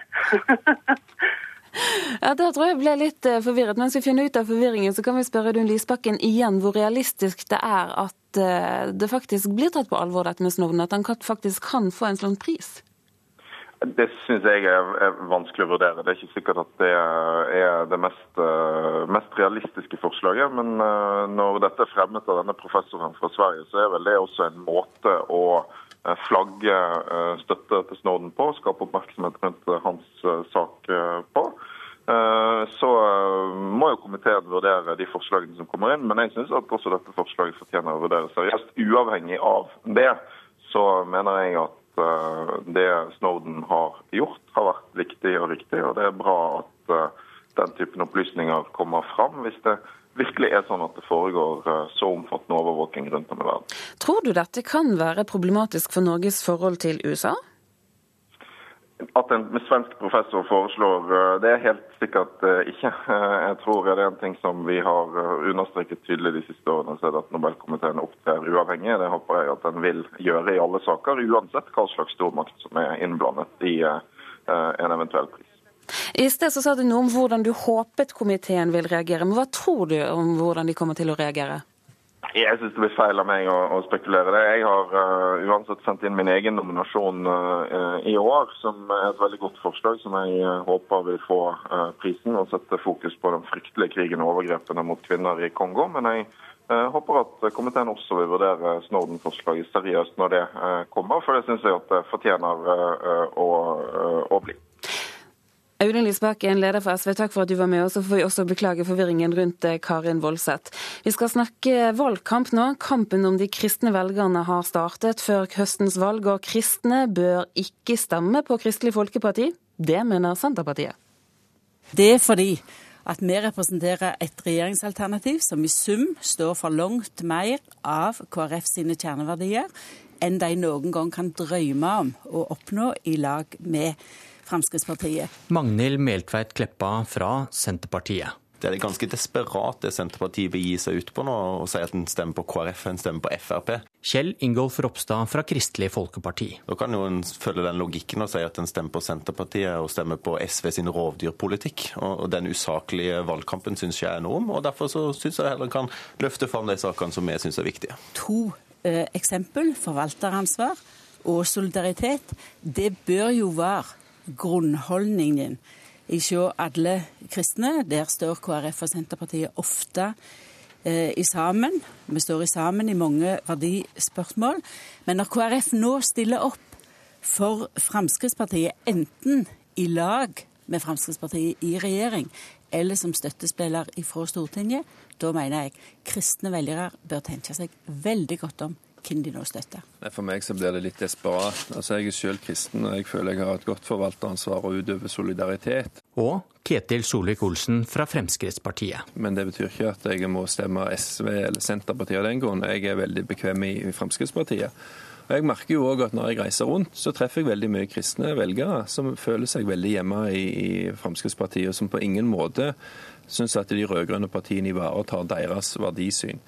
ja, 2.24 2.34
Der 2.34 2.50
tror 2.50 2.66
jeg 2.66 2.80
ble 2.80 2.96
litt 2.98 3.26
eh, 3.30 3.38
forvirret. 3.44 3.78
Mens 3.78 3.94
vi 3.94 4.02
finner 4.02 4.26
ut 4.26 4.38
av 4.40 4.50
forvirringen, 4.50 4.94
så 4.96 5.04
kan 5.06 5.18
vi 5.18 5.26
spørre 5.26 5.52
Audun 5.54 5.70
Lysbakken 5.70 6.18
igjen 6.18 6.58
hvor 6.64 6.74
realistisk 6.74 7.46
det 7.52 7.60
er 7.62 7.94
at 8.08 8.40
eh, 8.42 8.90
det 8.90 9.10
faktisk 9.12 9.54
blir 9.54 9.70
tatt 9.74 9.90
på 9.90 9.98
alvor, 9.98 10.26
dette 10.26 10.42
med 10.42 10.54
Snowden. 10.54 10.82
At 10.82 10.96
han 10.96 11.06
faktisk 11.06 11.70
kan 11.70 11.92
få 11.94 12.10
en 12.10 12.18
slik 12.18 12.40
pris? 12.42 12.80
Det 13.80 14.10
syns 14.26 14.44
jeg 14.44 14.66
er 14.68 15.14
vanskelig 15.30 15.64
å 15.64 15.70
vurdere. 15.70 16.02
Det 16.02 16.10
er 16.10 16.18
ikke 16.18 16.34
sikkert 16.34 16.58
at 16.66 16.72
det 16.82 16.90
er 16.90 17.86
det 17.88 17.96
mest, 17.96 18.40
mest, 19.08 19.38
realistiske 19.38 19.96
forslaget. 20.02 20.52
Men 20.52 20.74
når 21.32 21.62
dette 21.64 21.86
er 21.86 21.92
fremmet 21.94 22.28
av 22.28 22.42
denne 22.42 22.52
professoren 22.60 23.16
fra 23.16 23.30
Sverige, 23.32 23.64
så 23.70 23.80
er 23.80 23.94
vel 23.94 24.04
det 24.10 24.18
også 24.20 24.50
en 24.50 24.60
måte 24.66 25.14
å 25.32 25.40
flagge 26.26 26.76
eh, 26.76 27.34
støtte 27.42 27.82
til 27.88 28.00
Snowden 28.00 28.32
på, 28.36 28.50
skape 28.58 28.86
oppmerksomhet 28.86 29.36
rundt 29.42 29.68
eh, 29.68 29.82
hans 29.84 30.24
sak 30.54 30.90
på. 31.36 31.44
Så 32.80 32.88
må 33.54 33.90
jo 33.92 33.98
komiteen 34.02 34.46
vurdere 34.50 34.96
de 34.98 35.06
forslagene 35.12 35.54
som 35.54 35.68
kommer 35.70 35.92
inn, 35.94 36.08
men 36.08 36.18
jeg 36.24 36.32
syns 36.32 36.50
at 36.56 36.72
også 36.74 36.90
dette 36.90 37.12
forslaget 37.14 37.54
fortjener 37.60 37.94
å 37.94 38.00
vurdere 38.02 38.32
seriøst. 38.32 38.72
Uavhengig 38.82 39.38
av 39.46 39.68
det, 39.84 40.08
så 40.72 41.04
mener 41.06 41.38
jeg 41.44 41.60
at 41.60 42.02
det 42.66 42.88
Snowden 43.20 43.60
har 43.70 44.00
gjort, 44.16 44.42
har 44.56 44.66
vært 44.72 44.98
viktig 45.04 45.36
og 45.38 45.52
riktig. 45.52 45.84
Og 45.86 45.94
det 46.00 46.08
er 46.08 46.18
bra 46.18 46.36
at 46.64 46.96
den 47.60 47.76
typen 47.78 48.02
opplysninger 48.08 48.66
kommer 48.74 49.06
fram. 49.12 49.44
Hvis 49.46 49.60
det 49.68 49.76
virkelig 50.18 50.50
er 50.50 50.64
sånn 50.68 50.82
at 50.84 50.96
det 50.98 51.04
foregår 51.08 51.68
eh, 51.68 51.92
så 51.98 52.10
omfattende 52.16 52.58
overvåking 52.58 53.10
rundt 53.12 53.30
om 53.32 53.42
i 53.42 53.46
verden. 53.46 53.78
Tror 54.02 54.24
du 54.24 54.32
dette 54.36 54.64
kan 54.66 54.96
være 55.00 55.26
problematisk 55.28 55.94
for 55.94 56.04
Norges 56.06 56.42
forhold 56.46 56.80
til 56.82 57.00
USA? 57.06 57.36
At 59.16 59.30
en 59.32 59.46
svensk 59.64 59.94
professor 59.96 60.44
foreslår 60.48 61.12
eh, 61.16 61.34
det, 61.44 61.52
er 61.54 61.66
helt 61.68 61.84
sikkert 62.02 62.42
eh, 62.46 62.72
ikke. 62.72 62.92
Jeg 63.48 63.60
tror 63.64 63.88
det 63.88 63.96
er 63.96 64.08
en 64.08 64.20
ting 64.22 64.36
som 64.42 64.64
vi 64.68 64.80
har 64.84 65.20
understreket 65.50 66.02
tydelig 66.08 66.34
de 66.40 66.46
siste 66.50 66.74
årene, 66.74 66.98
så 67.00 67.08
er 67.08 67.16
det 67.16 67.24
at 67.24 67.36
Nobelkomiteen 67.36 68.02
opptrer 68.02 68.48
uavhengig. 68.50 68.98
Det 69.00 69.12
håper 69.14 69.42
jeg 69.42 69.54
at 69.54 69.68
den 69.68 69.84
vil 69.84 70.02
gjøre 70.18 70.56
i 70.56 70.62
alle 70.62 70.82
saker, 70.84 71.22
uansett 71.30 71.70
hva 71.76 71.86
slags 71.94 72.16
stormakt 72.18 72.66
som 72.66 72.82
er 72.82 72.98
innblandet 73.04 73.68
i 73.68 73.78
en 74.50 74.92
eventuell 74.96 75.28
pris. 75.30 75.49
I 76.14 76.30
sted 76.30 76.52
så 76.52 76.62
sa 76.62 76.74
du 76.74 76.82
noe 76.86 77.04
om 77.04 77.10
hvordan 77.12 77.44
du 77.46 77.52
håpet 77.54 78.14
komiteen 78.16 78.72
vil 78.74 78.88
reagere. 78.90 79.26
Men 79.26 79.38
hva 79.38 79.46
tror 79.46 79.90
du 79.90 79.98
om 80.02 80.36
hvordan 80.40 80.70
de 80.70 80.76
kommer 80.78 80.98
til 80.98 81.12
å 81.12 81.18
reagere? 81.18 81.60
Jeg 82.36 82.60
syns 82.60 82.74
det 82.76 82.82
blir 82.82 82.92
feil 82.94 83.18
av 83.18 83.26
meg 83.26 83.48
å, 83.50 83.56
å 83.74 83.80
spekulere 83.88 84.30
det. 84.34 84.42
Jeg 84.52 84.62
har 84.62 84.92
uh, 84.92 85.48
uansett 85.50 85.80
sendt 85.82 86.04
inn 86.06 86.14
min 86.14 86.30
egen 86.30 86.54
nominasjon 86.58 87.24
uh, 87.26 87.96
i 88.06 88.14
år, 88.20 88.52
som 88.60 88.84
er 88.94 89.08
et 89.08 89.22
veldig 89.22 89.40
godt 89.40 89.58
forslag, 89.62 89.98
som 90.02 90.14
jeg 90.20 90.44
uh, 90.44 90.60
håper 90.68 91.08
vil 91.08 91.18
få 91.24 91.40
prisen 92.02 92.38
og 92.38 92.52
sette 92.52 92.78
fokus 92.84 93.16
på 93.18 93.34
den 93.34 93.42
fryktelige 93.50 93.96
krigen 93.96 94.22
og 94.22 94.36
overgrepene 94.36 94.86
mot 94.86 95.02
kvinner 95.08 95.42
i 95.42 95.50
Kongo. 95.50 95.88
Men 95.96 96.10
jeg 96.12 96.28
håper 96.70 97.24
at 97.24 97.50
komiteen 97.56 97.90
også 97.90 98.20
vil 98.20 98.30
vurdere 98.30 98.76
Snowden-forslaget 98.86 99.72
seriøst 99.72 100.20
når 100.20 100.34
det 100.36 100.42
kommer, 100.94 101.24
for 101.26 101.34
det 101.34 101.48
syns 101.48 101.66
jeg 101.66 101.80
at 101.80 101.90
det 101.90 102.04
fortjener 102.12 102.68
å, 103.34 103.48
å 104.30 104.38
bli. 104.44 104.54
Audun 105.80 106.04
Lysbakken, 106.04 106.58
leder 106.60 106.82
for 106.84 106.92
SV, 107.00 107.14
takk 107.16 107.32
for 107.32 107.46
at 107.46 107.48
du 107.48 107.54
var 107.56 107.68
med. 107.72 107.86
Og 107.86 107.94
så 107.94 108.02
får 108.04 108.18
vi 108.18 108.24
også 108.26 108.44
beklage 108.44 108.84
forvirringen 108.84 109.32
rundt 109.32 109.64
eh, 109.64 109.78
Karin 109.80 110.18
Voldseth. 110.20 110.74
Vi 111.06 111.12
skal 111.14 111.30
snakke 111.32 111.94
valgkamp 111.96 112.50
nå. 112.52 112.66
Kampen 112.84 113.24
om 113.24 113.38
de 113.40 113.48
kristne 113.48 113.94
velgerne 113.94 114.42
har 114.44 114.66
startet 114.68 115.24
før 115.24 115.48
høstens 115.56 115.96
valg, 116.02 116.28
og 116.28 116.44
kristne 116.44 117.06
bør 117.08 117.48
ikke 117.56 117.96
stemme 117.96 118.44
på 118.44 118.60
Kristelig 118.60 118.92
Folkeparti. 118.98 119.48
Det 119.80 120.04
mener 120.04 120.36
Senterpartiet. 120.36 120.92
Det 121.96 122.12
er 122.18 122.20
fordi 122.20 122.52
at 123.08 123.24
vi 123.24 123.40
representerer 123.40 124.20
et 124.20 124.44
regjeringsalternativ 124.44 125.40
som 125.40 125.64
i 125.64 125.72
sum 125.72 126.10
står 126.20 126.58
for 126.60 126.76
langt 126.76 127.24
mer 127.24 127.56
av 127.80 128.20
KrF 128.28 128.68
sine 128.68 129.00
kjerneverdier 129.00 129.72
enn 130.20 130.36
de 130.36 130.50
noen 130.60 130.92
gang 130.92 131.08
kan 131.08 131.32
drømme 131.32 131.94
om 132.04 132.10
å 132.28 132.44
oppnå 132.52 132.92
i 133.08 133.16
lag 133.16 133.56
med 133.64 133.96
Fremskrittspartiet. 134.50 135.40
Magnhild 135.54 136.02
Meltveit 136.02 136.54
Kleppa 136.58 137.00
fra 137.08 137.32
Senterpartiet. 137.54 138.40
Det 138.60 138.68
er 138.68 138.76
ganske 138.80 139.06
desperat 139.08 139.80
det 139.80 139.92
Senterpartiet 139.94 140.52
vil 140.52 140.64
gi 140.68 140.74
seg 140.80 140.98
ut 141.00 141.10
på 141.16 141.24
nå, 141.24 141.34
og 141.62 141.68
si 141.70 141.80
at 141.80 141.94
en 141.96 142.04
stemmer 142.10 142.36
på 142.36 142.44
KrF, 142.50 142.82
en 142.90 142.98
stemmer 143.00 143.22
på 143.24 143.32
Frp. 143.40 143.70
Kjell 144.04 144.34
Ingolf 144.44 144.76
Ropstad 144.84 145.30
fra 145.32 145.44
Kristelig 145.48 145.88
Folkeparti. 145.94 146.50
Da 146.68 146.76
kan 146.78 146.92
jo 146.92 147.06
en 147.08 147.22
følge 147.24 147.64
den 147.64 147.80
logikken 147.80 148.26
og 148.26 148.28
si 148.32 148.42
at 148.44 148.60
en 148.60 148.68
stemmer 148.68 148.92
på 148.92 149.02
Senterpartiet 149.04 149.80
og 149.80 149.88
stemmer 149.92 150.20
på 150.20 150.36
SV 150.44 150.68
sin 150.76 150.92
rovdyrpolitikk. 150.92 151.86
Og 152.04 152.26
den 152.32 152.50
usaklige 152.52 153.22
valgkampen 153.28 153.80
syns 153.80 154.02
jeg 154.02 154.10
er 154.12 154.20
enorm, 154.20 154.50
og 154.52 154.64
derfor 154.66 154.92
så 154.92 155.06
syns 155.16 155.40
jeg 155.40 155.54
heller 155.54 155.72
kan 155.72 155.88
løfte 156.20 156.50
fram 156.50 156.68
de 156.68 156.76
sakene 156.80 157.16
som 157.16 157.32
vi 157.32 157.38
syns 157.40 157.60
er 157.62 157.68
viktige. 157.70 157.96
To 158.20 158.42
eh, 158.84 159.06
eksempel, 159.16 159.72
forvalteransvar 159.78 160.76
og 161.30 161.46
solidaritet, 161.48 162.36
det 162.60 162.92
bør 163.08 163.32
jo 163.32 163.48
være 163.56 163.99
grunnholdningen 164.38 165.58
ikke 166.10 166.50
alle 166.58 166.94
kristne. 167.30 167.84
Der 167.86 168.08
står 168.10 168.40
KrF 168.42 168.82
og 168.82 168.90
Senterpartiet 168.90 169.60
ofte 169.60 170.12
eh, 170.84 171.12
i 171.16 171.24
sammen. 171.24 171.80
Vi 172.06 172.20
står 172.20 172.42
i 172.42 172.50
sammen 172.50 172.88
i 172.88 172.98
mange 172.98 173.38
verdispørsmål. 173.46 174.60
Men 175.06 175.20
når 175.20 175.30
KrF 175.30 175.72
nå 175.78 175.98
stiller 176.06 176.42
opp 176.50 176.66
for 177.20 177.68
Fremskrittspartiet, 177.78 178.74
enten 178.88 179.46
i 179.76 179.86
lag 179.86 180.46
med 180.66 180.82
Fremskrittspartiet 180.82 181.62
i 181.66 181.76
regjering, 181.78 182.30
eller 182.72 182.94
som 182.94 183.14
støttespiller 183.14 183.90
fra 184.06 184.26
Stortinget, 184.26 184.86
da 185.20 185.32
mener 185.36 185.66
jeg 185.66 185.74
kristne 186.06 186.52
velgere 186.54 186.90
bør 187.08 187.22
tenke 187.26 187.54
seg 187.54 187.72
veldig 187.86 188.38
godt 188.40 188.66
om 188.68 188.76
hvem 189.06 189.24
de 189.24 189.32
nå 189.34 189.42
støtter. 189.48 189.84
For 190.12 190.26
meg 190.26 190.44
så 190.46 190.54
blir 190.56 190.74
det 190.76 190.84
litt 190.84 191.02
desperat. 191.02 191.66
Altså, 191.74 191.98
Jeg 191.98 192.10
er 192.10 192.16
selv 192.16 192.40
kristen, 192.44 192.86
og 192.86 192.96
jeg 192.96 193.06
føler 193.06 193.34
jeg 193.34 193.46
har 193.46 193.60
et 193.60 193.68
godt 193.68 193.84
forvalteransvar 193.88 194.64
og 194.64 194.80
utøver 194.80 195.08
solidaritet. 195.08 196.02
Og 196.16 196.40
Ketil 196.66 197.02
Solvik-Olsen 197.02 197.84
fra 197.88 198.04
Fremskrittspartiet. 198.06 199.14
Men 199.14 199.34
det 199.34 199.46
betyr 199.48 199.70
ikke 199.70 199.92
at 199.94 200.04
jeg 200.12 200.30
må 200.30 200.44
stemme 200.46 200.86
SV 200.96 201.28
eller 201.28 201.60
Senterpartiet 201.64 202.20
av 202.20 202.28
den 202.28 202.42
grunn. 202.42 202.62
Jeg 202.62 202.84
er 202.84 203.00
veldig 203.00 203.24
bekvem 203.26 203.64
i 203.66 203.74
Fremskrittspartiet. 203.96 204.84
Og 205.30 205.36
jeg 205.36 205.46
merker 205.46 205.76
jo 205.76 205.84
òg 205.86 206.00
at 206.08 206.14
når 206.16 206.32
jeg 206.32 206.38
reiser 206.40 206.66
rundt, 206.66 206.96
så 206.98 207.12
treffer 207.14 207.44
jeg 207.44 207.52
veldig 207.52 207.68
mye 207.70 207.88
kristne 207.90 208.32
velgere 208.34 208.80
som 208.90 209.12
føler 209.14 209.46
seg 209.46 209.68
veldig 209.68 209.92
hjemme 209.92 210.24
i, 210.34 210.42
i 210.42 210.70
Fremskrittspartiet, 210.98 211.70
og 211.70 211.76
som 211.78 211.90
på 211.92 212.00
ingen 212.02 212.26
måte 212.26 212.72
syns 213.30 213.54
at 213.60 213.70
de 213.70 213.86
rød-grønne 213.86 214.26
partiene 214.26 214.72
ivaretar 214.72 215.28
deres 215.30 215.76
verdisyn. 215.78 216.42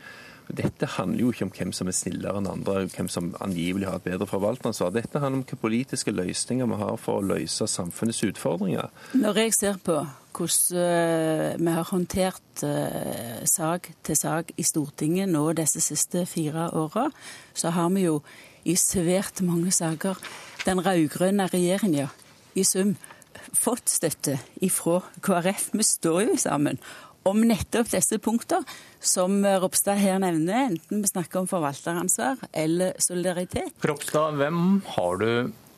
Dette 0.53 0.89
handler 0.99 1.21
jo 1.23 1.31
ikke 1.33 1.47
om 1.47 1.53
hvem 1.55 1.71
som 1.73 1.89
er 1.89 1.97
snillere 1.97 2.41
enn 2.41 2.49
andre, 2.51 2.85
hvem 2.93 3.09
som 3.13 3.31
angivelig 3.41 3.89
har 3.89 4.01
et 4.01 4.09
bedre 4.11 4.29
forvalteransvar. 4.29 4.93
Dette 4.93 5.21
handler 5.23 5.41
om 5.41 5.45
hvilke 5.47 5.61
politiske 5.63 6.13
løsninger 6.13 6.69
vi 6.69 6.81
har 6.83 6.99
for 7.01 7.21
å 7.21 7.29
løse 7.33 7.69
samfunnets 7.71 8.21
utfordringer. 8.27 8.91
Når 9.17 9.41
jeg 9.45 9.57
ser 9.57 9.81
på 9.85 9.97
hvordan 10.33 10.79
eh, 10.81 11.49
vi 11.61 11.77
har 11.77 11.89
håndtert 11.91 12.65
uh, 12.65 13.43
sak 13.49 13.91
til 14.05 14.17
sak 14.17 14.53
i 14.57 14.65
Stortinget 14.65 15.29
nå 15.29 15.45
disse 15.57 15.81
siste 15.85 16.25
fire 16.29 16.71
åra, 16.77 17.09
så 17.55 17.73
har 17.73 17.93
vi 17.93 18.07
jo 18.07 18.21
i 18.65 18.77
svært 18.79 19.43
mange 19.45 19.73
saker 19.75 20.21
den 20.67 20.81
rød-grønne 20.85 21.49
regjeringa 21.53 22.09
i 22.55 22.65
sum 22.65 22.95
fått 23.57 23.91
støtte 23.91 24.39
ifra 24.63 25.01
KrF. 25.25 25.71
Vi 25.73 25.87
står 25.87 26.21
jo 26.29 26.37
sammen 26.41 26.81
om 27.29 27.41
nettopp 27.47 27.91
disse 27.93 28.19
punktene 28.23 28.65
som 29.01 29.41
Ropstad 29.63 30.01
her 30.01 30.21
nevner, 30.23 30.71
enten 30.73 31.03
vi 31.03 31.11
snakker 31.11 31.43
om 31.43 31.51
forvalteransvar 31.51 32.47
eller 32.53 32.95
solidaritet. 33.03 33.75
Ropstad, 33.83 34.39
hvem 34.41 34.81
har 34.97 35.21
du 35.23 35.29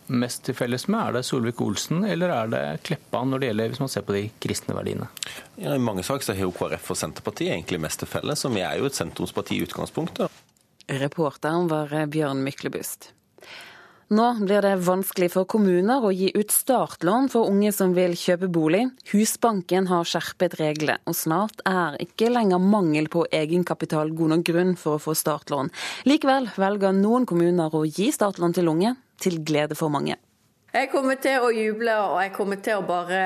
mest 0.06 0.42
til 0.44 0.56
felles 0.56 0.86
med? 0.88 1.00
Er 1.00 1.16
det 1.16 1.24
Solvik-Olsen 1.28 2.04
eller 2.08 2.32
er 2.34 2.50
det 2.52 2.62
Kleppa 2.84 3.22
når 3.24 3.40
det 3.40 3.50
gjelder 3.50 3.72
hvis 3.72 3.82
man 3.84 3.92
ser 3.92 4.06
på 4.06 4.16
de 4.16 4.24
kristne 4.42 4.76
verdiene? 4.76 5.08
Ja, 5.56 5.74
I 5.74 5.82
mange 5.82 6.04
saker 6.04 6.26
så 6.26 6.36
har 6.36 6.44
jo 6.44 6.54
KrF 6.54 6.92
og 6.92 7.00
Senterpartiet 7.00 7.54
egentlig 7.54 7.80
mest 7.84 8.02
til 8.02 8.10
felles, 8.10 8.44
og 8.44 8.56
vi 8.56 8.64
er 8.64 8.80
jo 8.80 8.88
et 8.90 8.98
sentrumsparti 8.98 9.58
i 9.58 9.64
utgangspunktet. 9.64 10.40
Reporteren 11.00 11.70
var 11.70 11.92
Bjørn 12.12 12.44
Myklebust. 12.44 13.14
Nå 14.12 14.24
blir 14.44 14.60
det 14.60 14.74
vanskelig 14.84 15.30
for 15.32 15.48
kommuner 15.48 16.04
å 16.04 16.10
gi 16.12 16.28
ut 16.36 16.52
startlån 16.52 17.30
for 17.32 17.48
unge 17.48 17.70
som 17.72 17.94
vil 17.96 18.12
kjøpe 18.18 18.50
bolig. 18.52 18.82
Husbanken 19.14 19.86
har 19.88 20.04
skjerpet 20.04 20.58
reglene, 20.60 20.98
og 21.08 21.16
snart 21.16 21.62
er 21.64 21.96
ikke 22.04 22.28
lenger 22.28 22.60
mangel 22.60 23.08
på 23.08 23.24
egenkapital 23.32 24.12
god 24.12 24.34
nok 24.34 24.44
grunn 24.44 24.74
for 24.76 24.98
å 24.98 25.02
få 25.02 25.14
startlån. 25.16 25.72
Likevel 26.04 26.50
velger 26.60 26.92
noen 26.96 27.24
kommuner 27.24 27.72
å 27.72 27.86
gi 27.88 28.10
startlån 28.12 28.58
til 28.58 28.68
unge, 28.74 28.92
til 29.16 29.40
glede 29.40 29.78
for 29.78 29.88
mange. 29.94 30.18
Jeg 30.74 30.90
kommer 30.92 31.16
til 31.22 31.40
å 31.40 31.48
juble, 31.54 31.96
og 32.10 32.20
jeg 32.20 32.34
kommer 32.36 32.60
til 32.60 32.82
å 32.82 32.84
bare 32.84 33.22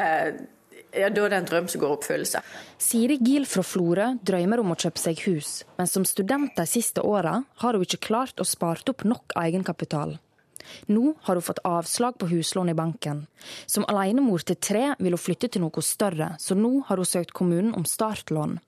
ja, 0.94 1.10
Da 1.10 1.24
er 1.26 1.34
det 1.34 1.36
en 1.42 1.48
drøm 1.50 1.66
som 1.68 1.82
går 1.82 1.90
i 1.90 1.96
oppfyllelse. 1.98 2.40
Siri 2.80 3.18
Gil 3.20 3.44
fra 3.50 3.64
Florø 3.66 4.06
drømmer 4.24 4.62
om 4.62 4.72
å 4.72 4.78
kjøpe 4.78 5.02
seg 5.02 5.20
hus, 5.26 5.66
men 5.76 5.90
som 5.90 6.06
student 6.08 6.54
de 6.56 6.64
siste 6.70 7.02
åra 7.04 7.42
har 7.60 7.76
hun 7.76 7.84
ikke 7.84 8.06
klart 8.08 8.40
å 8.40 8.46
spart 8.48 8.88
opp 8.88 9.04
nok 9.04 9.36
egenkapital. 9.36 10.16
Nå 10.88 11.14
har 11.26 11.38
hun 11.38 11.48
fått 11.48 11.64
avslag 11.68 12.18
på 12.18 12.30
huslån 12.30 12.72
i 12.72 12.78
banken. 12.78 13.26
Som 13.66 13.86
alenemor 13.88 14.44
til 14.46 14.56
tre 14.56 14.94
vil 14.98 15.16
hun 15.16 15.24
flytte 15.24 15.50
til 15.52 15.64
noe 15.64 15.84
større, 15.84 16.34
så 16.38 16.56
nå 16.58 16.84
har 16.88 17.00
hun 17.00 17.12
søkt 17.12 17.36
kommunen 17.36 17.74
om 17.78 17.86
startlån. 17.88 18.58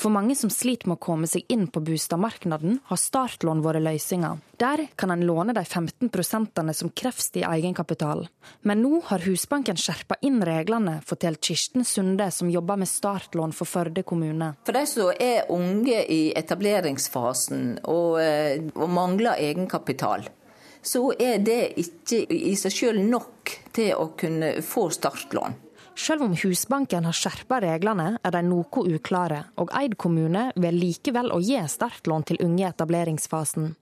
For 0.00 0.12
mange 0.12 0.34
som 0.38 0.50
sliter 0.52 0.88
med 0.90 0.98
å 0.98 1.04
komme 1.04 1.28
seg 1.30 1.48
inn 1.52 1.66
på 1.70 1.82
boligmarkedet, 1.84 2.76
har 2.90 3.00
startlån 3.00 3.62
vært 3.64 3.84
løsninga. 3.84 4.32
Der 4.60 4.84
kan 4.98 5.12
en 5.14 5.24
låne 5.26 5.54
de 5.56 5.62
15 5.64 6.10
prosentene 6.12 6.74
som 6.76 6.92
kreves 6.92 7.30
i 7.38 7.44
egenkapital. 7.46 8.26
Men 8.66 8.82
nå 8.84 9.00
har 9.08 9.24
Husbanken 9.24 9.78
skjerpa 9.80 10.18
inn 10.26 10.40
reglene, 10.44 10.98
forteller 11.06 11.40
Kirsten 11.40 11.86
Sunde, 11.88 12.30
som 12.34 12.50
jobber 12.52 12.80
med 12.80 12.90
startlån 12.90 13.54
for 13.56 13.70
Førde 13.70 14.04
kommune. 14.06 14.54
For 14.66 14.76
de 14.76 14.84
som 14.88 15.12
er 15.14 15.48
unge 15.52 16.02
i 16.10 16.20
etableringsfasen 16.36 17.80
og, 17.84 18.20
eh, 18.20 18.60
og 18.74 18.88
mangler 18.90 19.38
egenkapital, 19.38 20.26
så 20.82 21.10
er 21.18 21.42
det 21.44 21.74
ikke 21.80 22.22
i 22.30 22.54
seg 22.58 22.74
selv 22.74 23.02
nok 23.04 23.56
til 23.76 23.92
å 23.96 24.12
kunne 24.18 24.56
få 24.64 24.88
startlån. 24.94 25.58
Selv 26.00 26.24
om 26.24 26.34
Husbanken 26.38 27.04
har 27.04 27.16
skjerpa 27.16 27.58
reglene, 27.60 28.14
er 28.24 28.32
de 28.32 28.40
noe 28.46 28.84
uklare, 28.88 29.42
og 29.60 29.72
Eid 29.76 29.98
kommune 30.00 30.46
vil 30.56 30.78
likevel 30.80 31.28
å 31.34 31.40
gi 31.44 31.58
startlån 31.68 32.24
til 32.30 32.40
unge 32.46 32.62
i 32.62 32.68
etableringsfasen. 32.70 33.74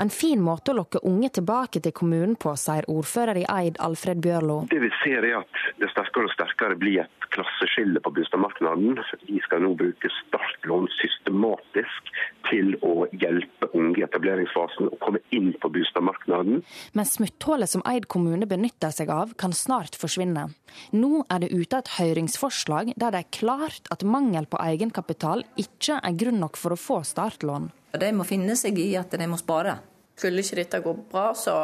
En 0.00 0.10
fin 0.12 0.40
måte 0.42 0.72
å 0.72 0.78
lokke 0.80 1.02
unge 1.08 1.30
tilbake 1.38 1.82
til 1.82 1.94
kommunen 1.96 2.36
på, 2.40 2.54
sier 2.60 2.86
ordfører 2.90 3.42
i 3.42 3.46
Eid 3.48 3.80
Alfred 3.82 4.22
Bjørlo. 4.24 4.62
Det 4.70 4.80
vi 4.82 4.90
ser 5.02 5.26
er 5.26 5.40
at 5.42 5.62
det 5.80 5.90
sterkere 5.92 6.28
og 6.28 6.34
sterkere 6.36 6.78
blir 6.80 7.04
et 7.04 7.28
klasseskille 7.32 8.02
på 8.04 8.12
boligmarkedet. 8.14 9.22
Vi 9.28 9.40
skal 9.46 9.64
nå 9.64 9.72
bruke 9.78 10.10
startlån 10.18 10.88
systematisk 10.98 12.12
til 12.50 12.74
å 12.84 13.06
hjelpe 13.16 13.70
unge 13.72 14.02
i 14.02 14.06
etableringsfasen 14.06 14.90
å 14.92 15.00
komme 15.02 15.22
inn 15.34 15.52
på 15.62 15.72
boligmarkedet. 15.72 16.62
Men 16.92 17.08
smutthullet 17.08 17.72
som 17.72 17.84
Eid 17.88 18.08
kommune 18.12 18.48
benytter 18.48 18.92
seg 18.94 19.12
av, 19.12 19.36
kan 19.40 19.54
snart 19.56 19.96
forsvinne. 19.98 20.48
Nå 20.96 21.24
er 21.32 21.42
det 21.42 21.52
ute 21.52 21.82
et 21.82 21.94
høringsforslag 21.98 22.94
der 22.96 23.14
det 23.14 23.24
er 23.24 23.34
klart 23.34 23.88
at 23.92 24.04
mangel 24.06 24.48
på 24.48 24.60
egenkapital 24.62 25.44
ikke 25.60 26.00
er 26.00 26.18
grunn 26.18 26.40
nok 26.42 26.58
for 26.60 26.74
å 26.74 26.80
få 26.80 27.02
startlån. 27.06 27.70
De 28.00 28.12
må 28.16 28.24
finne 28.28 28.56
seg 28.56 28.78
i 28.80 28.92
at 29.00 29.12
de 29.18 29.28
må 29.28 29.38
spare. 29.40 29.78
Skulle 30.16 30.44
ikke 30.44 30.60
dette 30.60 30.82
gå 30.84 30.92
bra, 31.12 31.30
så 31.36 31.56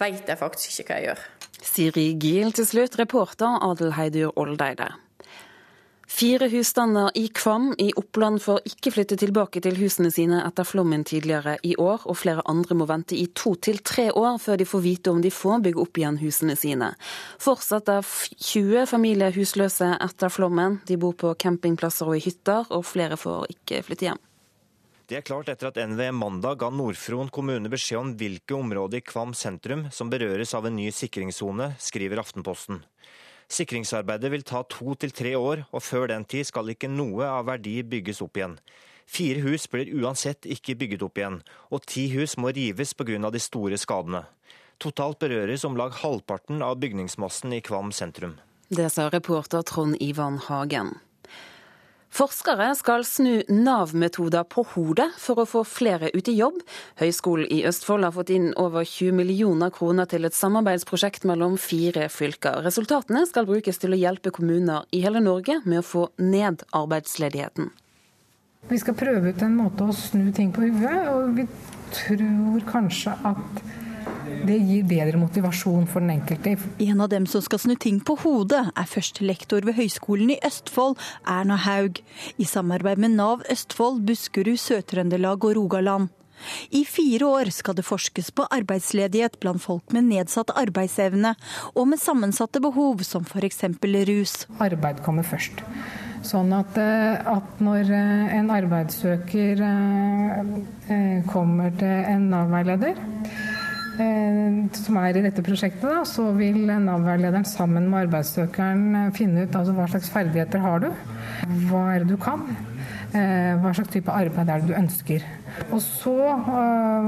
vet 0.00 0.28
jeg 0.28 0.40
faktisk 0.40 0.82
ikke 0.82 0.92
hva 0.92 1.00
jeg 1.00 1.08
gjør. 1.10 1.24
Siri 1.64 2.06
Giel 2.20 2.52
til 2.52 2.68
slutt, 2.68 2.98
reporter 3.00 3.58
Adelheidur 3.64 4.34
Oldeide. 4.40 4.92
Fire 6.14 6.46
husstander 6.52 7.10
i 7.18 7.24
Kvam 7.34 7.72
i 7.78 7.88
Oppland 7.98 8.38
får 8.44 8.60
ikke 8.68 8.92
flytte 8.94 9.16
tilbake 9.18 9.58
til 9.64 9.74
husene 9.80 10.12
sine 10.14 10.42
etter 10.46 10.66
flommen 10.68 11.02
tidligere 11.02 11.56
i 11.66 11.72
år, 11.80 12.04
og 12.04 12.18
flere 12.20 12.44
andre 12.46 12.76
må 12.78 12.86
vente 12.86 13.16
i 13.18 13.24
to 13.34 13.56
til 13.56 13.80
tre 13.82 14.10
år 14.12 14.36
før 14.38 14.60
de 14.60 14.68
får 14.68 14.84
vite 14.84 15.10
om 15.10 15.22
de 15.24 15.32
får 15.34 15.64
bygge 15.64 15.82
opp 15.82 15.98
igjen 15.98 16.20
husene 16.20 16.54
sine. 16.60 16.92
Fortsatt 17.42 17.90
er 17.90 18.04
20 18.04 18.86
familier 18.92 19.34
husløse 19.34 19.90
etter 19.96 20.30
flommen. 20.30 20.78
De 20.86 21.00
bor 21.00 21.16
på 21.18 21.34
campingplasser 21.34 22.06
og 22.06 22.20
i 22.20 22.22
hytter, 22.28 22.70
og 22.70 22.86
flere 22.86 23.18
får 23.18 23.50
ikke 23.56 23.82
flytte 23.88 24.10
hjem. 24.12 24.22
Det 25.04 25.18
er 25.18 25.24
klart 25.26 25.50
etter 25.52 25.68
at 25.68 25.76
NVE 25.76 26.14
mandag 26.16 26.62
ga 26.62 26.70
Nord-Fron 26.72 27.28
kommune 27.28 27.68
beskjed 27.68 27.98
om 28.00 28.12
hvilke 28.16 28.54
områder 28.56 29.02
i 29.02 29.04
Kvam 29.04 29.34
sentrum 29.36 29.82
som 29.92 30.08
berøres 30.08 30.54
av 30.56 30.64
en 30.64 30.78
ny 30.78 30.86
sikringssone, 30.96 31.74
skriver 31.76 32.22
Aftenposten. 32.22 32.78
Sikringsarbeidet 33.52 34.30
vil 34.32 34.46
ta 34.48 34.62
to 34.64 34.94
til 34.96 35.12
tre 35.12 35.34
år, 35.36 35.66
og 35.76 35.84
før 35.84 36.08
den 36.08 36.24
tid 36.24 36.48
skal 36.48 36.72
ikke 36.72 36.88
noe 36.88 37.28
av 37.28 37.44
verdi 37.50 37.82
bygges 37.84 38.22
opp 38.24 38.40
igjen. 38.40 38.56
Fire 39.04 39.44
hus 39.44 39.68
blir 39.68 39.92
uansett 39.92 40.48
ikke 40.48 40.78
bygget 40.80 41.04
opp 41.04 41.20
igjen, 41.20 41.42
og 41.68 41.84
ti 41.84 42.06
hus 42.16 42.38
må 42.40 42.54
rives 42.56 42.96
pga. 42.96 43.28
de 43.28 43.44
store 43.44 43.76
skadene. 43.76 44.24
Totalt 44.80 45.20
berøres 45.20 45.68
om 45.68 45.76
lag 45.76 45.92
halvparten 46.00 46.62
av 46.62 46.80
bygningsmassen 46.80 47.52
i 47.52 47.60
Kvam 47.60 47.92
sentrum. 47.92 48.38
Det 48.72 48.88
sa 48.88 49.10
reporter 49.12 49.60
Trond 49.62 50.00
Ivan 50.00 50.38
Hagen. 50.38 50.96
Forskere 52.14 52.68
skal 52.78 53.02
snu 53.02 53.40
Nav-metoder 53.50 54.44
på 54.46 54.62
hodet 54.76 55.08
for 55.18 55.42
å 55.42 55.46
få 55.50 55.64
flere 55.66 56.12
ut 56.14 56.28
i 56.30 56.36
jobb. 56.36 56.60
Høgskolen 57.00 57.48
i 57.50 57.64
Østfold 57.66 58.06
har 58.06 58.14
fått 58.14 58.30
inn 58.30 58.52
over 58.60 58.86
20 58.86 59.16
millioner 59.18 59.72
kroner 59.74 60.06
til 60.06 60.28
et 60.28 60.36
samarbeidsprosjekt 60.38 61.26
mellom 61.26 61.56
fire 61.58 62.06
fylker. 62.06 62.60
Resultatene 62.62 63.24
skal 63.26 63.48
brukes 63.48 63.82
til 63.82 63.96
å 63.96 63.98
hjelpe 63.98 64.30
kommuner 64.36 64.86
i 64.94 65.02
hele 65.02 65.24
Norge 65.24 65.58
med 65.64 65.80
å 65.80 65.88
få 65.88 66.04
ned 66.22 66.62
arbeidsledigheten. 66.70 67.72
Vi 68.70 68.78
skal 68.78 68.94
prøve 68.94 69.34
ut 69.34 69.42
en 69.42 69.58
måte 69.58 69.90
å 69.90 69.96
snu 69.98 70.30
ting 70.36 70.54
på 70.54 70.68
huet, 70.70 71.10
og 71.10 71.34
vi 71.40 71.48
tror 71.98 72.62
kanskje 72.70 73.18
at 73.26 73.64
det 74.48 74.58
gir 74.58 74.88
bedre 74.88 75.20
motivasjon 75.20 75.86
for 75.90 76.04
den 76.04 76.16
enkelte. 76.16 76.56
En 76.82 77.04
av 77.04 77.10
dem 77.12 77.28
som 77.30 77.44
skal 77.44 77.62
snu 77.62 77.76
ting 77.80 78.00
på 78.04 78.16
hodet, 78.24 78.64
er 78.74 78.90
førstelektor 78.90 79.64
ved 79.66 79.78
Høgskolen 79.78 80.34
i 80.34 80.40
Østfold, 80.44 80.98
Erna 81.26 81.56
Haug. 81.66 82.02
I 82.36 82.48
samarbeid 82.48 83.00
med 83.00 83.16
Nav 83.18 83.46
Østfold, 83.50 84.04
Buskerud, 84.08 84.58
Sør-Trøndelag 84.60 85.44
og 85.44 85.56
Rogaland. 85.58 86.12
I 86.70 86.84
fire 86.84 87.26
år 87.26 87.50
skal 87.54 87.76
det 87.78 87.86
forskes 87.86 88.30
på 88.36 88.46
arbeidsledighet 88.52 89.38
blant 89.40 89.62
folk 89.62 89.94
med 89.94 90.08
nedsatt 90.10 90.52
arbeidsevne, 90.58 91.34
og 91.74 91.88
med 91.88 92.02
sammensatte 92.02 92.60
behov, 92.60 93.04
som 93.06 93.24
f.eks. 93.24 93.62
rus. 94.10 94.34
Arbeid 94.58 95.04
kommer 95.06 95.26
først. 95.26 95.64
Sånn 96.24 96.54
at, 96.56 96.76
eh, 96.80 97.20
at, 97.28 97.58
når 97.60 97.90
eh, 97.92 98.36
en 98.38 98.48
arbeidssøker 98.52 99.60
eh, 99.60 101.18
kommer 101.28 101.74
til 101.76 102.08
en 102.14 102.30
Nav-veileder, 102.32 102.96
som 103.94 104.98
er 105.00 105.16
i 105.16 105.24
dette 105.24 105.42
prosjektet, 105.44 105.86
da, 105.86 106.02
så 106.08 106.28
vil 106.36 106.64
Nav-veilederen 106.66 107.46
sammen 107.48 107.88
med 107.90 108.06
arbeidssøkeren 108.06 108.84
eh, 108.98 109.10
finne 109.16 109.44
ut 109.44 109.58
altså, 109.58 109.74
hva 109.76 109.88
slags 109.90 110.10
ferdigheter 110.12 110.62
har 110.64 110.84
du, 110.84 110.88
hva 111.68 111.84
er 111.92 112.04
det 112.04 112.14
du 112.14 112.18
kan, 112.20 112.46
eh, 112.50 112.73
hva 113.14 113.70
slags 113.76 113.92
type 113.94 114.10
arbeid 114.10 114.48
er 114.50 114.62
det 114.62 114.72
du 114.72 114.78
ønsker. 114.78 115.24
Og 115.72 115.80
så 115.82 116.14
uh, 116.34 117.04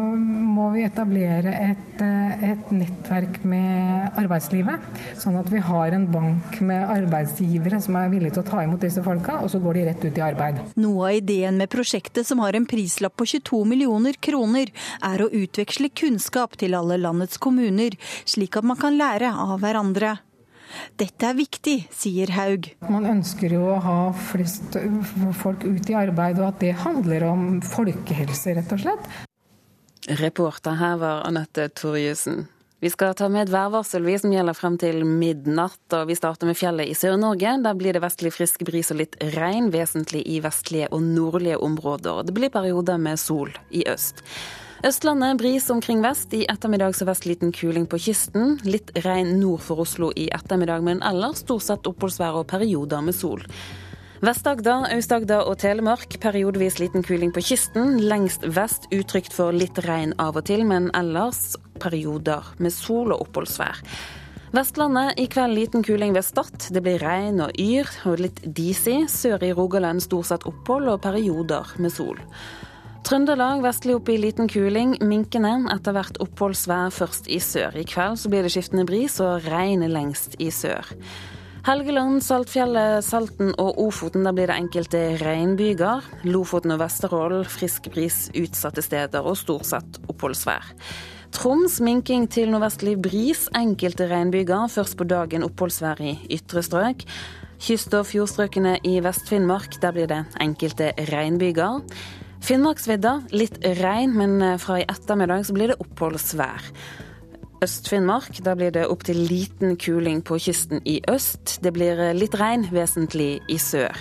må 0.57 0.68
vi 0.74 0.84
etablere 0.86 1.52
et, 1.70 1.86
uh, 1.98 2.44
et, 2.46 2.70
nettverk 2.74 3.40
med 3.48 4.18
arbeidslivet, 4.20 4.84
sånn 5.18 5.38
at 5.40 5.50
vi 5.50 5.62
har 5.66 5.96
en 5.96 6.07
bank 6.12 6.61
med 6.66 6.84
arbeidsgivere 6.94 7.80
som 7.82 7.98
er 7.98 8.12
villige 8.12 8.36
til 8.36 8.44
å 8.44 8.48
ta 8.50 8.62
imot 8.64 8.84
disse 8.86 9.02
folka, 9.07 9.40
og 9.42 9.50
så 9.52 9.61
går 9.62 9.78
de 9.78 9.86
rett 9.90 10.07
ut 10.07 10.20
i 10.20 10.24
arbeid. 10.24 10.62
Noe 10.78 11.11
av 11.11 11.18
ideen 11.18 11.59
med 11.61 11.72
prosjektet, 11.72 12.26
som 12.28 12.42
har 12.44 12.59
en 12.59 12.68
prislapp 12.68 13.16
på 13.18 13.28
22 13.36 13.64
millioner 13.68 14.18
kroner, 14.22 14.72
er 15.04 15.24
å 15.24 15.30
utveksle 15.30 15.90
kunnskap 15.96 16.57
til 16.61 16.78
alle 16.78 17.00
landets 17.02 17.42
kommuner, 17.42 17.98
slik 18.28 18.59
at 18.59 18.66
man 18.66 18.78
kan 18.80 18.98
lære 18.98 19.32
av 19.32 19.59
hverandre. 19.62 20.16
Dette 21.00 21.28
er 21.28 21.38
viktig, 21.38 21.76
sier 21.94 22.32
Haug. 22.36 22.70
Man 22.88 23.06
ønsker 23.08 23.52
jo 23.56 23.62
å 23.74 23.78
ha 23.84 24.00
flest 24.30 24.78
folk 25.42 25.64
ut 25.66 25.90
i 25.90 25.96
arbeid, 25.98 26.40
og 26.40 26.50
at 26.50 26.60
det 26.64 26.74
handler 26.82 27.28
om 27.28 27.46
folkehelse, 27.64 28.56
rett 28.58 28.76
og 28.76 28.84
slett. 28.84 29.08
Reporter 30.20 30.76
her 30.78 31.00
var 31.02 31.24
Anette 31.26 31.68
Torjussen. 31.74 32.46
Vi 32.84 32.90
skal 32.92 33.14
ta 33.16 33.26
med 33.32 33.46
et 33.46 33.50
værvarsel 33.50 34.04
vi 34.04 34.18
som 34.20 34.34
gjelder 34.34 34.54
frem 34.54 34.76
til 34.78 35.00
midnatt. 35.08 35.80
og 35.96 36.10
Vi 36.10 36.14
starter 36.14 36.46
med 36.46 36.58
fjellet 36.58 36.90
i 36.92 36.94
Sør-Norge. 36.94 37.56
Der 37.64 37.74
blir 37.74 37.96
det 37.96 38.02
vestlig 38.04 38.34
frisk 38.36 38.66
bris 38.68 38.92
og 38.92 39.00
litt 39.00 39.16
regn, 39.34 39.72
vesentlig 39.72 40.20
i 40.28 40.42
vestlige 40.44 40.90
og 40.92 41.02
nordlige 41.02 41.56
områder. 41.58 42.22
Det 42.28 42.36
blir 42.36 42.52
perioder 42.52 43.00
med 43.00 43.18
sol 43.18 43.50
i 43.72 43.86
øst. 43.88 44.22
Østlandet 44.84 45.38
bris 45.40 45.70
omkring 45.70 46.02
vest. 46.04 46.34
I 46.36 46.44
ettermiddag 46.52 46.92
så 46.96 47.06
vest 47.08 47.24
liten 47.24 47.52
kuling 47.52 47.86
på 47.88 47.98
kysten. 47.98 48.58
Litt 48.68 48.92
regn 49.06 49.38
nord 49.40 49.62
for 49.64 49.80
Oslo 49.86 50.10
i 50.12 50.28
ettermiddag, 50.36 50.84
men 50.84 51.00
ellers 51.06 51.40
stort 51.46 51.64
sett 51.64 51.88
oppholdsvær 51.88 52.42
og 52.42 52.48
perioder 52.50 53.00
med 53.06 53.16
sol. 53.16 53.40
Vest-Agder, 54.24 54.86
Aust-Agder 54.92 55.48
og 55.48 55.58
Telemark 55.60 56.18
periodevis 56.20 56.78
liten 56.80 57.04
kuling 57.04 57.32
på 57.32 57.44
kysten. 57.44 57.96
Lengst 58.04 58.44
vest 58.44 58.84
utrygt 58.92 59.32
for 59.36 59.56
litt 59.56 59.80
regn 59.86 60.12
av 60.20 60.36
og 60.36 60.44
til, 60.48 60.64
men 60.68 60.90
ellers 60.96 61.56
perioder 61.80 62.52
med 62.60 62.72
sol 62.72 63.16
og 63.16 63.26
oppholdsvær. 63.26 63.80
Vestlandet 64.56 65.18
i 65.20 65.26
kveld 65.28 65.56
liten 65.56 65.84
kuling 65.84 66.14
ved 66.16 66.24
Stad. 66.24 66.68
Det 66.72 66.84
blir 66.84 67.00
regn 67.00 67.42
og 67.44 67.56
yr 67.60 67.88
og 68.08 68.20
litt 68.24 68.44
disig. 68.44 69.02
Sør 69.12 69.44
i 69.44 69.52
Rogaland 69.56 70.04
stort 70.04 70.28
sett 70.30 70.48
opphold 70.48 70.92
og 70.92 71.02
perioder 71.04 71.76
med 71.80 71.92
sol. 71.92 72.20
Trøndelag 73.07 73.61
vestlig 73.62 73.94
opp 73.94 74.09
i 74.11 74.16
liten 74.18 74.48
kuling. 74.50 74.96
Minkende 75.07 75.52
etter 75.70 75.94
hvert 75.94 76.16
oppholdsvær 76.24 76.90
først 76.90 77.28
i 77.30 77.36
sør. 77.38 77.76
I 77.78 77.84
kveld 77.86 78.18
så 78.18 78.30
blir 78.32 78.42
det 78.42 78.50
skiftende 78.50 78.82
bris 78.88 79.20
og 79.22 79.46
regn 79.46 79.84
lengst 79.92 80.34
i 80.42 80.48
sør. 80.50 80.90
Helgeland, 81.68 82.18
Saltfjellet, 82.26 83.07
Salten 83.07 83.52
og 83.62 83.78
Ofoten, 83.84 84.26
der 84.26 84.34
blir 84.34 84.50
det 84.50 84.59
enkelte 84.59 85.04
regnbyger. 85.22 86.02
Lofoten 86.26 86.74
og 86.74 86.82
Vesterålen 86.82 87.46
frisk 87.46 87.86
bris 87.94 88.24
utsatte 88.34 88.82
steder 88.82 89.22
og 89.22 89.38
stort 89.38 89.70
sett 89.70 90.02
oppholdsvær. 90.11 90.74
Troms 91.38 91.78
minking 91.78 92.26
til 92.26 92.50
nordvestlig 92.50 92.98
bris, 93.07 93.46
enkelte 93.54 94.11
regnbyger. 94.11 94.66
Først 94.80 94.98
på 94.98 95.07
dagen 95.07 95.46
oppholdsvær 95.46 96.02
i 96.02 96.18
ytre 96.40 96.66
strøk. 96.66 97.07
Kyst- 97.62 97.94
og 97.94 98.11
fjordstrøkene 98.11 98.80
i 98.82 98.98
Vest-Finnmark, 98.98 99.78
der 99.78 99.94
blir 99.94 100.11
det 100.11 100.24
enkelte 100.42 100.90
regnbyger. 101.14 101.84
Finnmarksvidda 102.45 103.18
litt 103.34 103.59
regn, 103.80 104.14
men 104.16 104.39
eh, 104.43 104.57
fra 104.61 104.80
i 104.80 104.87
ettermiddag 104.89 105.47
så 105.49 105.57
blir 105.57 105.72
det 105.72 105.80
oppholdsvær. 105.82 106.70
Øst-Finnmark, 107.64 108.43
da 108.45 108.53
blir 108.55 108.70
det 108.74 108.84
opptil 108.93 109.22
liten 109.26 109.78
kuling 109.80 110.20
på 110.22 110.37
kysten 110.45 110.82
i 110.84 111.01
øst. 111.09 111.59
Det 111.64 111.72
blir 111.72 111.99
eh, 111.99 112.14
litt 112.16 112.37
regn, 112.37 112.68
vesentlig 112.72 113.41
i 113.49 113.59
sør. 113.59 113.97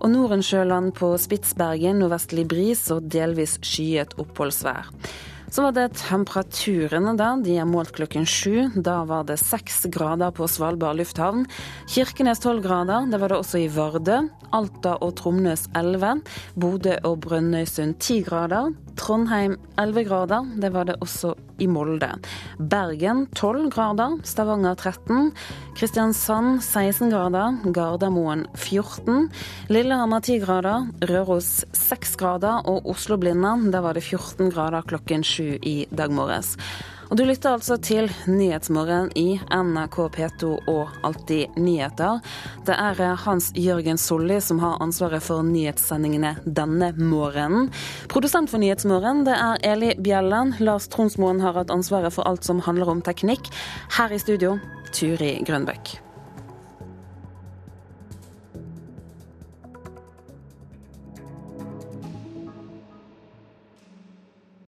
Og 0.00 0.12
Nordensjøland 0.12 0.94
på 0.96 1.12
Spitsbergen 1.20 2.00
nordvestlig 2.00 2.46
bris 2.48 2.86
og 2.92 3.08
delvis 3.12 3.58
skyet 3.64 4.14
oppholdsvær. 4.20 4.92
Så 5.50 5.64
var 5.64 5.72
det 5.74 5.88
temperaturene, 5.98 7.16
da. 7.18 7.32
De 7.42 7.56
er 7.58 7.66
målt 7.66 7.90
klokken 7.96 8.22
sju. 8.22 8.68
Da 8.78 9.00
var 9.08 9.24
det 9.26 9.40
seks 9.42 9.82
grader 9.90 10.30
på 10.30 10.46
Svalbard 10.46 11.00
lufthavn. 11.00 11.42
Kirkenes 11.90 12.38
tolv 12.44 12.62
grader. 12.62 13.08
Det 13.10 13.18
var 13.18 13.32
det 13.32 13.40
også 13.42 13.64
i 13.64 13.66
Vardø. 13.74 14.20
Alta 14.54 14.94
og 15.02 15.16
Tromnøs 15.18 15.66
elleve. 15.74 16.20
Bodø 16.54 16.94
og 17.02 17.18
Brønnøysund 17.26 17.98
ti 17.98 18.20
grader. 18.22 18.70
Trondheim 18.98 19.56
11 19.78 20.04
grader, 20.08 20.46
det 20.60 20.72
var 20.74 20.88
det 20.88 20.96
også 21.02 21.34
i 21.60 21.66
Molde. 21.70 22.08
Bergen 22.58 23.26
12 23.36 23.70
grader, 23.74 24.16
Stavanger 24.26 24.74
13. 24.74 25.32
Kristiansand 25.78 26.62
16 26.64 27.10
grader, 27.12 27.58
Gardermoen 27.72 28.46
14. 28.54 29.28
Lillehammer 29.68 30.20
10 30.20 30.38
grader, 30.44 30.88
Røros 31.10 31.64
6 31.72 32.16
grader 32.20 32.64
og 32.68 32.88
Oslo-Blinde, 32.90 33.72
der 33.72 33.84
var 33.84 33.94
det 33.94 34.04
14 34.04 34.50
grader 34.50 34.86
klokken 34.86 35.24
7 35.24 35.58
i 35.62 35.76
dag 35.90 36.12
morges. 36.12 36.56
Og 37.10 37.18
du 37.18 37.24
lytter 37.26 37.56
altså 37.56 37.74
til 37.82 38.06
Nyhetsmorgen 38.30 39.08
i 39.18 39.34
NRK 39.50 39.96
P2 40.14 40.50
og 40.70 40.92
Alltid 41.06 41.56
nyheter. 41.58 42.20
Det 42.68 42.76
er 42.78 43.00
eh, 43.02 43.16
Hans 43.24 43.48
Jørgen 43.58 43.98
Solli 43.98 44.36
som 44.44 44.60
har 44.62 44.78
ansvaret 44.84 45.24
for 45.26 45.42
nyhetssendingene 45.42 46.36
denne 46.46 46.92
morgenen. 47.02 47.72
Produsent 48.12 48.52
for 48.52 48.62
Nyhetsmorgen 48.62 49.24
det 49.26 49.34
er 49.34 49.58
Eli 49.72 49.96
Bjelland. 49.98 50.60
Lars 50.62 50.86
Tronsmoen 50.92 51.42
har 51.42 51.58
hatt 51.58 51.74
ansvaret 51.74 52.14
for 52.14 52.30
alt 52.30 52.46
som 52.46 52.62
handler 52.62 52.94
om 52.94 53.02
teknikk. 53.02 53.50
Her 53.98 54.14
i 54.14 54.22
studio, 54.22 54.60
Turi 54.94 55.34
Grønbøk. 55.42 56.09